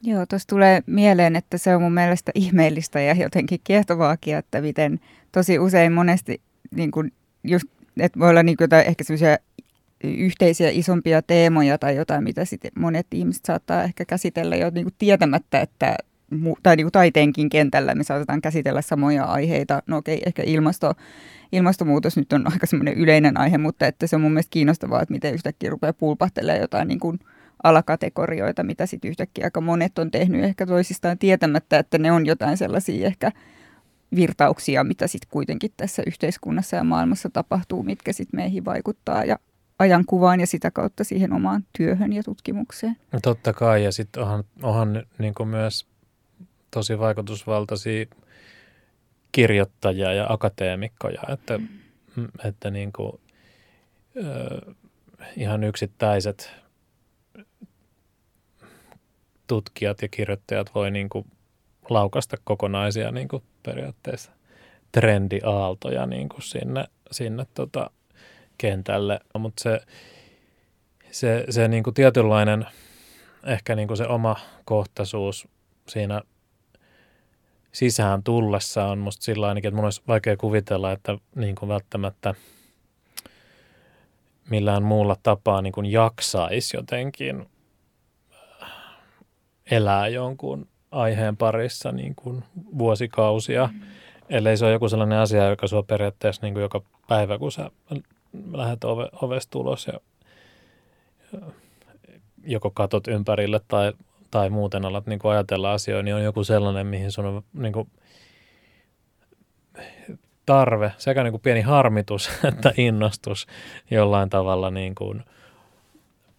Joo, 0.03 0.25
tuossa 0.25 0.47
tulee 0.47 0.81
mieleen, 0.85 1.35
että 1.35 1.57
se 1.57 1.75
on 1.75 1.81
mun 1.81 1.93
mielestä 1.93 2.31
ihmeellistä 2.35 3.01
ja 3.01 3.13
jotenkin 3.13 3.59
kiehtovaakin, 3.63 4.35
että 4.35 4.61
miten 4.61 4.99
tosi 5.37 5.59
usein 5.59 5.93
monesti 5.93 6.41
niin 6.75 6.91
kuin 6.91 7.11
just, 7.43 7.67
että 7.99 8.19
voi 8.19 8.29
olla 8.29 8.43
niin 8.43 8.57
kuin 8.57 8.73
ehkä 8.73 9.03
semmoisia 9.03 9.37
yhteisiä 10.03 10.69
isompia 10.69 11.21
teemoja 11.21 11.77
tai 11.77 11.95
jotain, 11.95 12.23
mitä 12.23 12.45
sitten 12.45 12.71
monet 12.79 13.07
ihmiset 13.13 13.45
saattaa 13.45 13.83
ehkä 13.83 14.05
käsitellä 14.05 14.55
jo 14.55 14.69
niin 14.69 14.85
kuin 14.85 14.93
tietämättä, 14.97 15.61
että 15.61 15.95
tai 16.63 16.75
niin 16.75 16.85
kuin 16.85 16.91
taiteenkin 16.91 17.49
kentällä 17.49 17.95
me 17.95 18.03
saatetaan 18.03 18.41
käsitellä 18.41 18.81
samoja 18.81 19.23
aiheita. 19.23 19.83
No 19.87 19.97
okei, 19.97 20.21
ehkä 20.25 20.43
ilmasto, 20.45 20.93
ilmastonmuutos 21.51 22.17
nyt 22.17 22.33
on 22.33 22.51
aika 22.51 22.65
semmoinen 22.65 22.93
yleinen 22.93 23.37
aihe, 23.37 23.57
mutta 23.57 23.87
että 23.87 24.07
se 24.07 24.15
on 24.15 24.21
mun 24.21 24.31
mielestä 24.31 24.51
kiinnostavaa, 24.51 25.01
että 25.01 25.13
miten 25.13 25.33
yhtäkkiä 25.33 25.69
rupeaa 25.69 25.93
pulpahtelemaan 25.93 26.61
jotain 26.61 26.87
niin 26.87 26.99
kuin 26.99 27.19
alakategorioita, 27.63 28.63
mitä 28.63 28.85
sitten 28.85 29.09
yhtäkkiä 29.09 29.45
aika 29.45 29.61
monet 29.61 29.99
on 29.99 30.11
tehnyt 30.11 30.43
ehkä 30.43 30.65
toisistaan 30.65 31.17
tietämättä, 31.17 31.79
että 31.79 31.97
ne 31.97 32.11
on 32.11 32.25
jotain 32.25 32.57
sellaisia 32.57 33.07
ehkä 33.07 33.31
virtauksia, 34.15 34.83
mitä 34.83 35.07
sitten 35.07 35.29
kuitenkin 35.31 35.71
tässä 35.77 36.03
yhteiskunnassa 36.07 36.75
ja 36.75 36.83
maailmassa 36.83 37.29
tapahtuu, 37.29 37.83
mitkä 37.83 38.13
sitten 38.13 38.37
meihin 38.37 38.65
vaikuttaa 38.65 39.23
ja 39.23 39.39
ajankuvaan 39.79 40.39
ja 40.39 40.47
sitä 40.47 40.71
kautta 40.71 41.03
siihen 41.03 41.33
omaan 41.33 41.65
työhön 41.77 42.13
ja 42.13 42.23
tutkimukseen. 42.23 42.95
No 43.11 43.19
totta 43.23 43.53
kai, 43.53 43.83
ja 43.83 43.91
sitten 43.91 44.23
onhan, 44.23 44.43
onhan 44.63 45.03
niin 45.19 45.33
myös 45.45 45.87
tosi 46.71 46.99
vaikutusvaltaisia 46.99 48.05
kirjoittajia 49.31 50.13
ja 50.13 50.25
akateemikkoja, 50.29 51.21
että, 51.33 51.57
mm. 52.15 52.27
että 52.43 52.71
niin 52.71 52.93
kuin, 52.93 53.11
äh, 54.17 54.75
ihan 55.35 55.63
yksittäiset 55.63 56.51
tutkijat 59.47 60.01
ja 60.01 60.07
kirjoittajat 60.07 60.75
voi 60.75 60.91
niin 60.91 61.09
kuin 61.09 61.25
laukasta 61.89 62.37
kokonaisia 62.43 63.11
niin 63.11 63.27
kuin 63.27 63.43
periaatteessa 63.67 64.31
trendiaaltoja 64.91 66.05
niin 66.05 66.29
kuin 66.29 66.41
sinne, 66.41 66.85
sinne 67.11 67.45
tota 67.53 67.91
kentälle. 68.57 69.19
Mutta 69.39 69.63
se, 69.63 69.79
se, 71.11 71.45
se 71.49 71.67
niin 71.67 71.83
kuin 71.83 71.93
tietynlainen 71.93 72.65
ehkä 73.45 73.75
niin 73.75 73.87
kuin 73.87 73.97
se 73.97 74.07
oma 74.07 74.35
kohtaisuus 74.65 75.47
siinä 75.87 76.21
sisään 77.71 78.23
tullessa 78.23 78.85
on 78.85 78.99
musta 78.99 79.23
sillä 79.23 79.47
ainakin, 79.47 79.67
että 79.67 79.75
mun 79.75 79.85
olisi 79.85 80.01
vaikea 80.07 80.37
kuvitella, 80.37 80.91
että 80.91 81.17
niin 81.35 81.55
kuin 81.55 81.69
välttämättä 81.69 82.35
millään 84.49 84.83
muulla 84.83 85.15
tapaa 85.23 85.61
niin 85.61 85.73
kuin 85.73 85.85
jaksaisi 85.85 86.77
jotenkin 86.77 87.49
elää 89.71 90.07
jonkun 90.07 90.67
aiheen 90.97 91.37
parissa 91.37 91.91
niin 91.91 92.15
kuin 92.15 92.43
vuosikausia, 92.77 93.69
mm. 93.73 93.81
ellei 94.29 94.57
se 94.57 94.65
ole 94.65 94.73
joku 94.73 94.89
sellainen 94.89 95.19
asia, 95.19 95.49
joka 95.49 95.67
sua 95.67 95.83
periaatteessa 95.83 96.41
niin 96.45 96.53
kuin 96.53 96.61
joka 96.61 96.81
päivä, 97.07 97.37
kun 97.37 97.51
sä 97.51 97.71
lähdet 98.51 98.83
ove, 98.83 99.09
ovesta 99.21 99.59
ulos 99.59 99.87
ja, 99.87 99.93
ja 101.33 101.39
joko 102.45 102.71
katot 102.71 103.07
ympärille 103.07 103.61
tai, 103.67 103.93
tai 104.31 104.49
muuten 104.49 104.85
alat 104.85 105.07
niin 105.07 105.19
kuin 105.19 105.31
ajatella 105.31 105.73
asioita, 105.73 106.03
niin 106.03 106.15
on 106.15 106.23
joku 106.23 106.43
sellainen, 106.43 106.87
mihin 106.87 107.11
sun 107.11 107.25
on 107.25 107.43
niin 107.53 107.73
kuin 107.73 107.89
tarve, 110.45 110.91
sekä 110.97 111.23
niin 111.23 111.31
kuin 111.31 111.41
pieni 111.41 111.61
harmitus 111.61 112.29
että 112.49 112.73
innostus 112.77 113.47
jollain 113.91 114.29
tavalla 114.29 114.71
niin 114.71 114.95
kuin 114.95 115.23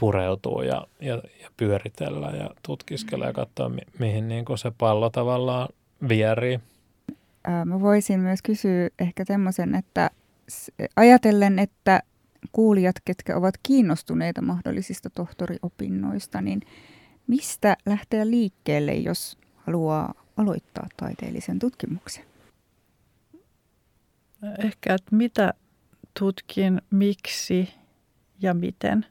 pureutua 0.01 0.65
ja, 0.65 0.87
ja, 1.01 1.15
ja 1.15 1.51
pyöritellä 1.57 2.31
ja 2.31 2.51
tutkiskella 2.63 3.27
ja 3.27 3.33
katsoa, 3.33 3.69
mi, 3.69 3.81
mihin 3.99 4.29
niin 4.29 4.45
kuin 4.45 4.59
se 4.59 4.73
pallo 4.79 5.11
tavallaan 5.11 5.69
vierii. 6.09 6.61
Mä 7.65 7.81
voisin 7.81 8.21
myös 8.21 8.43
kysyä 8.43 8.89
ehkä 8.99 9.25
semmoisen, 9.25 9.75
että 9.75 10.11
ajatellen, 10.97 11.59
että 11.59 12.03
kuulijat, 12.53 12.97
ketkä 13.05 13.37
ovat 13.37 13.55
kiinnostuneita 13.63 14.43
mahdollisista 14.43 15.11
tohtoriopinnoista, 15.11 16.41
niin 16.41 16.61
mistä 17.27 17.77
lähteä 17.87 18.31
liikkeelle, 18.31 18.95
jos 18.95 19.39
haluaa 19.57 20.15
aloittaa 20.37 20.87
taiteellisen 20.97 21.59
tutkimuksen? 21.59 22.25
Ehkä, 24.59 24.95
että 24.95 25.17
mitä 25.17 25.55
tutkin, 26.19 26.83
miksi 26.91 27.69
ja 28.43 28.55
miten. 28.55 29.07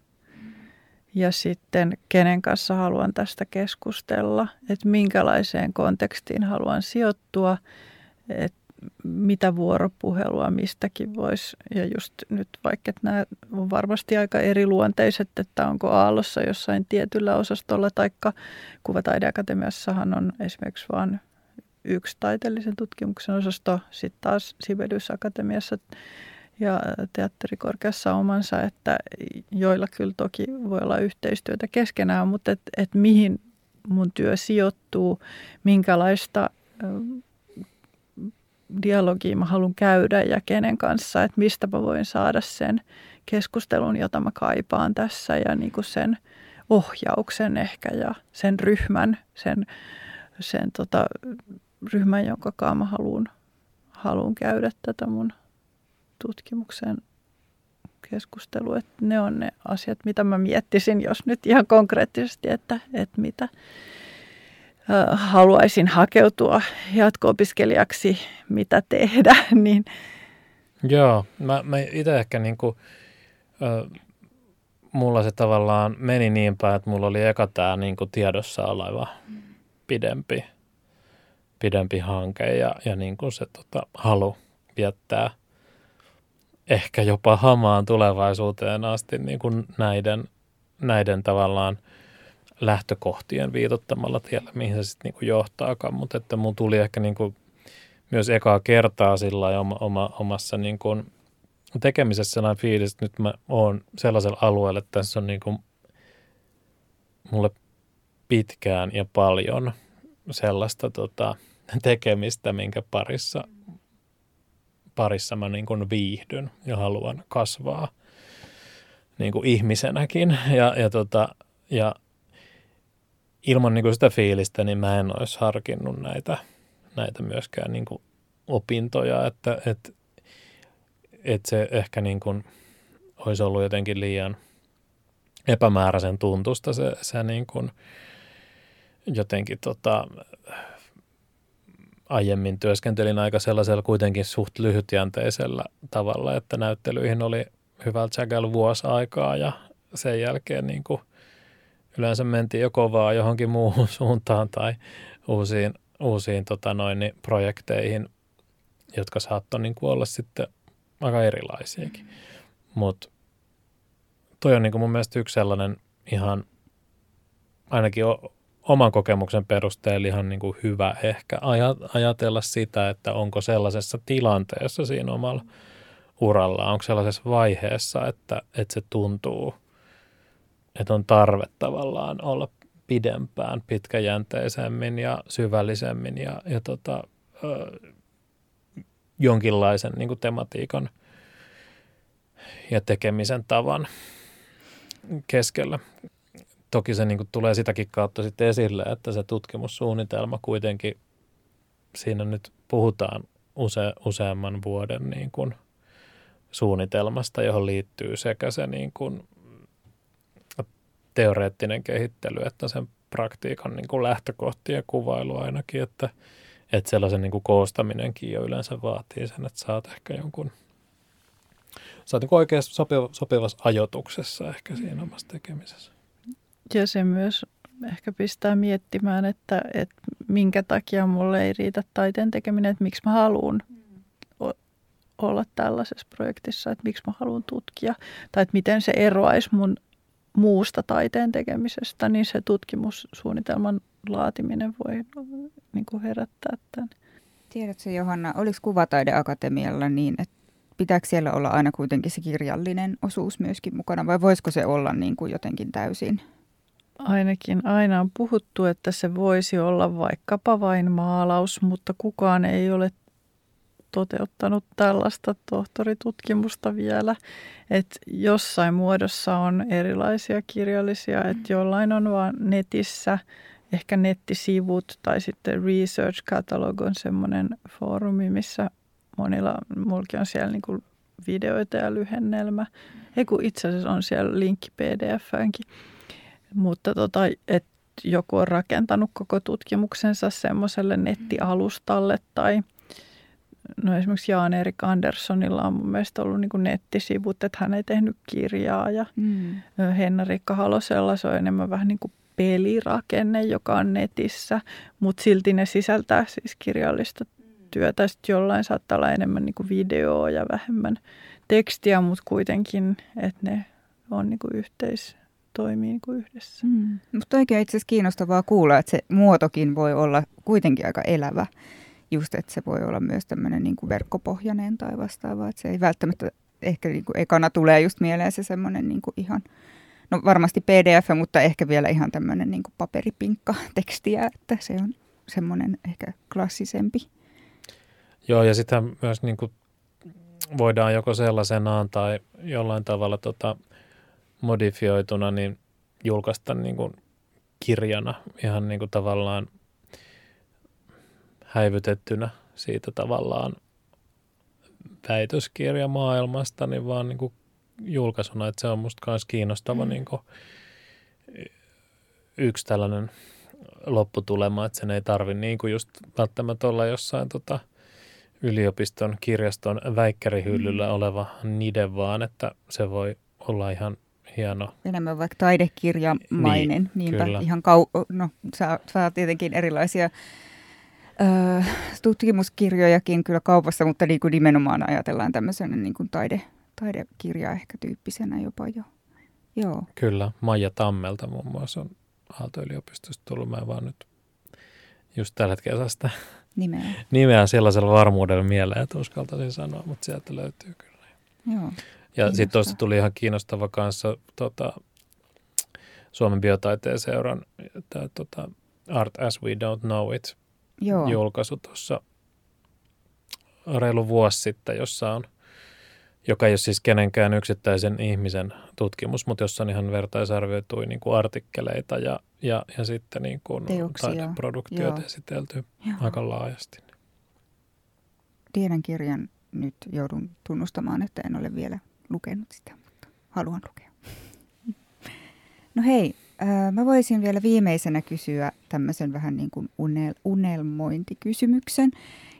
Ja 1.18 1.32
sitten 1.32 1.98
kenen 2.10 2.42
kanssa 2.42 2.76
haluan 2.76 3.14
tästä 3.14 3.46
keskustella, 3.46 4.48
että 4.70 4.88
minkälaiseen 4.88 5.74
kontekstiin 5.74 6.44
haluan 6.44 6.82
sijoittua, 6.82 7.58
että 8.30 8.58
mitä 9.04 9.56
vuoropuhelua 9.56 10.52
mistäkin 10.52 11.16
voisi. 11.16 11.58
Ja 11.76 11.86
just 11.86 12.14
nyt 12.30 12.48
vaikka, 12.64 12.90
että 12.90 13.02
nämä 13.04 13.26
on 13.52 13.70
varmasti 13.70 14.18
aika 14.18 14.40
eriluonteiset, 14.40 15.30
että 15.38 15.68
onko 15.68 15.90
Aallossa 15.90 16.42
jossain 16.42 16.86
tietyllä 16.90 17.36
osastolla, 17.36 17.90
taikka 17.96 18.34
Kuvataideakatemiassahan 18.84 20.18
on 20.18 20.34
esimerkiksi 20.40 20.86
vain 20.92 21.20
yksi 21.84 22.18
taiteellisen 22.20 22.76
tutkimuksen 22.76 23.36
osasto, 23.36 23.80
sitten 23.92 24.22
taas 24.22 24.56
Sibelius 24.62 25.12
Akatemiassa 25.12 25.78
ja 26.60 26.80
teatterikorkeassa 27.14 28.14
omansa, 28.14 28.62
että 28.62 28.98
joilla 29.52 29.88
kyllä 29.98 30.14
toki 30.18 30.46
voi 30.70 30.80
olla 30.82 30.98
yhteistyötä 30.98 31.68
keskenään, 31.68 32.28
mutta 32.28 32.52
että 32.52 32.72
et 32.78 32.96
mihin 32.96 33.40
mun 33.88 34.12
työ 34.14 34.38
sijoittuu, 34.38 35.20
minkälaista 35.64 36.50
dialogia 38.82 39.36
mä 39.36 39.46
haluan 39.46 39.76
käydä 39.76 40.22
ja 40.22 40.42
kenen 40.46 40.78
kanssa, 40.78 41.24
että 41.24 41.40
mistä 41.40 41.68
mä 41.68 41.82
voin 41.82 42.06
saada 42.06 42.42
sen 42.42 42.82
keskustelun, 43.26 43.98
jota 43.98 44.20
mä 44.20 44.32
kaipaan 44.34 44.94
tässä 44.96 45.38
ja 45.38 45.56
niin 45.56 45.72
kuin 45.72 45.86
sen 45.86 46.18
ohjauksen 46.70 47.58
ehkä 47.58 47.90
ja 47.90 48.16
sen 48.32 48.60
ryhmän, 48.60 49.18
sen, 49.36 49.66
sen 50.40 50.72
tota, 50.72 51.06
ryhmän, 51.94 52.26
jonka 52.26 52.54
kanssa 52.56 52.76
mä 52.76 52.86
haluan, 52.86 53.26
haluan 53.90 54.36
käydä 54.36 54.72
tätä 54.82 55.08
mun 55.08 55.34
tutkimuksen 56.26 56.98
keskustelua. 58.10 58.78
Että 58.78 58.94
ne 59.02 59.20
on 59.20 59.40
ne 59.40 59.50
asiat, 59.68 60.00
mitä 60.06 60.24
mä 60.24 60.38
miettisin, 60.38 61.02
jos 61.02 61.26
nyt 61.26 61.46
ihan 61.46 61.68
konkreettisesti, 61.68 62.50
että, 62.50 62.80
että 62.94 63.22
mitä, 63.22 63.48
haluaisin 65.12 65.88
hakeutua 65.88 66.62
jatko-opiskelijaksi, 66.94 68.18
mitä 68.50 68.84
tehdä. 68.90 69.36
Niin. 69.56 69.86
Joo, 70.84 71.26
mä, 71.40 71.62
mä 71.64 71.78
itse 71.80 72.20
ehkä 72.20 72.40
niin 72.40 72.58
kuin, 72.58 72.76
mulla 74.92 75.24
se 75.24 75.32
tavallaan 75.32 75.96
meni 76.00 76.30
niin 76.30 76.58
päin, 76.58 76.76
että 76.76 76.90
mulla 76.90 77.08
oli 77.08 77.24
eka 77.24 77.48
tämä 77.48 77.78
niin 77.78 77.96
kuin 77.96 78.12
tiedossa 78.12 78.66
oleva 78.66 79.08
pidempi, 79.88 80.46
pidempi 81.60 82.00
hanke 82.00 82.58
ja, 82.58 82.76
ja 82.86 82.96
niin 82.96 83.18
kuin 83.18 83.32
se 83.32 83.46
tota, 83.46 83.88
halu 83.94 84.38
viettää 84.78 85.30
ehkä 86.70 87.02
jopa 87.02 87.36
hamaan 87.36 87.86
tulevaisuuteen 87.86 88.86
asti 88.86 89.18
niin 89.18 89.40
kuin 89.40 89.66
näiden, 89.78 90.24
näiden 90.82 91.24
tavallaan– 91.24 91.78
lähtökohtien 92.62 93.54
viitottamalla 93.54 94.20
tiellä, 94.20 94.52
mihin 94.56 94.76
se 94.76 94.84
sitten 94.84 95.10
niinku 95.10 95.26
johtaakaan, 95.26 95.94
mutta 95.94 96.18
että 96.18 96.36
mun 96.36 96.56
tuli 96.56 96.78
ehkä 96.78 97.00
niinku 97.00 97.36
myös 98.12 98.30
ekaa 98.30 98.60
kertaa 98.60 99.18
sillä 99.18 99.60
oma, 99.60 99.78
oma, 99.80 100.10
omassa 100.20 100.58
niinku 100.58 101.04
tekemisessä 101.80 102.34
sellainen 102.34 102.62
fiilis, 102.62 102.92
että 102.92 103.06
nyt 103.06 103.20
mä 103.20 103.34
oon 103.48 103.82
sellaisella 103.98 104.38
alueella, 104.42 104.80
että 104.80 105.00
tässä 105.00 105.20
on 105.20 105.28
niinku 105.28 105.60
mulle 107.32 107.50
pitkään 108.28 108.92
ja 108.94 109.06
paljon 109.14 109.72
sellaista 110.32 110.90
tota, 110.90 111.36
tekemistä, 111.84 112.54
minkä 112.54 112.84
parissa, 112.92 113.44
parissa 114.98 115.36
mä 115.36 115.50
niin 115.50 115.66
kuin 115.66 115.90
viihdyn 115.90 116.52
ja 116.66 116.78
haluan 116.78 117.24
kasvaa 117.28 117.88
niin 119.18 119.32
kuin 119.32 119.48
ihmisenäkin. 119.48 120.38
Ja, 120.52 120.74
ja, 120.78 120.90
tota, 120.90 121.28
ja 121.70 121.96
ilman 123.48 123.74
niin 123.74 123.84
kuin 123.84 123.94
sitä 123.94 124.10
fiilistä, 124.10 124.64
niin 124.64 124.78
mä 124.78 125.00
en 125.00 125.20
olisi 125.20 125.40
harkinnut 125.40 126.00
näitä, 126.00 126.38
näitä 126.96 127.24
myöskään 127.24 127.74
niin 127.74 127.86
kuin 127.86 128.02
opintoja, 128.48 129.26
että, 129.26 129.62
että, 129.66 129.92
että 131.24 131.50
se 131.50 131.68
ehkä 131.72 132.02
niin 132.02 132.20
kuin 132.20 132.44
olisi 133.18 133.44
ollut 133.44 133.64
jotenkin 133.64 134.00
liian 134.00 134.38
epämääräisen 135.48 136.18
tuntusta 136.18 136.74
se, 136.74 136.94
se 137.02 137.24
niin 137.24 137.46
kuin 137.46 137.72
jotenkin 139.06 139.58
tota, 139.62 140.08
aiemmin 142.10 142.60
työskentelin 142.60 143.20
aika 143.20 143.40
sellaisella 143.40 143.82
kuitenkin 143.82 144.26
suht 144.26 144.60
lyhytjänteisellä 144.60 145.64
tavalla, 145.92 146.36
että 146.36 146.58
näyttelyihin 146.58 147.22
oli 147.22 147.46
hyvältä 147.86 148.16
sägällä 148.16 148.54
vuosi 148.54 148.88
aikaa 148.88 149.38
ja 149.38 149.52
sen 149.94 150.22
jälkeen 150.22 150.68
niin 150.68 150.84
kuin– 150.84 151.02
yleensä 151.98 152.24
mentiin 152.24 152.62
joko 152.62 152.92
vaan 152.92 153.16
johonkin 153.16 153.50
muuhun 153.50 153.88
suuntaan 153.98 154.50
tai 154.50 154.74
uusiin, 155.28 155.74
uusiin 156.00 156.46
tota 156.46 156.74
noin, 156.74 157.00
niin 157.00 157.16
projekteihin, 157.22 158.10
jotka 158.98 159.20
saattoi 159.20 159.60
niin 159.60 159.76
olla 159.82 160.06
sitten 160.06 160.48
aika 161.02 161.24
erilaisiakin. 161.24 162.10
Mutta 162.76 163.10
toi 164.40 164.56
on 164.56 164.64
niin 164.64 164.72
kuin 164.72 164.80
mun 164.82 164.92
mielestä 164.92 165.20
yksi 165.20 165.34
sellainen 165.34 165.78
ihan 166.12 166.44
ainakin 167.70 168.04
oman 168.68 168.92
kokemuksen 168.92 169.46
perusteella 169.46 170.08
ihan 170.08 170.30
niin 170.30 170.40
kuin 170.40 170.58
hyvä 170.64 170.96
ehkä 171.04 171.40
ajatella 171.94 172.42
sitä, 172.42 172.90
että 172.90 173.14
onko 173.14 173.42
sellaisessa 173.42 174.00
tilanteessa 174.06 174.86
siinä 174.86 175.12
omalla 175.12 175.46
uralla, 176.22 176.72
onko 176.72 176.84
sellaisessa 176.84 177.22
vaiheessa, 177.26 178.08
että, 178.08 178.42
että 178.58 178.74
se 178.74 178.82
tuntuu– 178.90 179.54
että 180.80 180.94
on 180.94 181.06
tarve 181.06 181.44
tavallaan 181.60 182.24
olla 182.24 182.50
pidempään, 182.88 183.64
pitkäjänteisemmin 183.68 185.00
ja 185.00 185.24
syvällisemmin 185.30 186.18
ja, 186.18 186.42
ja 186.46 186.62
tota, 186.62 187.04
ö, 187.44 187.80
jonkinlaisen 189.20 189.94
niin 189.98 190.08
kuin 190.08 190.20
tematiikan 190.20 190.90
ja 192.72 192.82
tekemisen 192.82 193.46
tavan 193.48 193.88
keskellä. 195.28 195.80
Toki 196.72 196.96
se 196.96 197.06
niin 197.06 197.18
kuin 197.18 197.30
tulee 197.32 197.54
sitäkin 197.54 197.88
kautta 197.92 198.24
sitten 198.24 198.48
esille, 198.48 198.84
että 198.84 199.12
se 199.12 199.24
tutkimussuunnitelma 199.24 200.40
kuitenkin, 200.42 200.98
siinä 201.96 202.26
nyt 202.26 202.52
puhutaan 202.68 203.24
use, 203.56 203.94
useamman 204.06 204.62
vuoden 204.66 205.10
niin 205.10 205.32
kuin 205.32 205.56
suunnitelmasta, 206.52 207.44
johon 207.44 207.66
liittyy 207.66 208.18
sekä 208.18 208.52
se 208.52 208.68
niin 208.68 208.92
kuin 208.94 209.28
teoreettinen 211.14 211.84
kehittely, 211.84 212.40
että 212.46 212.68
sen 212.68 212.88
praktiikan 213.10 213.76
niin 213.76 213.88
kuin 213.88 214.04
lähtökohtien 214.04 214.84
kuvailu 214.88 215.38
ainakin, 215.38 215.84
että, 215.84 216.10
että 216.72 216.90
sellaisen 216.90 217.22
niin 217.22 217.32
kuin 217.32 217.44
koostaminenkin 217.44 218.32
jo 218.32 218.44
yleensä 218.44 218.82
vaatii 218.82 219.28
sen, 219.28 219.46
että 219.46 219.60
saat 219.60 219.88
ehkä 219.88 220.14
jonkun, 220.14 220.52
saat 222.06 222.22
niin 222.22 222.34
oikeasti 222.34 222.74
sopiva, 222.74 223.10
sopivassa 223.12 223.58
ajotuksessa 223.64 224.50
ehkä 224.50 224.76
siinä 224.76 225.04
omassa 225.04 225.28
tekemisessä. 225.28 225.97
Ja 226.74 226.88
se 226.88 227.04
myös 227.04 227.46
ehkä 227.88 228.12
pistää 228.12 228.56
miettimään, 228.56 229.26
että, 229.26 229.62
että 229.74 229.96
minkä 230.28 230.64
takia 230.64 231.08
mulle 231.08 231.44
ei 231.44 231.54
riitä 231.54 231.84
taiteen 231.94 232.32
tekeminen, 232.32 232.72
että 232.72 232.84
miksi 232.84 233.02
mä 233.06 233.12
haluan 233.12 233.62
olla 235.18 235.44
tällaisessa 235.56 236.08
projektissa, 236.16 236.72
että 236.72 236.84
miksi 236.84 237.04
mä 237.08 237.14
haluan 237.20 237.44
tutkia, 237.44 237.96
tai 238.32 238.44
että 238.44 238.54
miten 238.54 238.82
se 238.82 238.92
eroaisi 238.96 239.50
mun 239.52 239.76
muusta 240.38 240.84
taiteen 240.84 241.32
tekemisestä, 241.32 242.10
niin 242.10 242.26
se 242.26 242.42
tutkimussuunnitelman 242.42 243.82
laatiminen 244.10 244.76
voi 244.86 245.04
niin 245.74 245.86
kuin 245.86 246.04
herättää 246.04 246.58
tämän. 246.72 246.90
Tiedätkö 247.50 247.92
Johanna, 247.92 248.34
oliko 248.38 248.58
Kuvataideakatemialla 248.62 249.90
niin, 249.90 250.16
että 250.18 250.36
pitääkö 250.78 251.08
siellä 251.08 251.32
olla 251.32 251.50
aina 251.50 251.72
kuitenkin 251.72 252.12
se 252.12 252.22
kirjallinen 252.22 252.98
osuus 253.02 253.40
myöskin 253.40 253.78
mukana 253.78 254.06
vai 254.06 254.22
voisiko 254.22 254.52
se 254.52 254.66
olla 254.66 254.94
niin 254.94 255.16
kuin 255.16 255.32
jotenkin 255.32 255.72
täysin? 255.72 256.22
Ainakin 257.00 257.68
aina 257.68 258.00
on 258.02 258.12
puhuttu, 258.18 258.66
että 258.66 258.92
se 258.92 259.16
voisi 259.16 259.60
olla 259.60 259.98
vaikkapa 259.98 260.60
vain 260.60 260.92
maalaus, 260.92 261.62
mutta 261.62 261.94
kukaan 261.98 262.46
ei 262.46 262.72
ole 262.72 262.92
toteuttanut 263.92 264.64
tällaista 264.76 265.36
tohtoritutkimusta 265.50 266.76
vielä. 266.76 267.16
Että 267.70 268.00
jossain 268.08 268.74
muodossa 268.74 269.38
on 269.38 269.66
erilaisia 269.70 270.42
kirjallisia, 270.48 271.24
että 271.24 271.54
jollain 271.54 271.92
on 271.92 272.12
vain 272.12 272.36
netissä 272.40 273.20
ehkä 273.74 273.98
nettisivut 273.98 275.00
tai 275.04 275.22
sitten 275.22 275.64
Research 275.64 276.24
Catalog 276.24 276.82
on 276.82 276.96
semmoinen 276.96 277.50
foorumi, 277.70 278.30
missä 278.30 278.70
monilla, 279.18 279.58
mullakin 279.86 280.20
on 280.20 280.26
siellä 280.26 280.52
niin 280.52 280.84
videoita 281.28 281.78
ja 281.78 281.94
lyhennelmä. 281.94 282.66
Ei 283.18 283.26
kun 283.26 283.44
itse 283.44 283.68
asiassa 283.68 283.90
on 283.90 284.04
siellä 284.04 284.40
linkki 284.40 284.68
pdf-äänkin. 284.78 285.66
Mutta 286.54 286.94
tota, 286.94 287.20
että 287.48 287.70
joku 288.04 288.38
on 288.38 288.48
rakentanut 288.48 289.10
koko 289.14 289.40
tutkimuksensa 289.40 290.30
semmoiselle 290.30 290.98
nettialustalle 290.98 292.18
tai 292.36 292.62
no 293.84 293.98
esimerkiksi 293.98 294.32
Jaan-Erik 294.32 294.84
Anderssonilla 294.84 295.62
on 295.62 295.74
mun 295.74 295.90
mielestä 295.90 296.22
ollut 296.22 296.42
niin 296.42 296.64
nettisivut, 296.64 297.44
että 297.44 297.58
hän 297.62 297.74
ei 297.74 297.84
tehnyt 297.84 298.18
kirjaa 298.30 298.92
ja 298.92 299.06
mm. 299.16 299.56
Henna-Riikka 299.98 300.56
Halosella 300.56 301.16
se 301.16 301.28
on 301.28 301.36
enemmän 301.36 301.70
vähän 301.70 301.88
niin 301.88 302.00
kuin 302.00 302.12
pelirakenne, 302.36 303.42
joka 303.42 303.76
on 303.76 303.94
netissä, 303.94 304.62
mutta 305.00 305.24
silti 305.24 305.54
ne 305.54 305.66
sisältää 305.66 306.26
siis 306.28 306.56
kirjallista 306.60 307.26
työtä. 307.72 308.08
Sitten 308.08 308.34
jollain 308.34 308.64
saattaa 308.64 308.96
olla 308.96 309.12
enemmän 309.12 309.46
niin 309.46 309.54
kuin 309.54 309.70
videoa 309.70 310.30
ja 310.30 310.46
vähemmän 310.52 310.98
tekstiä, 311.48 312.02
mutta 312.02 312.24
kuitenkin, 312.26 312.98
että 313.18 313.40
ne 313.42 313.66
on 314.12 314.30
niin 314.30 314.40
kuin 314.40 314.56
yhteis, 314.56 315.16
toimii 315.58 315.90
niin 315.90 316.02
kuin 316.02 316.18
yhdessä. 316.18 316.68
Mm. 316.68 317.00
Mutta 317.12 317.38
oikein 317.38 317.62
itse 317.62 317.72
asiassa 317.72 317.88
kiinnostavaa 317.88 318.44
kuulla, 318.44 318.78
että 318.78 318.92
se 318.92 319.00
muotokin 319.12 319.76
voi 319.76 319.94
olla 319.94 320.24
kuitenkin 320.46 320.86
aika 320.86 321.02
elävä. 321.02 321.46
Just, 322.12 322.36
että 322.36 322.54
se 322.54 322.62
voi 322.66 322.84
olla 322.84 323.00
myös 323.00 323.26
tämmöinen 323.26 323.64
niin 323.64 323.76
kuin 323.76 323.90
verkkopohjainen 323.90 324.78
tai 324.78 324.98
vastaava. 324.98 325.50
Että 325.50 325.62
se 325.62 325.70
ei 325.70 325.80
välttämättä 325.80 326.32
ehkä 326.62 326.90
niin 326.90 327.06
kuin 327.06 327.18
ekana 327.18 327.50
tulee 327.50 327.82
just 327.82 328.00
mieleen 328.00 328.32
se 328.32 328.44
semmoinen 328.44 328.90
niin 328.90 329.02
kuin 329.02 329.14
ihan, 329.18 329.42
no 330.12 330.22
varmasti 330.26 330.62
pdf, 330.62 331.08
mutta 331.16 331.42
ehkä 331.42 331.68
vielä 331.68 331.88
ihan 331.90 332.12
tämmöinen 332.12 332.52
niin 332.52 332.64
kuin 332.64 332.74
paperipinkka 332.78 333.56
tekstiä, 333.76 334.30
että 334.36 334.58
se 334.60 334.74
on 334.74 334.94
semmoinen 335.28 335.78
ehkä 335.90 336.14
klassisempi. 336.34 337.00
Joo, 338.28 338.44
ja 338.44 338.54
sitä 338.54 338.84
myös 339.02 339.24
niin 339.24 339.38
kuin 339.38 339.52
voidaan 340.58 340.94
joko 340.94 341.14
sellaisenaan 341.14 341.90
tai 341.90 342.20
jollain 342.44 342.84
tavalla 342.84 343.18
tota, 343.18 343.58
modifioituna 344.42 345.32
niin 345.32 345.58
julkaista 346.04 346.54
niin 346.54 346.76
kuin 346.76 346.94
kirjana 347.66 348.14
ihan 348.44 348.68
niin 348.68 348.80
kuin 348.80 348.92
tavallaan 348.92 349.48
häivytettynä 351.46 352.30
siitä 352.56 352.92
tavallaan 352.96 353.54
väitöskirjamaailmasta, 355.10 356.68
niin 356.68 356.86
vaan 356.86 357.10
niin 357.10 357.18
kuin 357.18 357.34
julkaisuna, 357.82 358.48
että 358.48 358.62
se 358.62 358.68
on 358.68 358.80
musta 358.80 359.12
myös 359.12 359.26
kiinnostava 359.26 359.86
mm. 359.86 359.90
niin 359.90 360.06
kuin 360.06 360.22
yksi 362.38 362.66
tällainen 362.66 363.12
lopputulema, 363.86 364.66
että 364.66 364.80
sen 364.80 364.92
ei 364.92 365.02
tarvi 365.02 365.34
niin 365.34 365.58
kuin 365.58 365.72
just 365.72 365.90
välttämättä 366.18 366.68
olla 366.68 366.86
jossain 366.86 367.30
tota, 367.30 367.60
yliopiston 368.42 369.16
kirjaston 369.22 369.82
väikkärihyllyllä 369.96 370.88
mm. 370.88 370.94
oleva 370.94 371.26
nide, 371.44 371.96
vaan 371.96 372.22
että 372.22 372.52
se 372.70 372.90
voi 372.90 373.16
olla 373.40 373.72
ihan 373.72 373.98
hieno. 374.38 374.74
Enemmän 374.86 375.18
vaikka 375.18 375.36
taidekirjamainen. 375.38 376.68
Niin, 376.68 376.92
Niinpä 376.96 377.24
kyllä. 377.24 377.40
ihan 377.40 377.60
kau- 377.60 378.06
no, 378.10 378.30
saa, 378.56 378.80
saa 378.92 379.12
tietenkin 379.12 379.54
erilaisia 379.54 380.10
ö, 381.22 381.64
tutkimuskirjojakin 382.02 383.24
kyllä 383.24 383.40
kaupassa, 383.40 383.86
mutta 383.86 384.06
niin 384.06 384.20
kuin 384.20 384.32
nimenomaan 384.32 384.90
ajatellaan 384.90 385.32
tämmöisenä 385.32 385.76
niin 385.76 385.94
kuin 385.94 386.10
taide, 386.10 386.42
taidekirja 386.82 387.52
ehkä 387.52 387.78
tyyppisenä 387.80 388.40
jopa 388.40 388.68
jo. 388.68 388.84
Joo. 389.56 389.84
Kyllä, 389.96 390.32
Maija 390.42 390.70
Tammelta 390.70 391.28
muun 391.28 391.48
muassa 391.52 391.82
on 391.82 391.90
Aalto-yliopistosta 392.40 393.22
tullut. 393.26 393.50
Mä 393.50 393.68
vaan 393.68 393.86
nyt 393.86 393.96
just 395.16 395.36
tällä 395.36 395.52
hetkellä 395.52 395.90
sitä 395.90 396.10
nimeä. 396.56 396.82
nimeä 397.12 397.48
sellaisella 397.48 397.92
varmuudella 397.94 398.44
mieleen, 398.44 398.82
että 398.84 398.98
uskaltaisin 398.98 399.52
sanoa, 399.52 399.84
mutta 399.86 400.06
sieltä 400.06 400.36
löytyy 400.36 400.74
kyllä. 400.78 401.06
Joo. 401.54 401.72
Ja 402.18 402.28
sitten 402.28 402.50
tuosta 402.50 402.76
tuli 402.76 402.98
ihan 402.98 403.12
kiinnostava 403.14 403.68
kanssa 403.68 404.18
tota, 404.36 404.74
Suomen 406.12 406.42
biotaiteen 406.42 407.00
seuran 407.00 407.42
tää, 407.90 408.10
tota, 408.14 408.50
Art 408.88 409.20
as 409.20 409.42
we 409.42 409.54
don't 409.54 409.80
know 409.80 410.14
it 410.16 410.38
Joo. 410.82 411.08
julkaisu 411.08 411.58
tuossa 411.58 412.02
reilu 413.80 414.08
vuosi 414.08 414.42
sitten, 414.42 414.78
jossa 414.78 415.12
on, 415.12 415.24
joka 416.28 416.46
ei 416.46 416.52
ole 416.52 416.58
siis 416.58 416.82
kenenkään 416.82 417.34
yksittäisen 417.34 418.00
ihmisen 418.00 418.54
tutkimus, 418.76 419.28
mutta 419.28 419.44
jossa 419.44 419.64
on 419.64 419.70
ihan 419.70 419.92
vertaisarvioituja 419.92 420.88
niin 420.88 421.00
kuin 421.00 421.18
artikkeleita 421.18 421.98
ja, 421.98 422.20
ja, 422.42 422.66
ja 422.78 422.86
sitten 422.86 423.22
niin 423.22 423.42
kuin 423.44 423.66
taideproduktioita 424.02 425.02
esitelty 425.06 425.66
Joo. 425.86 425.96
aika 426.02 426.30
laajasti. 426.30 426.78
Tiedän 428.54 428.82
kirjan 428.82 429.30
nyt 429.52 429.76
joudun 429.92 430.30
tunnustamaan, 430.44 431.02
että 431.02 431.22
en 431.26 431.36
ole 431.36 431.56
vielä 431.56 431.80
lukenut 432.10 432.48
sitä, 432.52 432.72
mutta 432.86 433.08
haluan 433.30 433.62
lukea. 433.68 433.90
No 435.76 435.84
hei, 435.84 436.16
mä 436.72 436.86
voisin 436.86 437.22
vielä 437.22 437.42
viimeisenä 437.44 438.02
kysyä 438.02 438.52
tämmöisen 438.70 439.14
vähän 439.14 439.38
niin 439.38 439.50
kuin 439.52 439.70
unel, 439.78 440.14
unelmointikysymyksen. 440.26 441.92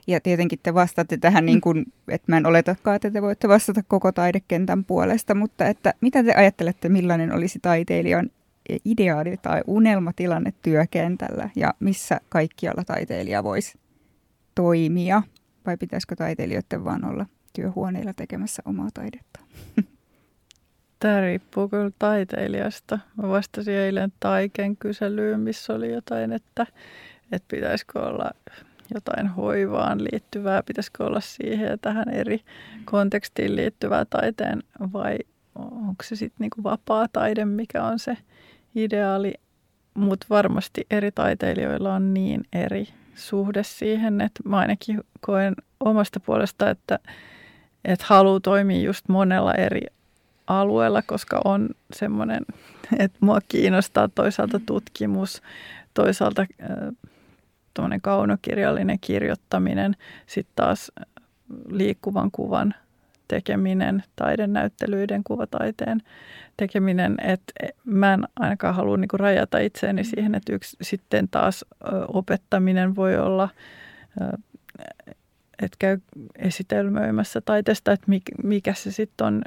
Ja 0.06 0.20
tietenkin 0.20 0.58
te 0.62 0.74
vastaatte 0.74 1.16
tähän 1.16 1.46
niin 1.46 1.60
kuin, 1.60 1.92
että 2.08 2.32
mä 2.32 2.36
en 2.36 2.46
oletakaan, 2.46 2.96
että 2.96 3.10
te 3.10 3.22
voitte 3.22 3.48
vastata 3.48 3.82
koko 3.82 4.12
taidekentän 4.12 4.84
puolesta, 4.84 5.34
mutta 5.34 5.66
että 5.66 5.94
mitä 6.00 6.24
te 6.24 6.32
ajattelette, 6.34 6.88
millainen 6.88 7.32
olisi 7.32 7.58
taiteilijan 7.62 8.30
ideaali 8.84 9.36
tai 9.36 9.62
unelmatilanne 9.66 10.52
työkentällä 10.62 11.50
ja 11.56 11.74
missä 11.80 12.20
kaikkialla 12.28 12.84
taiteilija 12.84 13.44
voisi 13.44 13.78
toimia? 14.54 15.22
Vai 15.66 15.76
pitäisikö 15.76 16.16
taiteilijoiden 16.16 16.84
vaan 16.84 17.04
olla 17.04 17.26
työhuoneilla 17.58 18.12
tekemässä 18.14 18.62
omaa 18.64 18.88
taidetta? 18.94 19.40
Tämä 21.00 21.20
riippuu 21.20 21.68
kyllä 21.68 21.90
taiteilijasta. 21.98 22.98
Mä 23.22 23.28
vastasin 23.28 23.74
eilen 23.74 24.12
Taiken 24.20 24.76
kyselyyn, 24.76 25.40
missä 25.40 25.74
oli 25.74 25.92
jotain, 25.92 26.32
että, 26.32 26.66
että 27.32 27.46
pitäisikö 27.50 28.00
olla 28.00 28.30
jotain 28.94 29.28
hoivaan 29.28 30.04
liittyvää, 30.04 30.62
pitäisikö 30.62 31.04
olla 31.04 31.20
siihen 31.20 31.66
ja 31.68 31.78
tähän 31.78 32.08
eri 32.08 32.40
kontekstiin 32.84 33.56
liittyvää 33.56 34.04
taiteen 34.04 34.62
vai 34.92 35.18
onko 35.58 36.04
se 36.04 36.16
sitten 36.16 36.36
niinku 36.38 36.62
vapaa 36.62 37.06
taide, 37.12 37.44
mikä 37.44 37.84
on 37.84 37.98
se 37.98 38.16
ideaali. 38.74 39.34
Mutta 39.94 40.26
varmasti 40.30 40.86
eri 40.90 41.12
taiteilijoilla 41.12 41.94
on 41.94 42.14
niin 42.14 42.44
eri 42.52 42.88
suhde 43.14 43.62
siihen, 43.62 44.20
että 44.20 44.48
mä 44.48 44.58
ainakin 44.58 45.00
koen 45.20 45.54
omasta 45.80 46.20
puolesta, 46.20 46.70
että 46.70 46.98
että 47.88 48.04
haluaa 48.08 48.40
toimia 48.40 48.82
just 48.82 49.08
monella 49.08 49.54
eri 49.54 49.80
alueella, 50.46 51.02
koska 51.02 51.40
on 51.44 51.68
semmoinen, 51.92 52.40
että 52.98 53.18
mua 53.20 53.38
kiinnostaa 53.48 54.08
toisaalta 54.08 54.60
tutkimus, 54.66 55.42
toisaalta 55.94 56.42
äh, 56.42 57.98
kaunokirjallinen 58.02 58.98
kirjoittaminen, 59.00 59.96
sitten 60.26 60.52
taas 60.56 60.92
liikkuvan 61.68 62.30
kuvan 62.30 62.74
tekeminen, 63.28 64.02
taidenäyttelyiden, 64.16 65.24
kuvataiteen 65.24 66.02
tekeminen, 66.56 67.16
että 67.22 67.52
mä 67.84 68.14
en 68.14 68.28
ainakaan 68.36 68.74
halua 68.74 68.96
niinku 68.96 69.16
rajata 69.16 69.58
itseäni 69.58 70.04
siihen, 70.04 70.34
että 70.34 70.52
yksi 70.52 70.76
sitten 70.82 71.28
taas 71.28 71.64
opettaminen 72.08 72.96
voi 72.96 73.16
olla 73.16 73.48
että 75.62 75.76
käy 75.78 75.98
esitelmöimässä 76.38 77.40
taiteesta, 77.40 77.92
että 77.92 78.06
mikä, 78.08 78.32
mikä 78.44 78.74
se 78.74 78.92
sitten 78.92 79.26
on. 79.26 79.42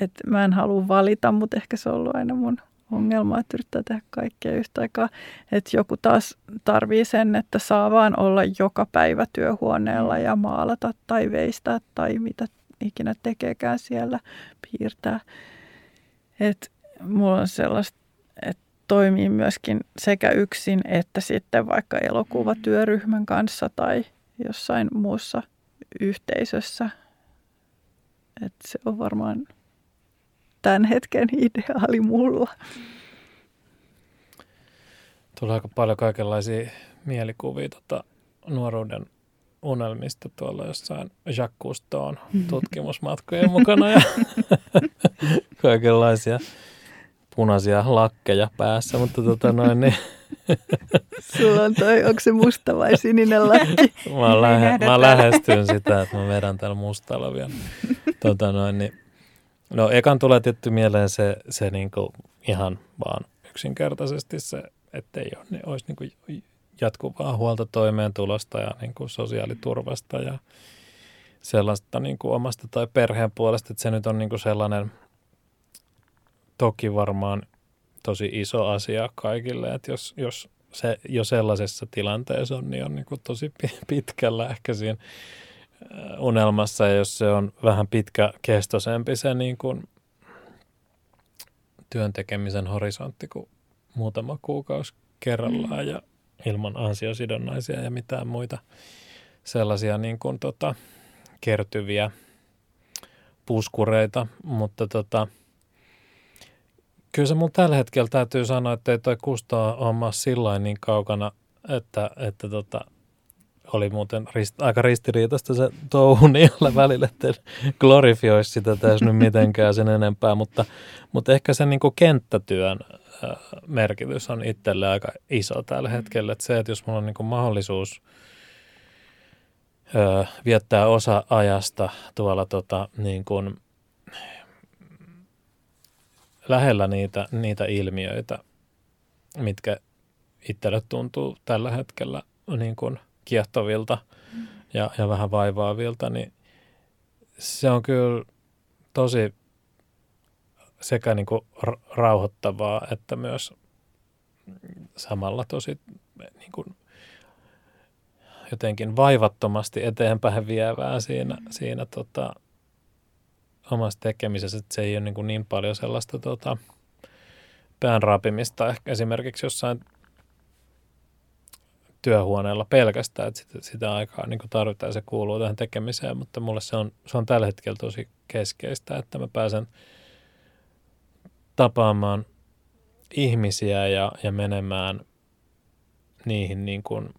Että 0.00 0.30
mä 0.30 0.44
en 0.44 0.52
halua 0.52 0.88
valita, 0.88 1.32
mutta 1.32 1.56
ehkä 1.56 1.76
se 1.76 1.88
on 1.88 1.94
ollut 1.94 2.16
aina 2.16 2.34
mun 2.34 2.56
ongelma, 2.92 3.38
että 3.38 3.56
yrittää 3.56 3.82
tehdä 3.82 4.02
kaikkea 4.10 4.52
yhtä 4.52 4.80
aikaa. 4.80 5.08
Että 5.52 5.76
joku 5.76 5.96
taas 5.96 6.38
tarvii 6.64 7.04
sen, 7.04 7.36
että 7.36 7.58
saa 7.58 7.90
vaan 7.90 8.20
olla 8.20 8.42
joka 8.58 8.86
päivä 8.92 9.26
työhuoneella 9.32 10.18
ja 10.18 10.36
maalata 10.36 10.94
tai 11.06 11.30
veistää 11.30 11.78
tai 11.94 12.18
mitä 12.18 12.46
ikinä 12.80 13.14
tekeekään 13.22 13.78
siellä, 13.78 14.20
piirtää. 14.62 15.20
Että 16.40 16.68
mulla 17.00 17.40
on 17.40 17.48
sellaista, 17.48 17.98
että 18.42 18.62
toimii 18.88 19.28
myöskin 19.28 19.80
sekä 19.98 20.30
yksin 20.30 20.80
että 20.84 21.20
sitten 21.20 21.68
vaikka 21.68 21.98
elokuvatyöryhmän 21.98 23.26
kanssa 23.26 23.70
tai– 23.76 24.04
jossain 24.44 24.88
muussa 24.94 25.42
yhteisössä. 26.00 26.90
Et 28.46 28.52
se 28.64 28.78
on 28.84 28.98
varmaan 28.98 29.46
tämän 30.62 30.84
hetken 30.84 31.28
ideaali 31.36 32.00
mulla. 32.00 32.54
Tulee 35.40 35.54
aika 35.54 35.68
paljon 35.68 35.96
kaikenlaisia 35.96 36.70
mielikuvia 37.04 37.68
tota, 37.68 38.04
nuoruuden 38.46 39.06
unelmista 39.62 40.28
tuolla 40.36 40.66
jossain 40.66 41.10
Jacques 41.36 41.58
Cousteau'n 41.62 42.18
tutkimusmatkojen 42.48 43.50
mukana 43.50 43.90
ja 43.90 44.00
kaikenlaisia 45.62 46.38
punaisia 47.36 47.84
lakkeja 47.86 48.50
päässä, 48.56 48.98
mutta 48.98 49.22
tota 49.22 49.52
noin, 49.52 49.80
niin 49.80 49.94
Sulla 51.36 51.62
on 51.62 51.74
toi, 51.74 52.04
onko 52.04 52.20
se 52.20 52.32
musta 52.32 52.76
vai 52.76 52.96
sininen 52.96 53.48
lakki? 53.48 53.92
mä, 54.20 54.40
lähe, 54.40 54.78
mä 54.78 55.00
lähestyn 55.00 55.66
sitä, 55.66 56.02
että 56.02 56.16
mä 56.16 56.28
vedän 56.28 56.58
täällä 56.58 56.74
mustalla 56.74 57.34
vielä. 57.34 57.50
tota 58.22 58.52
noin, 58.52 58.78
niin, 58.78 58.92
no 59.70 59.90
ekan 59.90 60.18
tulee 60.18 60.40
tietty 60.40 60.70
mieleen 60.70 61.08
se, 61.08 61.36
se 61.48 61.70
niinku 61.70 62.12
ihan 62.48 62.78
vaan 63.04 63.24
yksinkertaisesti 63.50 64.40
se, 64.40 64.62
ettei 64.92 65.30
ole, 65.36 65.46
niin 65.50 65.68
olisi 65.68 65.84
niinku 65.88 66.04
jatkuvaa 66.80 67.36
huolta 67.36 67.66
toimeentulosta 67.72 68.60
ja 68.60 68.70
niinku 68.80 69.08
sosiaaliturvasta 69.08 70.16
ja 70.16 70.38
sellaista 71.42 72.00
niinku 72.00 72.32
omasta 72.32 72.68
tai 72.70 72.86
perheen 72.92 73.30
puolesta, 73.34 73.68
että 73.72 73.82
se 73.82 73.90
nyt 73.90 74.06
on 74.06 74.18
niinku 74.18 74.38
sellainen 74.38 74.92
toki 76.58 76.94
varmaan 76.94 77.42
tosi 78.02 78.30
iso 78.32 78.66
asia 78.66 79.08
kaikille, 79.14 79.74
että 79.74 79.90
jos, 79.90 80.14
jos 80.16 80.48
se 80.72 80.98
jo 81.08 81.24
sellaisessa 81.24 81.86
tilanteessa 81.90 82.56
on, 82.56 82.70
niin 82.70 82.84
on 82.84 82.94
niin 82.94 83.04
kuin 83.04 83.20
tosi 83.24 83.52
pitkällä 83.86 84.48
ehkä 84.48 84.74
siinä 84.74 84.96
unelmassa, 86.18 86.86
ja 86.86 86.94
jos 86.94 87.18
se 87.18 87.30
on 87.30 87.52
vähän 87.62 87.86
pitkäkestoisempi 87.86 89.16
se 89.16 89.34
niin 89.34 89.56
kuin 89.56 89.88
työn 91.90 92.12
tekemisen 92.12 92.66
horisontti 92.66 93.28
kuin 93.28 93.48
muutama 93.94 94.38
kuukausi 94.42 94.94
kerrallaan 95.20 95.86
ja 95.86 96.02
ilman 96.46 96.76
ansiosidonnaisia 96.76 97.80
ja 97.80 97.90
mitään 97.90 98.26
muita 98.26 98.58
sellaisia 99.44 99.98
niin 99.98 100.18
kuin 100.18 100.38
tota, 100.38 100.74
kertyviä 101.40 102.10
puskureita, 103.46 104.26
mutta 104.44 104.86
tota, 104.86 105.28
Kyllä 107.16 107.26
se 107.26 107.34
mun 107.34 107.52
tällä 107.52 107.76
hetkellä 107.76 108.08
täytyy 108.10 108.44
sanoa, 108.44 108.72
että 108.72 108.92
ei 108.92 108.98
toi 108.98 109.16
Kustaa 109.22 109.76
homma 109.76 110.12
sillä 110.12 110.58
niin 110.58 110.76
kaukana, 110.80 111.32
että, 111.68 112.10
että 112.16 112.48
tota, 112.48 112.80
oli 113.72 113.90
muuten 113.90 114.24
rist, 114.34 114.62
aika 114.62 114.82
ristiriitaista 114.82 115.54
se 115.54 115.70
touhu 115.90 116.26
niillä 116.32 116.74
välillä, 116.74 117.06
että 117.06 117.42
glorifioisi 117.80 118.50
sitä 118.50 118.76
tässä 118.76 119.04
nyt 119.04 119.16
mitenkään 119.16 119.74
sen 119.74 119.88
enempää, 119.88 120.34
mutta, 120.34 120.64
mutta 121.12 121.32
ehkä 121.32 121.54
se 121.54 121.66
niin 121.66 121.80
kenttätyön 121.96 122.78
merkitys 123.66 124.30
on 124.30 124.44
itselle 124.44 124.88
aika 124.88 125.08
iso 125.30 125.62
tällä 125.62 125.88
hetkellä. 125.88 126.32
Että 126.32 126.44
se, 126.44 126.58
että 126.58 126.72
jos 126.72 126.86
mulla 126.86 126.98
on 126.98 127.06
niin 127.06 127.26
mahdollisuus 127.26 128.02
viettää 130.44 130.86
osa 130.86 131.24
ajasta 131.30 131.88
tuolla 132.14 132.46
tota, 132.46 132.88
niin 132.98 133.24
kuin 133.24 133.56
lähellä 136.48 136.86
niitä, 136.88 137.28
niitä 137.32 137.64
ilmiöitä, 137.64 138.38
mitkä 139.38 139.76
itselle 140.48 140.82
tuntuu 140.88 141.36
tällä 141.44 141.70
hetkellä 141.70 142.22
niin 142.56 142.76
kuin 142.76 142.98
kiehtovilta 143.24 143.98
ja, 144.74 144.90
ja 144.98 145.08
vähän 145.08 145.30
vaivaavilta, 145.30 146.10
niin 146.10 146.32
se 147.38 147.70
on 147.70 147.82
kyllä 147.82 148.24
tosi 148.92 149.34
sekä 150.80 151.14
niin 151.14 151.26
kuin 151.26 151.40
rauhoittavaa 151.96 152.86
että 152.90 153.16
myös 153.16 153.54
samalla 154.96 155.44
tosi 155.48 155.80
niin 156.38 156.52
kuin 156.52 156.76
jotenkin 158.50 158.96
vaivattomasti 158.96 159.84
eteenpäin 159.84 160.46
vievää 160.46 161.00
siinä, 161.00 161.38
siinä 161.50 161.86
tota, 161.86 162.34
omassa 163.70 164.00
tekemisessä, 164.00 164.58
että 164.58 164.74
se 164.74 164.82
ei 164.82 164.96
ole 164.96 165.04
niin, 165.04 165.14
kuin 165.14 165.26
niin 165.26 165.46
paljon 165.46 165.76
sellaista 165.76 166.18
tota, 166.18 166.56
pään 167.80 168.02
rapimista 168.02 168.68
ehkä 168.68 168.92
esimerkiksi 168.92 169.46
jossain 169.46 169.80
työhuoneella 172.02 172.64
pelkästään, 172.64 173.28
että 173.28 173.40
sitä, 173.40 173.58
sitä 173.60 173.94
aikaa 173.94 174.26
niin 174.26 174.38
kuin 174.38 174.50
tarvitaan 174.50 174.92
se 174.92 175.02
kuuluu 175.06 175.38
tähän 175.38 175.56
tekemiseen, 175.56 176.16
mutta 176.16 176.40
mulle 176.40 176.60
se 176.60 176.76
on, 176.76 176.92
se 177.06 177.18
on 177.18 177.26
tällä 177.26 177.46
hetkellä 177.46 177.76
tosi 177.80 178.08
keskeistä, 178.28 178.96
että 178.96 179.18
mä 179.18 179.28
pääsen 179.32 179.68
tapaamaan 181.56 182.26
ihmisiä 183.14 183.86
ja, 183.86 184.12
ja 184.22 184.32
menemään 184.32 185.00
niihin 186.24 186.64
niin 186.64 186.82
kuin 186.82 187.14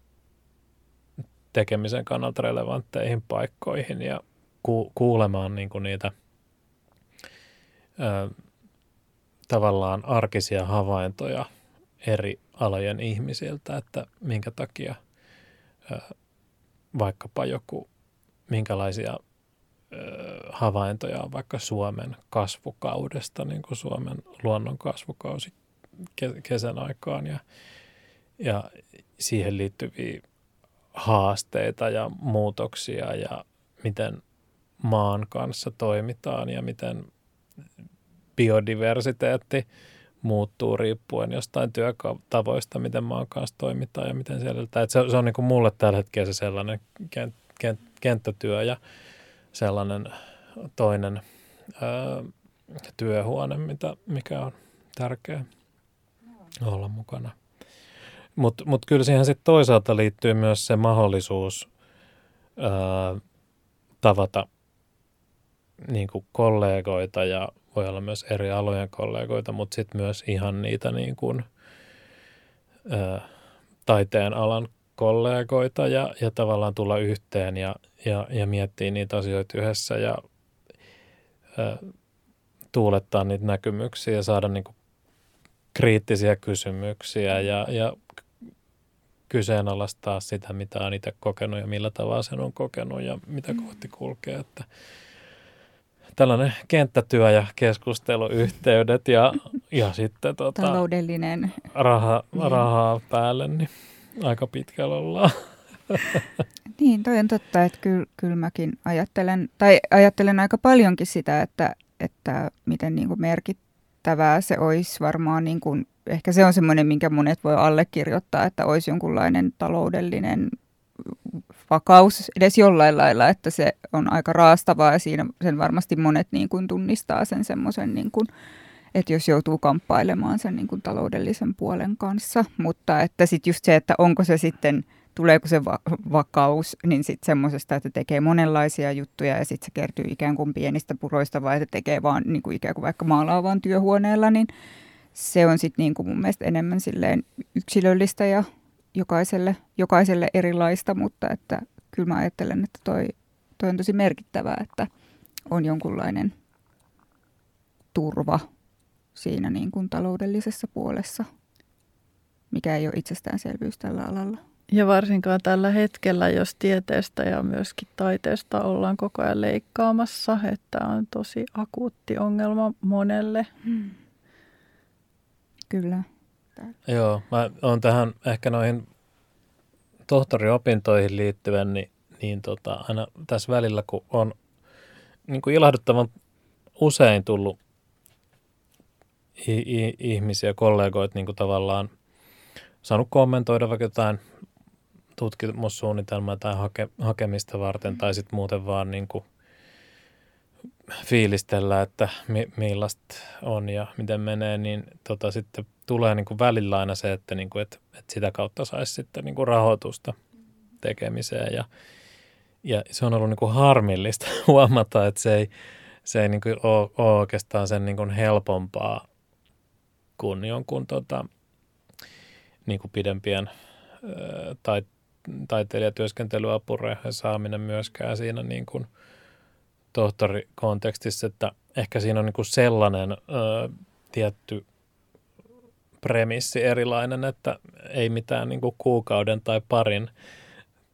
tekemisen 1.52 2.04
kannalta 2.04 2.42
relevantteihin 2.42 3.22
paikkoihin 3.28 4.02
ja 4.02 4.20
ku, 4.62 4.92
kuulemaan 4.94 5.54
niin 5.54 5.68
kuin 5.68 5.82
niitä– 5.82 6.12
ö, 8.00 8.30
tavallaan 9.48 10.04
arkisia 10.04 10.64
havaintoja 10.64 11.44
eri 12.06 12.40
alojen 12.54 13.00
ihmisiltä, 13.00 13.76
että 13.76 14.06
minkä 14.20 14.50
takia 14.50 14.94
ö, 15.92 16.00
vaikkapa 16.98 17.46
joku, 17.46 17.88
minkälaisia 18.50 19.16
ö, 19.92 19.96
havaintoja 20.52 21.22
on 21.22 21.32
vaikka 21.32 21.58
Suomen 21.58 22.16
kasvukaudesta, 22.30 23.44
niin 23.44 23.62
kuin 23.62 23.78
Suomen 23.78 24.22
luonnon 24.42 24.78
kasvukausi 24.78 25.52
kesän 26.42 26.78
aikaan 26.78 27.26
ja, 27.26 27.38
ja 28.38 28.70
siihen 29.18 29.56
liittyviä 29.56 30.20
haasteita 30.94 31.90
ja 31.90 32.10
muutoksia 32.20 33.14
ja 33.14 33.44
miten 33.84 34.22
maan 34.82 35.26
kanssa 35.28 35.70
toimitaan 35.70 36.48
ja 36.48 36.62
miten 36.62 37.04
biodiversiteetti 38.38 39.66
muuttuu 40.22 40.76
riippuen 40.76 41.32
jostain 41.32 41.72
työtavoista, 41.72 42.78
miten 42.78 43.04
maan 43.04 43.26
kanssa 43.28 43.54
toimitaan 43.58 44.08
ja 44.08 44.14
miten 44.14 44.40
siellä. 44.40 44.62
Että 44.62 44.86
se, 44.88 45.04
se 45.10 45.16
on 45.16 45.24
niin 45.24 45.32
kuin 45.32 45.44
mulle 45.44 45.72
tällä 45.78 45.96
hetkellä 45.96 46.26
se 46.26 46.32
sellainen 46.32 46.80
kent, 47.10 47.34
kent, 47.60 47.80
kenttätyö 48.00 48.62
ja 48.62 48.76
sellainen 49.52 50.08
toinen 50.76 51.20
ää, 51.82 52.24
työhuone, 52.96 53.56
mitä, 53.56 53.96
mikä 54.06 54.40
on 54.40 54.52
tärkeä 54.94 55.44
olla 56.62 56.88
mukana. 56.88 57.30
Mutta 58.36 58.64
mut 58.64 58.86
kyllä 58.86 59.04
siihen 59.04 59.24
sitten 59.24 59.44
toisaalta 59.44 59.96
liittyy 59.96 60.34
myös 60.34 60.66
se 60.66 60.76
mahdollisuus 60.76 61.68
ää, 62.58 62.70
tavata 64.00 64.46
niin 65.88 66.08
kollegoita 66.32 67.24
ja 67.24 67.48
voi 67.76 67.88
olla 67.88 68.00
myös 68.00 68.26
eri 68.30 68.50
alojen 68.50 68.88
kollegoita, 68.88 69.52
mutta 69.52 69.74
sitten 69.74 70.00
myös 70.00 70.24
ihan 70.26 70.62
niitä 70.62 70.92
niin 70.92 71.16
kuin, 71.16 71.44
ä, 72.92 73.20
taiteen 73.86 74.34
alan 74.34 74.68
kollegoita 74.96 75.86
ja, 75.88 76.14
ja 76.20 76.30
tavallaan 76.30 76.74
tulla 76.74 76.98
yhteen 76.98 77.56
ja, 77.56 77.74
ja, 78.04 78.26
ja 78.30 78.46
miettiä 78.46 78.90
niitä 78.90 79.16
asioita 79.16 79.58
yhdessä 79.58 79.98
ja 79.98 80.18
ä, 81.58 81.76
tuulettaa 82.72 83.24
niitä 83.24 83.44
näkymyksiä 83.44 84.14
ja 84.14 84.22
saada 84.22 84.48
niin 84.48 84.64
kuin 84.64 84.76
kriittisiä 85.74 86.36
kysymyksiä 86.36 87.40
ja, 87.40 87.66
ja 87.70 87.92
kyseenalaistaa 89.28 90.20
sitä, 90.20 90.52
mitä 90.52 90.78
on 90.78 90.94
itse 90.94 91.14
kokenut 91.20 91.60
ja 91.60 91.66
millä 91.66 91.90
tavalla 91.90 92.22
sen 92.22 92.40
on 92.40 92.52
kokenut 92.52 93.02
ja 93.02 93.18
mitä 93.26 93.54
kohti 93.54 93.88
kulkee. 93.88 94.34
Että, 94.34 94.64
tällainen 96.18 96.52
kenttätyö 96.68 97.30
ja 97.30 97.46
keskusteluyhteydet 97.56 99.08
ja, 99.08 99.32
ja 99.72 99.92
sitten 99.92 100.36
tota, 100.36 100.62
taloudellinen 100.62 101.52
raha, 101.74 102.22
niin. 102.32 102.50
rahaa 102.50 103.00
päälle, 103.10 103.48
niin 103.48 103.68
aika 104.22 104.46
pitkällä 104.46 104.94
ollaan. 104.94 105.30
Niin, 106.80 107.02
toi 107.02 107.18
on 107.18 107.28
totta, 107.28 107.64
että 107.64 107.78
kyllä, 107.80 108.06
kyllä 108.16 108.36
mäkin 108.36 108.72
ajattelen, 108.84 109.48
tai 109.58 109.80
ajattelen 109.90 110.40
aika 110.40 110.58
paljonkin 110.58 111.06
sitä, 111.06 111.42
että, 111.42 111.74
että 112.00 112.50
miten 112.66 112.94
niin 112.94 113.08
kuin 113.08 113.20
merkittävää 113.20 114.40
se 114.40 114.58
olisi 114.58 115.00
varmaan, 115.00 115.44
niin 115.44 115.60
kuin, 115.60 115.86
ehkä 116.06 116.32
se 116.32 116.44
on 116.44 116.52
semmoinen, 116.52 116.86
minkä 116.86 117.10
monet 117.10 117.44
voi 117.44 117.54
allekirjoittaa, 117.54 118.44
että 118.44 118.66
olisi 118.66 118.90
jonkunlainen 118.90 119.52
taloudellinen 119.58 120.48
vakaus 121.70 122.30
edes 122.36 122.58
jollain 122.58 122.96
lailla, 122.96 123.28
että 123.28 123.50
se 123.50 123.72
on 123.92 124.12
aika 124.12 124.32
raastavaa 124.32 124.92
ja 124.92 124.98
siinä 124.98 125.26
sen 125.42 125.58
varmasti 125.58 125.96
monet 125.96 126.28
niin 126.30 126.48
kuin 126.48 126.68
tunnistaa 126.68 127.24
sen 127.24 127.44
semmoisen, 127.44 127.94
niin 127.94 128.10
että 128.94 129.12
jos 129.12 129.28
joutuu 129.28 129.58
kamppailemaan 129.58 130.38
sen 130.38 130.56
niin 130.56 130.66
kuin 130.66 130.82
taloudellisen 130.82 131.54
puolen 131.54 131.96
kanssa, 131.96 132.44
mutta 132.58 133.00
että 133.00 133.26
sitten 133.26 133.50
just 133.50 133.64
se, 133.64 133.76
että 133.76 133.94
onko 133.98 134.24
se 134.24 134.38
sitten, 134.38 134.84
tuleeko 135.14 135.48
se 135.48 135.64
va- 135.64 135.80
vakaus, 136.12 136.76
niin 136.86 137.04
sitten 137.04 137.26
semmoisesta, 137.26 137.74
että 137.74 137.90
tekee 137.90 138.20
monenlaisia 138.20 138.92
juttuja 138.92 139.38
ja 139.38 139.44
sitten 139.44 139.66
se 139.66 139.70
kertyy 139.74 140.04
ikään 140.08 140.36
kuin 140.36 140.54
pienistä 140.54 140.94
puroista 140.94 141.42
vai 141.42 141.56
että 141.56 141.66
tekee 141.70 142.02
vaan 142.02 142.22
niin 142.26 142.42
kuin 142.42 142.56
ikään 142.56 142.74
kuin 142.74 142.82
vaikka 142.82 143.04
maalaa 143.04 143.42
vaan 143.42 143.60
työhuoneella, 143.60 144.30
niin 144.30 144.46
se 145.12 145.46
on 145.46 145.58
sitten 145.58 145.82
niin 145.82 145.94
kuin 145.94 146.08
mun 146.08 146.20
mielestä 146.20 146.44
enemmän 146.44 146.80
silleen 146.80 147.22
yksilöllistä 147.54 148.26
ja 148.26 148.44
jokaiselle, 148.98 149.56
jokaiselle 149.78 150.28
erilaista, 150.34 150.94
mutta 150.94 151.28
että 151.30 151.62
kyllä 151.90 152.08
mä 152.08 152.16
ajattelen, 152.16 152.64
että 152.64 152.80
toi, 152.84 153.08
toi 153.58 153.68
on 153.68 153.76
tosi 153.76 153.92
merkittävää, 153.92 154.56
että 154.60 154.86
on 155.50 155.64
jonkunlainen 155.64 156.34
turva 157.94 158.40
siinä 159.14 159.50
niin 159.50 159.70
kuin 159.70 159.90
taloudellisessa 159.90 160.68
puolessa, 160.68 161.24
mikä 162.50 162.76
ei 162.76 162.86
ole 162.86 162.94
itsestäänselvyys 162.96 163.78
tällä 163.78 164.04
alalla. 164.04 164.38
Ja 164.72 164.86
varsinkaan 164.86 165.40
tällä 165.42 165.70
hetkellä, 165.70 166.28
jos 166.28 166.54
tieteestä 166.54 167.22
ja 167.22 167.42
myöskin 167.42 167.88
taiteesta 167.96 168.62
ollaan 168.62 168.96
koko 168.96 169.22
ajan 169.22 169.40
leikkaamassa, 169.40 170.38
että 170.52 170.78
on 170.86 171.06
tosi 171.10 171.46
akuutti 171.54 172.18
ongelma 172.18 172.72
monelle. 172.80 173.46
Hmm. 173.64 173.90
Kyllä. 175.68 176.02
Joo, 176.88 177.22
mä 177.30 177.50
oon 177.62 177.80
tähän 177.80 178.14
ehkä 178.26 178.50
noihin 178.50 178.88
tohtoriopintoihin 180.06 181.16
liittyen, 181.16 181.74
niin, 181.74 181.90
niin 182.22 182.42
tota, 182.42 182.84
aina 182.88 183.06
tässä 183.26 183.52
välillä, 183.52 183.84
kun 183.86 184.04
on 184.10 184.34
niin 185.26 185.42
kuin 185.42 185.56
ilahduttavan 185.56 186.08
usein 186.80 187.24
tullut 187.24 187.58
ihmisiä, 189.98 190.54
kollegoita 190.54 191.14
niin 191.14 191.26
kuin 191.26 191.36
tavallaan 191.36 191.90
saanut 192.82 193.08
kommentoida 193.10 193.68
vaikka 193.68 193.84
jotain 193.84 194.18
tutkimussuunnitelmaa 195.16 196.36
tai 196.36 196.56
hake, 196.56 196.88
hakemista 196.98 197.58
varten 197.58 197.98
tai 197.98 198.14
sitten 198.14 198.36
muuten 198.36 198.66
vaan 198.66 198.90
niin 198.90 199.08
kuin 199.08 199.24
fiilistellä, 201.04 201.82
että 201.82 202.08
mi, 202.28 202.46
millaista 202.56 203.14
on 203.42 203.68
ja 203.68 203.86
miten 203.96 204.20
menee, 204.20 204.58
niin 204.58 204.84
tota, 205.08 205.30
sitten 205.30 205.66
tulee 205.88 206.14
niin 206.14 206.24
kuin 206.24 206.38
välillä 206.38 206.78
aina 206.78 206.94
se, 206.94 207.12
että, 207.12 207.34
niin 207.34 207.50
kuin, 207.50 207.62
että, 207.62 207.78
että 207.98 208.14
sitä 208.14 208.30
kautta 208.32 208.64
saisi 208.64 208.92
sitten 208.92 209.24
niin 209.24 209.34
kuin 209.34 209.48
rahoitusta 209.48 210.14
tekemiseen 210.80 211.54
ja, 211.54 211.64
ja 212.64 212.82
se 212.90 213.06
on 213.06 213.14
ollut 213.14 213.28
niin 213.28 213.36
kuin 213.36 213.52
harmillista 213.52 214.26
huomata, 214.46 215.06
että 215.06 215.20
se 215.20 215.36
ei, 215.36 215.50
se 216.04 216.22
ei 216.22 216.28
niin 216.28 216.40
kuin 216.40 216.56
ole, 216.62 216.90
ole 216.98 217.18
oikeastaan 217.18 217.68
sen 217.68 217.84
niin 217.84 217.96
kuin 217.96 218.10
helpompaa 218.10 219.08
kuin 220.18 220.44
jonkun 220.44 220.86
tota, 220.86 221.24
niin 222.66 222.80
kuin 222.80 222.90
pidempien 222.90 223.50
tai, 224.62 224.82
taiteilijatyöskentelyapurahojen 225.48 227.12
saaminen 227.12 227.60
myöskään 227.60 228.16
siinä 228.16 228.42
niin 228.42 228.66
kuin 228.66 228.86
tohtorikontekstissa, 229.92 231.26
että 231.26 231.52
ehkä 231.76 232.00
siinä 232.00 232.20
on 232.20 232.26
niin 232.26 232.32
kuin 232.32 232.44
sellainen 232.44 233.12
ö, 233.12 233.68
tietty 234.12 234.66
premissi 236.00 236.64
erilainen, 236.64 237.24
että 237.24 237.58
ei 237.90 238.08
mitään 238.08 238.48
niin 238.48 238.60
kuin 238.60 238.74
kuukauden 238.78 239.40
tai 239.40 239.60
parin 239.68 240.10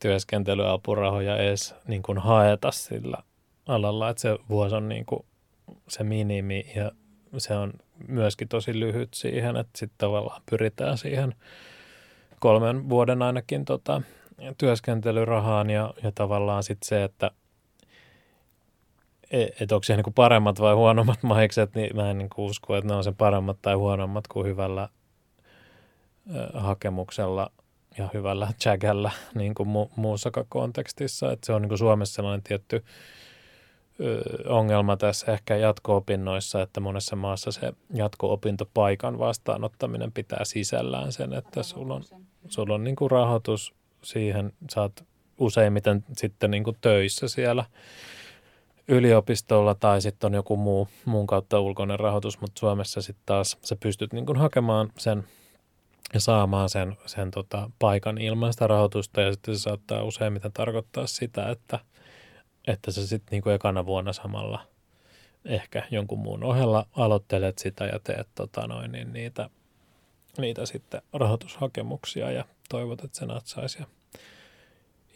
työskentelyapurahoja 0.00 1.36
edes 1.36 1.74
niin 1.86 2.02
kuin 2.02 2.18
haeta 2.18 2.70
sillä 2.70 3.16
alalla, 3.66 4.10
että 4.10 4.20
se 4.20 4.38
vuosi 4.48 4.74
on 4.74 4.88
niin 4.88 5.06
kuin 5.06 5.24
se 5.88 6.04
minimi 6.04 6.66
ja 6.76 6.92
se 7.38 7.54
on 7.54 7.72
myöskin 8.08 8.48
tosi 8.48 8.80
lyhyt 8.80 9.14
siihen, 9.14 9.56
että 9.56 9.78
sitten 9.78 9.98
tavallaan 9.98 10.42
pyritään 10.50 10.98
siihen 10.98 11.34
kolmen 12.40 12.88
vuoden 12.88 13.22
ainakin 13.22 13.64
tota, 13.64 14.02
työskentelyrahaan 14.58 15.70
ja, 15.70 15.94
ja 16.02 16.12
tavallaan 16.14 16.62
sitten 16.62 16.88
se, 16.88 17.04
että 17.04 17.30
et, 19.34 19.62
et 19.62 19.72
onko 19.72 19.84
se 19.84 19.96
niin 19.96 20.14
paremmat 20.14 20.60
vai 20.60 20.74
huonommat 20.74 21.22
mahikset, 21.32 21.74
niin 21.74 21.96
mä 21.96 22.10
en 22.10 22.18
niin 22.18 22.28
usko, 22.38 22.76
että 22.76 22.88
ne 22.88 22.94
on 22.94 23.04
se 23.04 23.12
paremmat 23.12 23.58
tai 23.62 23.74
huonommat 23.74 24.26
kuin 24.26 24.46
hyvällä 24.46 24.88
hakemuksella 26.54 27.50
ja 27.98 28.08
hyvällä 28.14 28.48
chagällä 28.62 29.10
niin 29.34 29.54
kuin 29.54 29.68
mu- 29.68 29.90
muussakaan 29.96 30.46
kontekstissa. 30.48 31.32
Että 31.32 31.46
se 31.46 31.52
on 31.52 31.62
niin 31.62 31.68
kuin 31.68 31.78
Suomessa 31.78 32.14
sellainen 32.14 32.42
tietty 32.42 32.84
ongelma 34.48 34.96
tässä 34.96 35.32
ehkä 35.32 35.56
jatko-opinnoissa, 35.56 36.62
että 36.62 36.80
monessa 36.80 37.16
maassa 37.16 37.52
se 37.52 37.72
jatko-opintopaikan 37.94 39.18
vastaanottaminen 39.18 40.12
pitää 40.12 40.44
sisällään 40.44 41.12
sen, 41.12 41.32
että 41.32 41.62
sulla 41.62 41.94
on, 41.94 42.02
sulla 42.48 42.74
on 42.74 42.84
niin 42.84 42.96
kuin 42.96 43.10
rahoitus 43.10 43.74
siihen, 44.02 44.52
saat 44.70 45.04
useimmiten 45.38 46.04
sitten 46.16 46.50
niin 46.50 46.64
kuin 46.64 46.76
töissä 46.80 47.28
siellä 47.28 47.64
yliopistolla 48.88 49.74
tai 49.74 50.02
sitten 50.02 50.28
on 50.28 50.34
joku 50.34 50.56
muu, 50.56 50.88
muun 51.04 51.26
kautta 51.26 51.60
ulkoinen 51.60 52.00
rahoitus, 52.00 52.40
mutta 52.40 52.60
Suomessa 52.60 53.02
sitten 53.02 53.22
taas 53.26 53.58
sä 53.62 53.76
pystyt 53.76 54.12
niin 54.12 54.26
kuin 54.26 54.38
hakemaan 54.38 54.92
sen 54.98 55.24
ja 56.14 56.20
saamaan 56.20 56.68
sen, 56.68 56.96
sen 57.06 57.30
tota, 57.30 57.70
paikan 57.78 58.18
ilman 58.18 58.52
sitä 58.52 58.66
rahoitusta 58.66 59.20
ja 59.20 59.32
sitten 59.32 59.56
se 59.56 59.60
saattaa 59.60 60.02
useimmiten 60.02 60.52
tarkoittaa 60.52 61.06
sitä, 61.06 61.50
että– 61.50 61.78
että 62.66 62.92
sä 62.92 63.06
sitten 63.06 63.30
niinku 63.30 63.50
ekana 63.50 63.86
vuonna 63.86 64.12
samalla 64.12 64.66
ehkä 65.44 65.82
jonkun 65.90 66.18
muun 66.18 66.44
ohella 66.44 66.86
aloittelet 66.92 67.58
sitä 67.58 67.84
ja 67.84 67.98
teet 67.98 68.28
tota 68.34 68.66
noin, 68.66 68.92
niin 68.92 69.12
niitä, 69.12 69.50
niitä 70.38 70.66
sitten 70.66 71.02
rahoitushakemuksia 71.12 72.30
ja 72.30 72.44
toivot, 72.68 73.04
että 73.04 73.18
se 73.18 73.26
natsaisi. 73.26 73.78
Ja, 73.78 73.86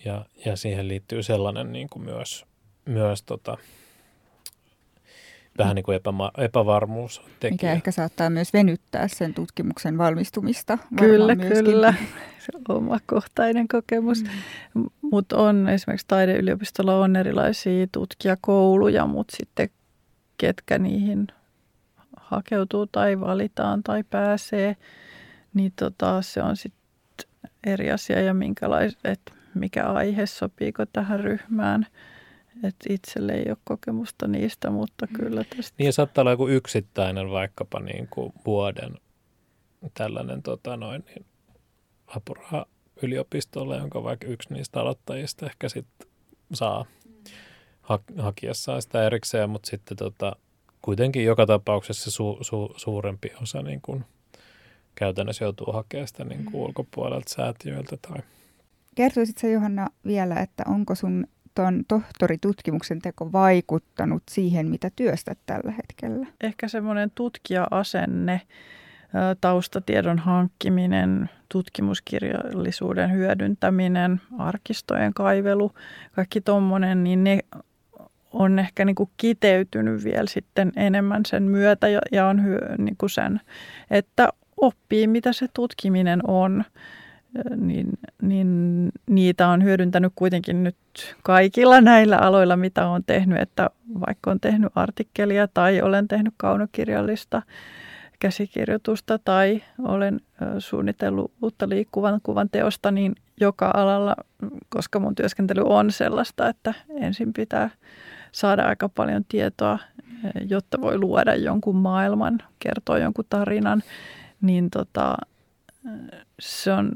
ja, 0.04 0.24
ja 0.44 0.56
siihen 0.56 0.88
liittyy 0.88 1.22
sellainen 1.22 1.72
niin 1.72 1.88
kuin 1.88 2.04
myös, 2.04 2.46
myös 2.88 3.22
tota, 3.22 3.56
vähän 5.58 5.74
niin 5.74 5.82
kuin 5.82 5.96
epäma, 5.96 6.30
epävarmuus. 6.38 7.22
Tekijä. 7.40 7.50
Mikä 7.50 7.72
ehkä 7.72 7.90
saattaa 7.90 8.30
myös 8.30 8.52
venyttää 8.52 9.08
sen 9.08 9.34
tutkimuksen 9.34 9.98
valmistumista. 9.98 10.78
Kyllä, 10.98 11.34
myöskin. 11.34 11.64
kyllä. 11.64 11.94
Omakohtainen 12.68 13.68
kokemus. 13.68 14.24
Mm. 14.74 14.84
Mutta 15.02 15.36
on 15.36 15.68
esimerkiksi 15.68 16.06
taideyliopistolla 16.08 16.96
on 16.96 17.16
erilaisia 17.16 17.86
tutkijakouluja, 17.92 19.06
mutta 19.06 19.36
sitten 19.36 19.70
ketkä 20.38 20.78
niihin 20.78 21.26
hakeutuu 22.16 22.86
tai 22.86 23.20
valitaan 23.20 23.82
tai 23.82 24.04
pääsee, 24.10 24.76
niin 25.54 25.72
tota, 25.76 26.22
se 26.22 26.42
on 26.42 26.56
sitten 26.56 26.78
eri 27.66 27.90
asia 27.90 28.20
ja 28.20 28.34
minkälais, 28.34 28.98
et 29.04 29.20
mikä 29.54 29.84
aihe 29.84 30.26
sopiiko 30.26 30.86
tähän 30.86 31.20
ryhmään. 31.20 31.86
Et 32.64 32.76
itselle 32.88 33.32
ei 33.32 33.44
ole 33.48 33.56
kokemusta 33.64 34.26
niistä, 34.26 34.70
mutta 34.70 35.06
mm. 35.06 35.12
kyllä 35.12 35.44
tästä. 35.44 35.74
Niin 35.78 35.92
saattaa 35.92 36.22
olla 36.22 36.30
joku 36.30 36.48
yksittäinen 36.48 37.30
vaikkapa 37.30 37.80
niin 37.80 38.08
kuin 38.10 38.32
vuoden 38.46 38.94
tällainen 39.94 40.42
tota 40.42 40.76
noin, 40.76 41.04
niin 41.06 41.26
apuraha 42.06 42.66
yliopistolle, 43.02 43.76
jonka 43.76 44.02
vaikka 44.02 44.26
yksi 44.26 44.54
niistä 44.54 44.80
aloittajista 44.80 45.46
ehkä 45.46 45.68
sitten 45.68 46.08
saa 46.52 46.84
ha- 47.82 48.00
hakiessaan 48.18 48.82
sitä 48.82 49.06
erikseen, 49.06 49.50
mutta 49.50 49.70
sitten 49.70 49.96
tota, 49.96 50.36
kuitenkin 50.82 51.24
joka 51.24 51.46
tapauksessa 51.46 52.10
su- 52.10 52.40
su- 52.40 52.74
suurempi 52.76 53.32
osa 53.42 53.62
niin 53.62 53.80
kun 53.80 54.04
käytännössä 54.94 55.44
joutuu 55.44 55.72
hakemaan 55.72 56.08
sitä 56.08 56.24
niin 56.24 56.44
kuin 56.44 56.54
ulkopuolelta 56.54 57.34
säätiöiltä. 57.34 57.96
Tai... 57.96 58.22
Kertoisitko 58.94 59.46
Johanna 59.46 59.88
vielä, 60.06 60.36
että 60.40 60.64
onko 60.66 60.94
sun 60.94 61.26
tuon 61.58 61.84
tohtoritutkimuksen 61.88 62.98
teko 62.98 63.32
vaikuttanut 63.32 64.22
siihen, 64.30 64.68
mitä 64.68 64.90
työstät 64.96 65.38
tällä 65.46 65.72
hetkellä? 65.72 66.26
Ehkä 66.40 66.68
semmoinen 66.68 67.10
tutkija-asenne, 67.14 68.40
taustatiedon 69.40 70.18
hankkiminen, 70.18 71.30
tutkimuskirjallisuuden 71.48 73.12
hyödyntäminen, 73.12 74.20
arkistojen 74.38 75.14
kaivelu, 75.14 75.72
kaikki 76.12 76.40
tuommoinen, 76.40 77.04
niin 77.04 77.24
ne 77.24 77.38
on 78.32 78.58
ehkä 78.58 78.84
niin 78.84 78.96
kuin 78.96 79.10
kiteytynyt 79.16 80.04
vielä 80.04 80.26
sitten 80.28 80.72
enemmän 80.76 81.22
sen 81.26 81.42
myötä 81.42 81.86
ja 82.12 82.26
on 82.26 82.44
hyö, 82.44 82.74
niin 82.78 82.96
kuin 82.96 83.10
sen, 83.10 83.40
että 83.90 84.28
oppii 84.56 85.06
mitä 85.06 85.32
se 85.32 85.46
tutkiminen 85.54 86.20
on 86.26 86.64
niin, 87.56 87.88
niin 88.22 88.48
niitä 89.06 89.48
on 89.48 89.64
hyödyntänyt 89.64 90.12
kuitenkin 90.14 90.64
nyt 90.64 90.76
kaikilla 91.22 91.80
näillä 91.80 92.16
aloilla, 92.16 92.56
mitä 92.56 92.88
olen 92.88 93.04
tehnyt, 93.06 93.38
että 93.40 93.70
vaikka 94.06 94.30
olen 94.30 94.40
tehnyt 94.40 94.72
artikkelia 94.74 95.48
tai 95.48 95.82
olen 95.82 96.08
tehnyt 96.08 96.34
kaunokirjallista 96.36 97.42
käsikirjoitusta 98.18 99.18
tai 99.18 99.62
olen 99.78 100.20
suunnitellut 100.58 101.32
uutta 101.42 101.68
liikkuvan 101.68 102.20
kuvan 102.22 102.48
teosta, 102.50 102.90
niin 102.90 103.14
joka 103.40 103.70
alalla, 103.74 104.16
koska 104.68 105.00
mun 105.00 105.14
työskentely 105.14 105.62
on 105.64 105.92
sellaista, 105.92 106.48
että 106.48 106.74
ensin 107.00 107.32
pitää 107.32 107.70
saada 108.32 108.62
aika 108.62 108.88
paljon 108.88 109.24
tietoa, 109.28 109.78
jotta 110.48 110.80
voi 110.80 110.98
luoda 110.98 111.34
jonkun 111.34 111.76
maailman, 111.76 112.38
kertoa 112.58 112.98
jonkun 112.98 113.24
tarinan, 113.30 113.82
niin 114.40 114.70
tota, 114.70 115.16
se 116.40 116.72
on 116.72 116.92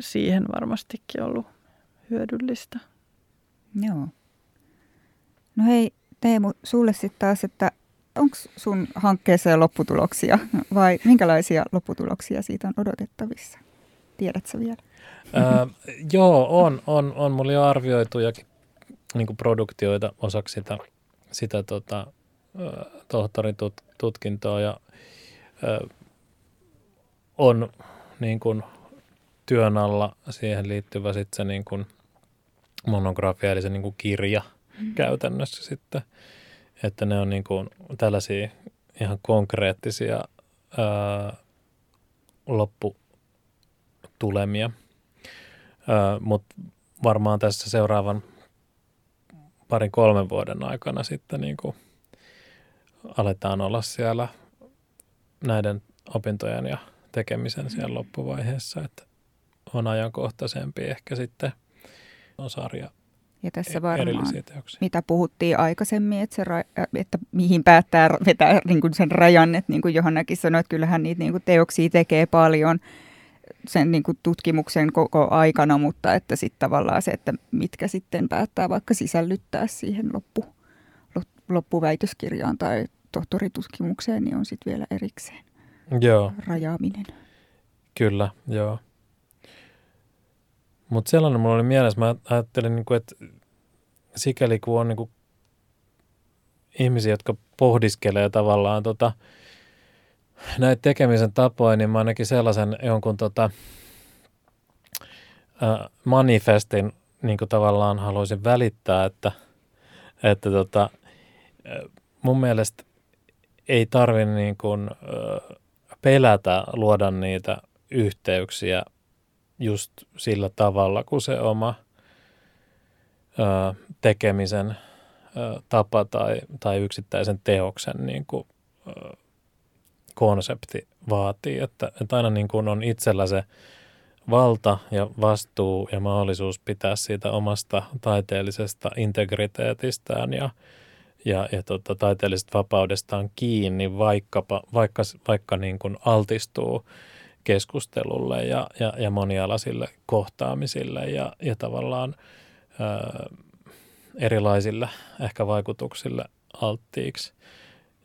siihen 0.00 0.44
varmastikin 0.54 1.22
ollut 1.22 1.46
hyödyllistä. 2.10 2.78
Joo. 3.74 4.08
No 5.56 5.64
hei 5.64 5.92
Teemu, 6.20 6.52
sulle 6.62 6.92
sitten 6.92 7.18
taas, 7.18 7.44
että 7.44 7.72
onko 8.16 8.36
sun 8.56 8.88
hankkeessa 8.94 9.50
jo 9.50 9.60
lopputuloksia 9.60 10.38
vai 10.74 10.98
minkälaisia 11.04 11.64
lopputuloksia 11.72 12.42
siitä 12.42 12.68
on 12.68 12.74
odotettavissa? 12.76 13.58
Tiedätkö 14.16 14.58
vielä? 14.58 14.76
Ää, 15.32 15.66
joo, 16.12 16.64
on, 16.64 16.82
on, 16.86 17.12
on. 17.16 17.32
Mulla 17.32 17.52
jo 17.52 17.62
arvioitujakin 17.62 18.46
niin 19.14 19.36
produktioita 19.36 20.12
osaksi 20.18 20.52
sitä, 20.52 20.78
sitä 21.32 21.62
tota, 21.62 22.06
tohtorin 23.08 23.56
tut, 23.56 23.74
tutkintoa 23.98 24.60
ja 24.60 24.80
ää, 25.62 25.80
on 27.38 27.72
niin 28.20 28.40
kuin 28.40 28.62
työn 29.46 29.78
alla 29.78 30.16
siihen 30.30 30.68
liittyvä 30.68 31.12
sitten 31.12 31.36
se 31.36 31.44
niin 31.44 31.64
kuin 31.64 31.86
monografia, 32.86 33.52
eli 33.52 33.62
se 33.62 33.68
niin 33.68 33.82
kuin 33.82 33.94
kirja 33.98 34.42
mm. 34.78 34.94
käytännössä 34.94 35.64
sitten. 35.64 36.02
Että 36.82 37.06
ne 37.06 37.20
on 37.20 37.30
niin 37.30 37.44
kuin 37.44 37.70
tällaisia 37.98 38.48
ihan 39.00 39.18
konkreettisia 39.22 40.24
ää, 40.78 41.36
lopputulemia. 42.46 44.70
Mutta 46.20 46.54
varmaan 47.02 47.38
tässä 47.38 47.70
seuraavan 47.70 48.22
parin 49.68 49.90
kolmen 49.90 50.28
vuoden 50.28 50.64
aikana 50.64 51.02
sitten 51.02 51.40
niin 51.40 51.56
kuin 51.56 51.76
aletaan 53.16 53.60
olla 53.60 53.82
siellä 53.82 54.28
näiden 55.46 55.82
opintojen 56.14 56.66
ja 56.66 56.78
tekemisen 57.12 57.70
siellä 57.70 57.94
loppuvaiheessa, 57.94 58.84
että 58.84 59.02
on 59.74 59.86
ajankohtaisempi 59.86 60.82
ehkä 60.82 61.16
sitten 61.16 61.52
on 62.38 62.50
sarja 62.50 62.90
ja 63.42 63.50
tässä 63.50 63.78
e- 63.78 63.82
varmaan, 63.82 64.26
mitä 64.80 65.02
puhuttiin 65.02 65.58
aikaisemmin, 65.58 66.20
että, 66.20 66.36
se, 66.36 66.44
että 66.94 67.18
mihin 67.32 67.64
päättää 67.64 68.10
vetää 68.26 68.60
niin 68.64 68.80
kuin 68.80 68.94
sen 68.94 69.10
rajan, 69.10 69.54
että 69.54 69.72
niin 69.72 69.82
kuin 69.82 69.94
Johannakin 69.94 70.36
sanoi, 70.36 70.60
että 70.60 70.70
kyllähän 70.70 71.02
niitä 71.02 71.18
niin 71.18 71.32
kuin 71.32 71.42
teoksia 71.46 71.90
tekee 71.90 72.26
paljon 72.26 72.78
sen 73.66 73.90
niin 73.90 74.02
kuin 74.02 74.18
tutkimuksen 74.22 74.92
koko 74.92 75.28
aikana, 75.30 75.78
mutta 75.78 76.14
että 76.14 76.36
sitten 76.36 76.58
tavallaan 76.58 77.02
se, 77.02 77.10
että 77.10 77.34
mitkä 77.50 77.88
sitten 77.88 78.28
päättää 78.28 78.68
vaikka 78.68 78.94
sisällyttää 78.94 79.66
siihen 79.66 80.10
loppu, 80.12 80.44
loppuväitöskirjaan 81.48 82.58
tai 82.58 82.84
tohtoritutkimukseen, 83.12 84.24
niin 84.24 84.36
on 84.36 84.46
sitten 84.46 84.70
vielä 84.70 84.86
erikseen 84.90 85.47
joo. 86.00 86.32
rajaaminen. 86.46 87.04
Kyllä, 87.98 88.30
joo. 88.48 88.78
Mutta 90.88 91.10
sellainen 91.10 91.40
mulla 91.40 91.54
oli 91.54 91.62
mielessä, 91.62 92.00
mä 92.00 92.14
ajattelin, 92.30 92.76
niin 92.76 92.84
kuin, 92.84 92.96
että 92.96 93.14
sikäli 94.16 94.58
kun 94.58 94.80
on 94.80 94.88
niin 94.88 94.96
kuin 94.96 95.10
ihmisiä, 96.78 97.12
jotka 97.12 97.34
pohdiskelee 97.56 98.30
tavallaan 98.30 98.82
tota, 98.82 99.12
näitä 100.58 100.82
tekemisen 100.82 101.32
tapoja, 101.32 101.76
niin 101.76 101.90
mä 101.90 101.98
ainakin 101.98 102.26
sellaisen 102.26 102.76
jonkun 102.82 103.16
tota, 103.16 103.50
äh, 105.62 105.90
manifestin 106.04 106.92
niin 107.22 107.38
kuin 107.38 107.48
tavallaan 107.48 107.98
haluaisin 107.98 108.44
välittää, 108.44 109.04
että, 109.04 109.32
että 110.22 110.50
tota, 110.50 110.90
mun 112.22 112.40
mielestä 112.40 112.84
ei 113.68 113.86
tarvi 113.86 114.24
niin 114.24 114.56
kuin, 114.56 114.90
pelätä 116.02 116.64
luoda 116.72 117.10
niitä 117.10 117.58
yhteyksiä 117.90 118.82
just 119.58 119.92
sillä 120.16 120.50
tavalla, 120.56 121.04
kun 121.04 121.20
se 121.20 121.40
oma 121.40 121.74
ö, 123.38 123.74
tekemisen 124.00 124.70
ö, 125.36 125.62
tapa 125.68 126.04
tai, 126.04 126.40
tai 126.60 126.78
yksittäisen 126.78 127.40
teoksen 127.44 128.06
niin 128.06 128.24
kuin, 128.26 128.46
ö, 128.86 129.16
konsepti 130.14 130.88
vaatii. 131.08 131.58
Että, 131.60 131.92
että 132.00 132.16
aina 132.16 132.30
niin 132.30 132.48
kuin 132.48 132.68
on 132.68 132.82
itsellä 132.82 133.26
se 133.26 133.44
valta 134.30 134.78
ja 134.90 135.10
vastuu 135.20 135.88
ja 135.92 136.00
mahdollisuus 136.00 136.58
pitää 136.58 136.96
siitä 136.96 137.30
omasta 137.30 137.82
taiteellisesta 138.00 138.90
integriteetistään 138.96 140.32
ja, 140.32 140.50
ja, 141.24 141.48
ja 141.52 141.62
tota, 141.62 141.94
taiteellisesta 141.94 142.58
vapaudestaan 142.58 143.30
kiinni, 143.36 143.98
vaikkapa, 143.98 144.62
vaikka, 144.74 145.02
vaikka 145.28 145.56
niin 145.56 145.78
kuin 145.78 145.96
altistuu 146.04 146.84
keskustelulle 147.44 148.44
ja, 148.44 148.66
ja, 148.80 148.92
ja 148.98 149.10
monialaisille 149.10 149.88
kohtaamisille 150.06 151.10
ja, 151.10 151.32
ja 151.42 151.56
tavallaan 151.56 152.14
ää, 152.78 153.26
erilaisille 154.16 154.88
ehkä 155.20 155.46
vaikutuksille 155.46 156.24
alttiiksi. 156.60 157.32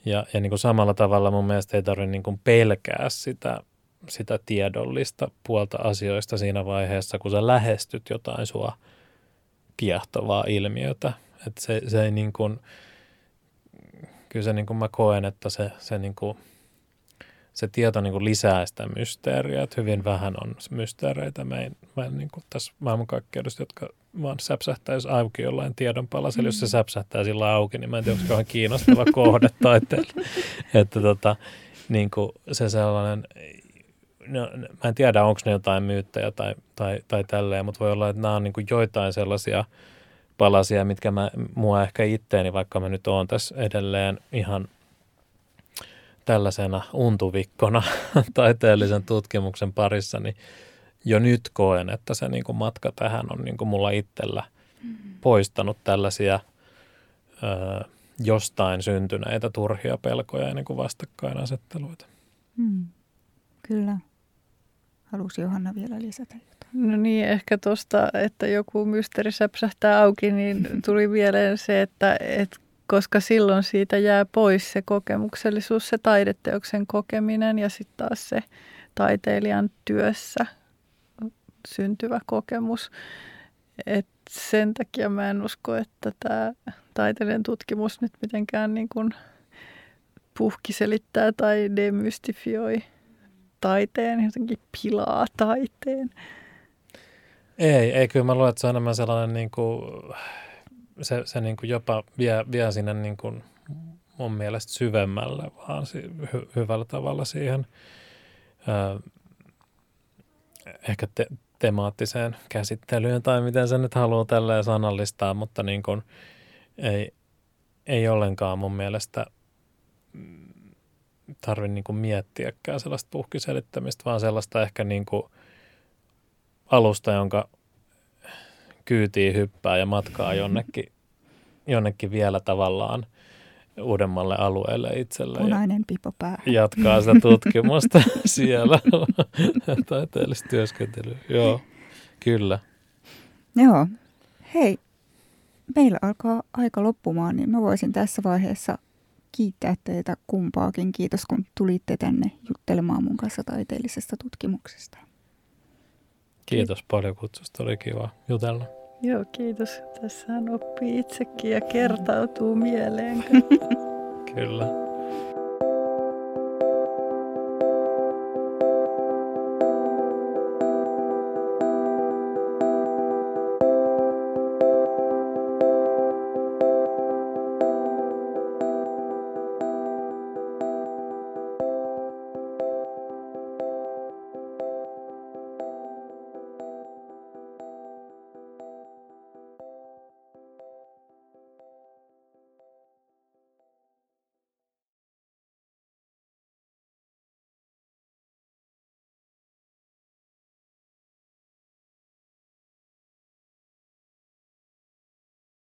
Ja, 0.05 0.25
ja 0.33 0.39
niin 0.39 0.49
kuin 0.49 0.59
samalla 0.59 0.93
tavalla 0.93 1.31
mun 1.31 1.45
mielestä 1.45 1.77
ei 1.77 1.83
tarvitse 1.83 2.11
niin 2.11 2.23
kuin 2.23 2.39
pelkää 2.43 3.05
sitä, 3.09 3.63
sitä 4.09 4.39
tiedollista 4.45 5.31
puolta 5.47 5.77
asioista 5.77 6.37
siinä 6.37 6.65
vaiheessa, 6.65 7.19
kun 7.19 7.31
sä 7.31 7.47
lähestyt 7.47 8.09
jotain 8.09 8.47
sua 8.47 8.77
kiehtovaa 9.77 10.43
ilmiötä. 10.47 11.13
Että 11.47 11.61
se, 11.61 11.81
se 11.87 12.05
ei 12.05 12.11
niin 12.11 12.33
kuin, 12.33 12.59
kyllä 14.33 14.43
se 14.43 14.53
niin 14.53 14.65
kuin 14.65 14.77
mä 14.77 14.89
koen, 14.91 15.25
että 15.25 15.49
se, 15.49 15.71
se 15.79 15.97
niin 15.97 16.15
kuin– 16.15 16.37
se 17.53 17.67
tieto 17.67 18.01
niin 18.01 18.13
kuin 18.13 18.25
lisää 18.25 18.65
sitä 18.65 18.87
mysteeriä, 18.95 19.63
että 19.63 19.81
hyvin 19.81 20.03
vähän 20.03 20.33
on 20.43 20.55
mysteereitä 20.69 21.45
meidän, 21.45 21.75
meidän 21.95 22.17
niin 22.17 22.29
kuin 22.31 22.43
tässä 22.49 22.73
maailmankaikkeudessa, 22.79 23.61
jotka 23.61 23.89
vaan 24.21 24.39
säpsähtäisi 24.39 25.09
auki 25.09 25.41
jollain 25.41 25.75
tiedonpalasella. 25.75 26.43
Mm. 26.43 26.47
Jos 26.47 26.59
se 26.59 26.65
mm. 26.65 26.69
säpsähtää 26.69 27.23
sillä 27.23 27.51
auki, 27.51 27.77
niin 27.77 27.89
mä 27.89 27.97
en 27.97 28.03
tiedä, 28.03 28.19
onko 28.21 28.37
se 28.37 28.43
kiinnostava 28.43 29.05
kohde 29.13 29.49
taiteelle. 29.61 30.25
että 30.73 31.01
tota, 31.01 31.35
niin 31.89 32.11
kuin 32.11 32.31
se 32.51 32.69
sellainen, 32.69 33.27
no, 34.27 34.49
mä 34.83 34.89
en 34.89 34.95
tiedä, 34.95 35.23
onko 35.23 35.41
ne 35.45 35.51
jotain 35.51 35.83
myyttejä 35.83 36.31
tai, 36.31 36.55
tai, 36.75 36.99
tai 37.07 37.23
tälleen, 37.23 37.65
mutta 37.65 37.79
voi 37.79 37.91
olla, 37.91 38.09
että 38.09 38.21
nämä 38.21 38.35
on 38.35 38.43
niin 38.43 38.53
kuin 38.53 38.67
joitain 38.69 39.13
sellaisia 39.13 39.65
palasia, 40.43 40.85
mitkä 40.85 41.11
mä, 41.11 41.31
mua 41.55 41.83
ehkä 41.83 42.03
itteeni, 42.03 42.53
vaikka 42.53 42.79
mä 42.79 42.89
nyt 42.89 43.07
oon 43.07 43.27
tässä 43.27 43.55
edelleen 43.55 44.19
ihan 44.31 44.67
tällaisena 46.25 46.81
untuvikkona 46.93 47.83
taiteellisen 48.33 49.03
tutkimuksen 49.03 49.73
parissa, 49.73 50.19
niin 50.19 50.35
jo 51.05 51.19
nyt 51.19 51.41
koen, 51.53 51.89
että 51.89 52.13
se 52.13 52.29
niin 52.29 52.43
kuin 52.43 52.55
matka 52.55 52.91
tähän 52.95 53.25
on 53.29 53.45
niin 53.45 53.57
kuin 53.57 53.67
mulla 53.67 53.89
itsellä 53.89 54.43
mm-hmm. 54.83 55.13
poistanut 55.21 55.77
tällaisia 55.83 56.39
ö, 57.43 57.85
jostain 58.19 58.83
syntyneitä 58.83 59.49
turhia 59.49 59.97
pelkoja 59.97 60.47
ja 60.47 60.53
niin 60.53 60.65
kuin 60.65 60.77
vastakkainasetteluita. 60.77 62.05
Mm. 62.57 62.85
Kyllä. 63.67 63.97
Halusi 65.13 65.41
Johanna 65.41 65.75
vielä 65.75 65.99
lisätä 65.99 66.35
jotain? 66.35 66.89
No 66.91 66.97
niin, 66.97 67.25
ehkä 67.25 67.57
tuosta, 67.57 68.09
että 68.13 68.47
joku 68.47 68.85
mysteeri 68.85 69.31
säpsähtää 69.31 70.01
auki, 70.01 70.31
niin 70.31 70.67
tuli 70.85 71.07
mieleen 71.07 71.57
se, 71.57 71.81
että, 71.81 72.17
että 72.19 72.57
koska 72.87 73.19
silloin 73.19 73.63
siitä 73.63 73.97
jää 73.97 74.25
pois 74.25 74.71
se 74.71 74.81
kokemuksellisuus, 74.81 75.89
se 75.89 75.97
taideteoksen 75.97 76.87
kokeminen 76.87 77.59
ja 77.59 77.69
sitten 77.69 77.97
taas 77.97 78.29
se 78.29 78.43
taiteilijan 78.95 79.69
työssä 79.85 80.45
syntyvä 81.67 82.19
kokemus. 82.25 82.91
Et 83.85 84.07
sen 84.29 84.73
takia 84.73 85.09
mä 85.09 85.29
en 85.29 85.41
usko, 85.41 85.75
että 85.75 86.11
tämä 86.19 86.53
taiteilijan 86.93 87.43
tutkimus 87.43 88.01
nyt 88.01 88.11
mitenkään 88.21 88.73
niin 88.73 88.89
kuin 88.89 89.09
puhkiselittää 90.37 91.31
tai 91.31 91.69
demystifioi 91.75 92.83
taiteen, 93.63 94.23
jotenkin 94.23 94.57
pilaa 94.81 95.25
taiteen. 95.37 96.09
Ei, 97.57 97.91
ei 97.91 98.07
kyllä 98.07 98.25
mä 98.25 98.35
luulen, 98.35 98.49
että 98.49 98.61
se 98.61 98.67
on 98.67 98.71
enemmän 98.71 98.95
sellainen 98.95 99.33
niin 99.33 99.51
kuin 99.51 99.81
se, 101.01 101.21
se 101.25 101.41
niin 101.41 101.57
kuin 101.57 101.69
jopa 101.69 102.03
vie, 102.17 102.45
vie 102.51 102.71
sinne 102.71 102.93
niin 102.93 103.17
kuin 103.17 103.43
mun 104.17 104.31
mielestä 104.31 104.73
syvemmälle, 104.73 105.51
vaan 105.57 105.85
si, 105.85 106.01
hy, 106.01 106.49
hyvällä 106.55 106.85
tavalla 106.85 107.25
siihen 107.25 107.67
ö, 108.67 109.09
ehkä 110.89 111.07
te, 111.15 111.27
temaattiseen 111.59 112.35
käsittelyyn 112.49 113.21
tai 113.21 113.41
miten 113.41 113.67
se 113.67 113.77
nyt 113.77 113.95
haluaa 113.95 114.25
tälleen 114.25 114.63
sanallistaa, 114.63 115.33
mutta 115.33 115.63
niin 115.63 115.83
kuin 115.83 116.01
ei, 116.77 117.13
ei 117.85 118.07
ollenkaan 118.07 118.59
mun 118.59 118.73
mielestä 118.73 119.25
tarvitse 121.41 121.73
niin 121.73 121.83
kuin 121.83 121.95
miettiäkään 121.95 122.79
sellaista 122.79 123.07
puhkiselittämistä, 123.11 124.05
vaan 124.05 124.19
sellaista 124.19 124.61
ehkä 124.61 124.83
niin 124.83 125.05
kuin 125.05 125.23
alusta, 126.65 127.11
jonka 127.11 127.49
kyytiin 128.85 129.35
hyppää 129.35 129.77
ja 129.77 129.85
matkaa 129.85 130.33
jonnekin, 130.33 130.91
jonnekin 131.67 132.11
vielä 132.11 132.39
tavallaan 132.39 133.05
uudemmalle 133.81 134.35
alueelle 134.35 134.89
itselle. 134.95 135.39
Punainen 135.39 135.83
pipo 135.87 136.11
pää. 136.19 136.41
Jatkaa 136.45 137.01
sitä 137.01 137.13
tutkimusta 137.29 138.01
siellä, 138.25 138.79
taiteellista 139.89 140.49
työskentelyä. 140.49 141.17
Joo, 141.29 141.61
kyllä. 142.19 142.59
Joo. 143.55 143.87
Hei, 144.53 144.77
meillä 145.75 145.99
alkaa 146.01 146.43
aika 146.53 146.83
loppumaan, 146.83 147.35
niin 147.35 147.49
mä 147.49 147.61
voisin 147.61 147.91
tässä 147.91 148.21
vaiheessa 148.23 148.77
kiittää 149.37 149.75
teitä 149.83 150.17
kumpaakin. 150.27 150.91
Kiitos, 150.91 151.25
kun 151.25 151.45
tulitte 151.57 151.97
tänne 151.97 152.31
juttelemaan 152.49 153.03
mun 153.03 153.17
kanssa 153.17 153.43
taiteellisesta 153.43 154.15
tutkimuksesta. 154.23 154.97
Kiitos 156.45 156.83
paljon 156.91 157.15
kutsusta, 157.15 157.63
oli 157.63 157.77
kiva 157.77 158.09
jutella. 158.27 158.65
Joo, 159.01 159.25
kiitos. 159.31 159.81
Tässähän 160.01 160.49
oppii 160.49 160.99
itsekin 160.99 161.51
ja 161.51 161.61
kertautuu 161.61 162.55
mieleen. 162.55 163.23
Kyllä. 164.35 164.82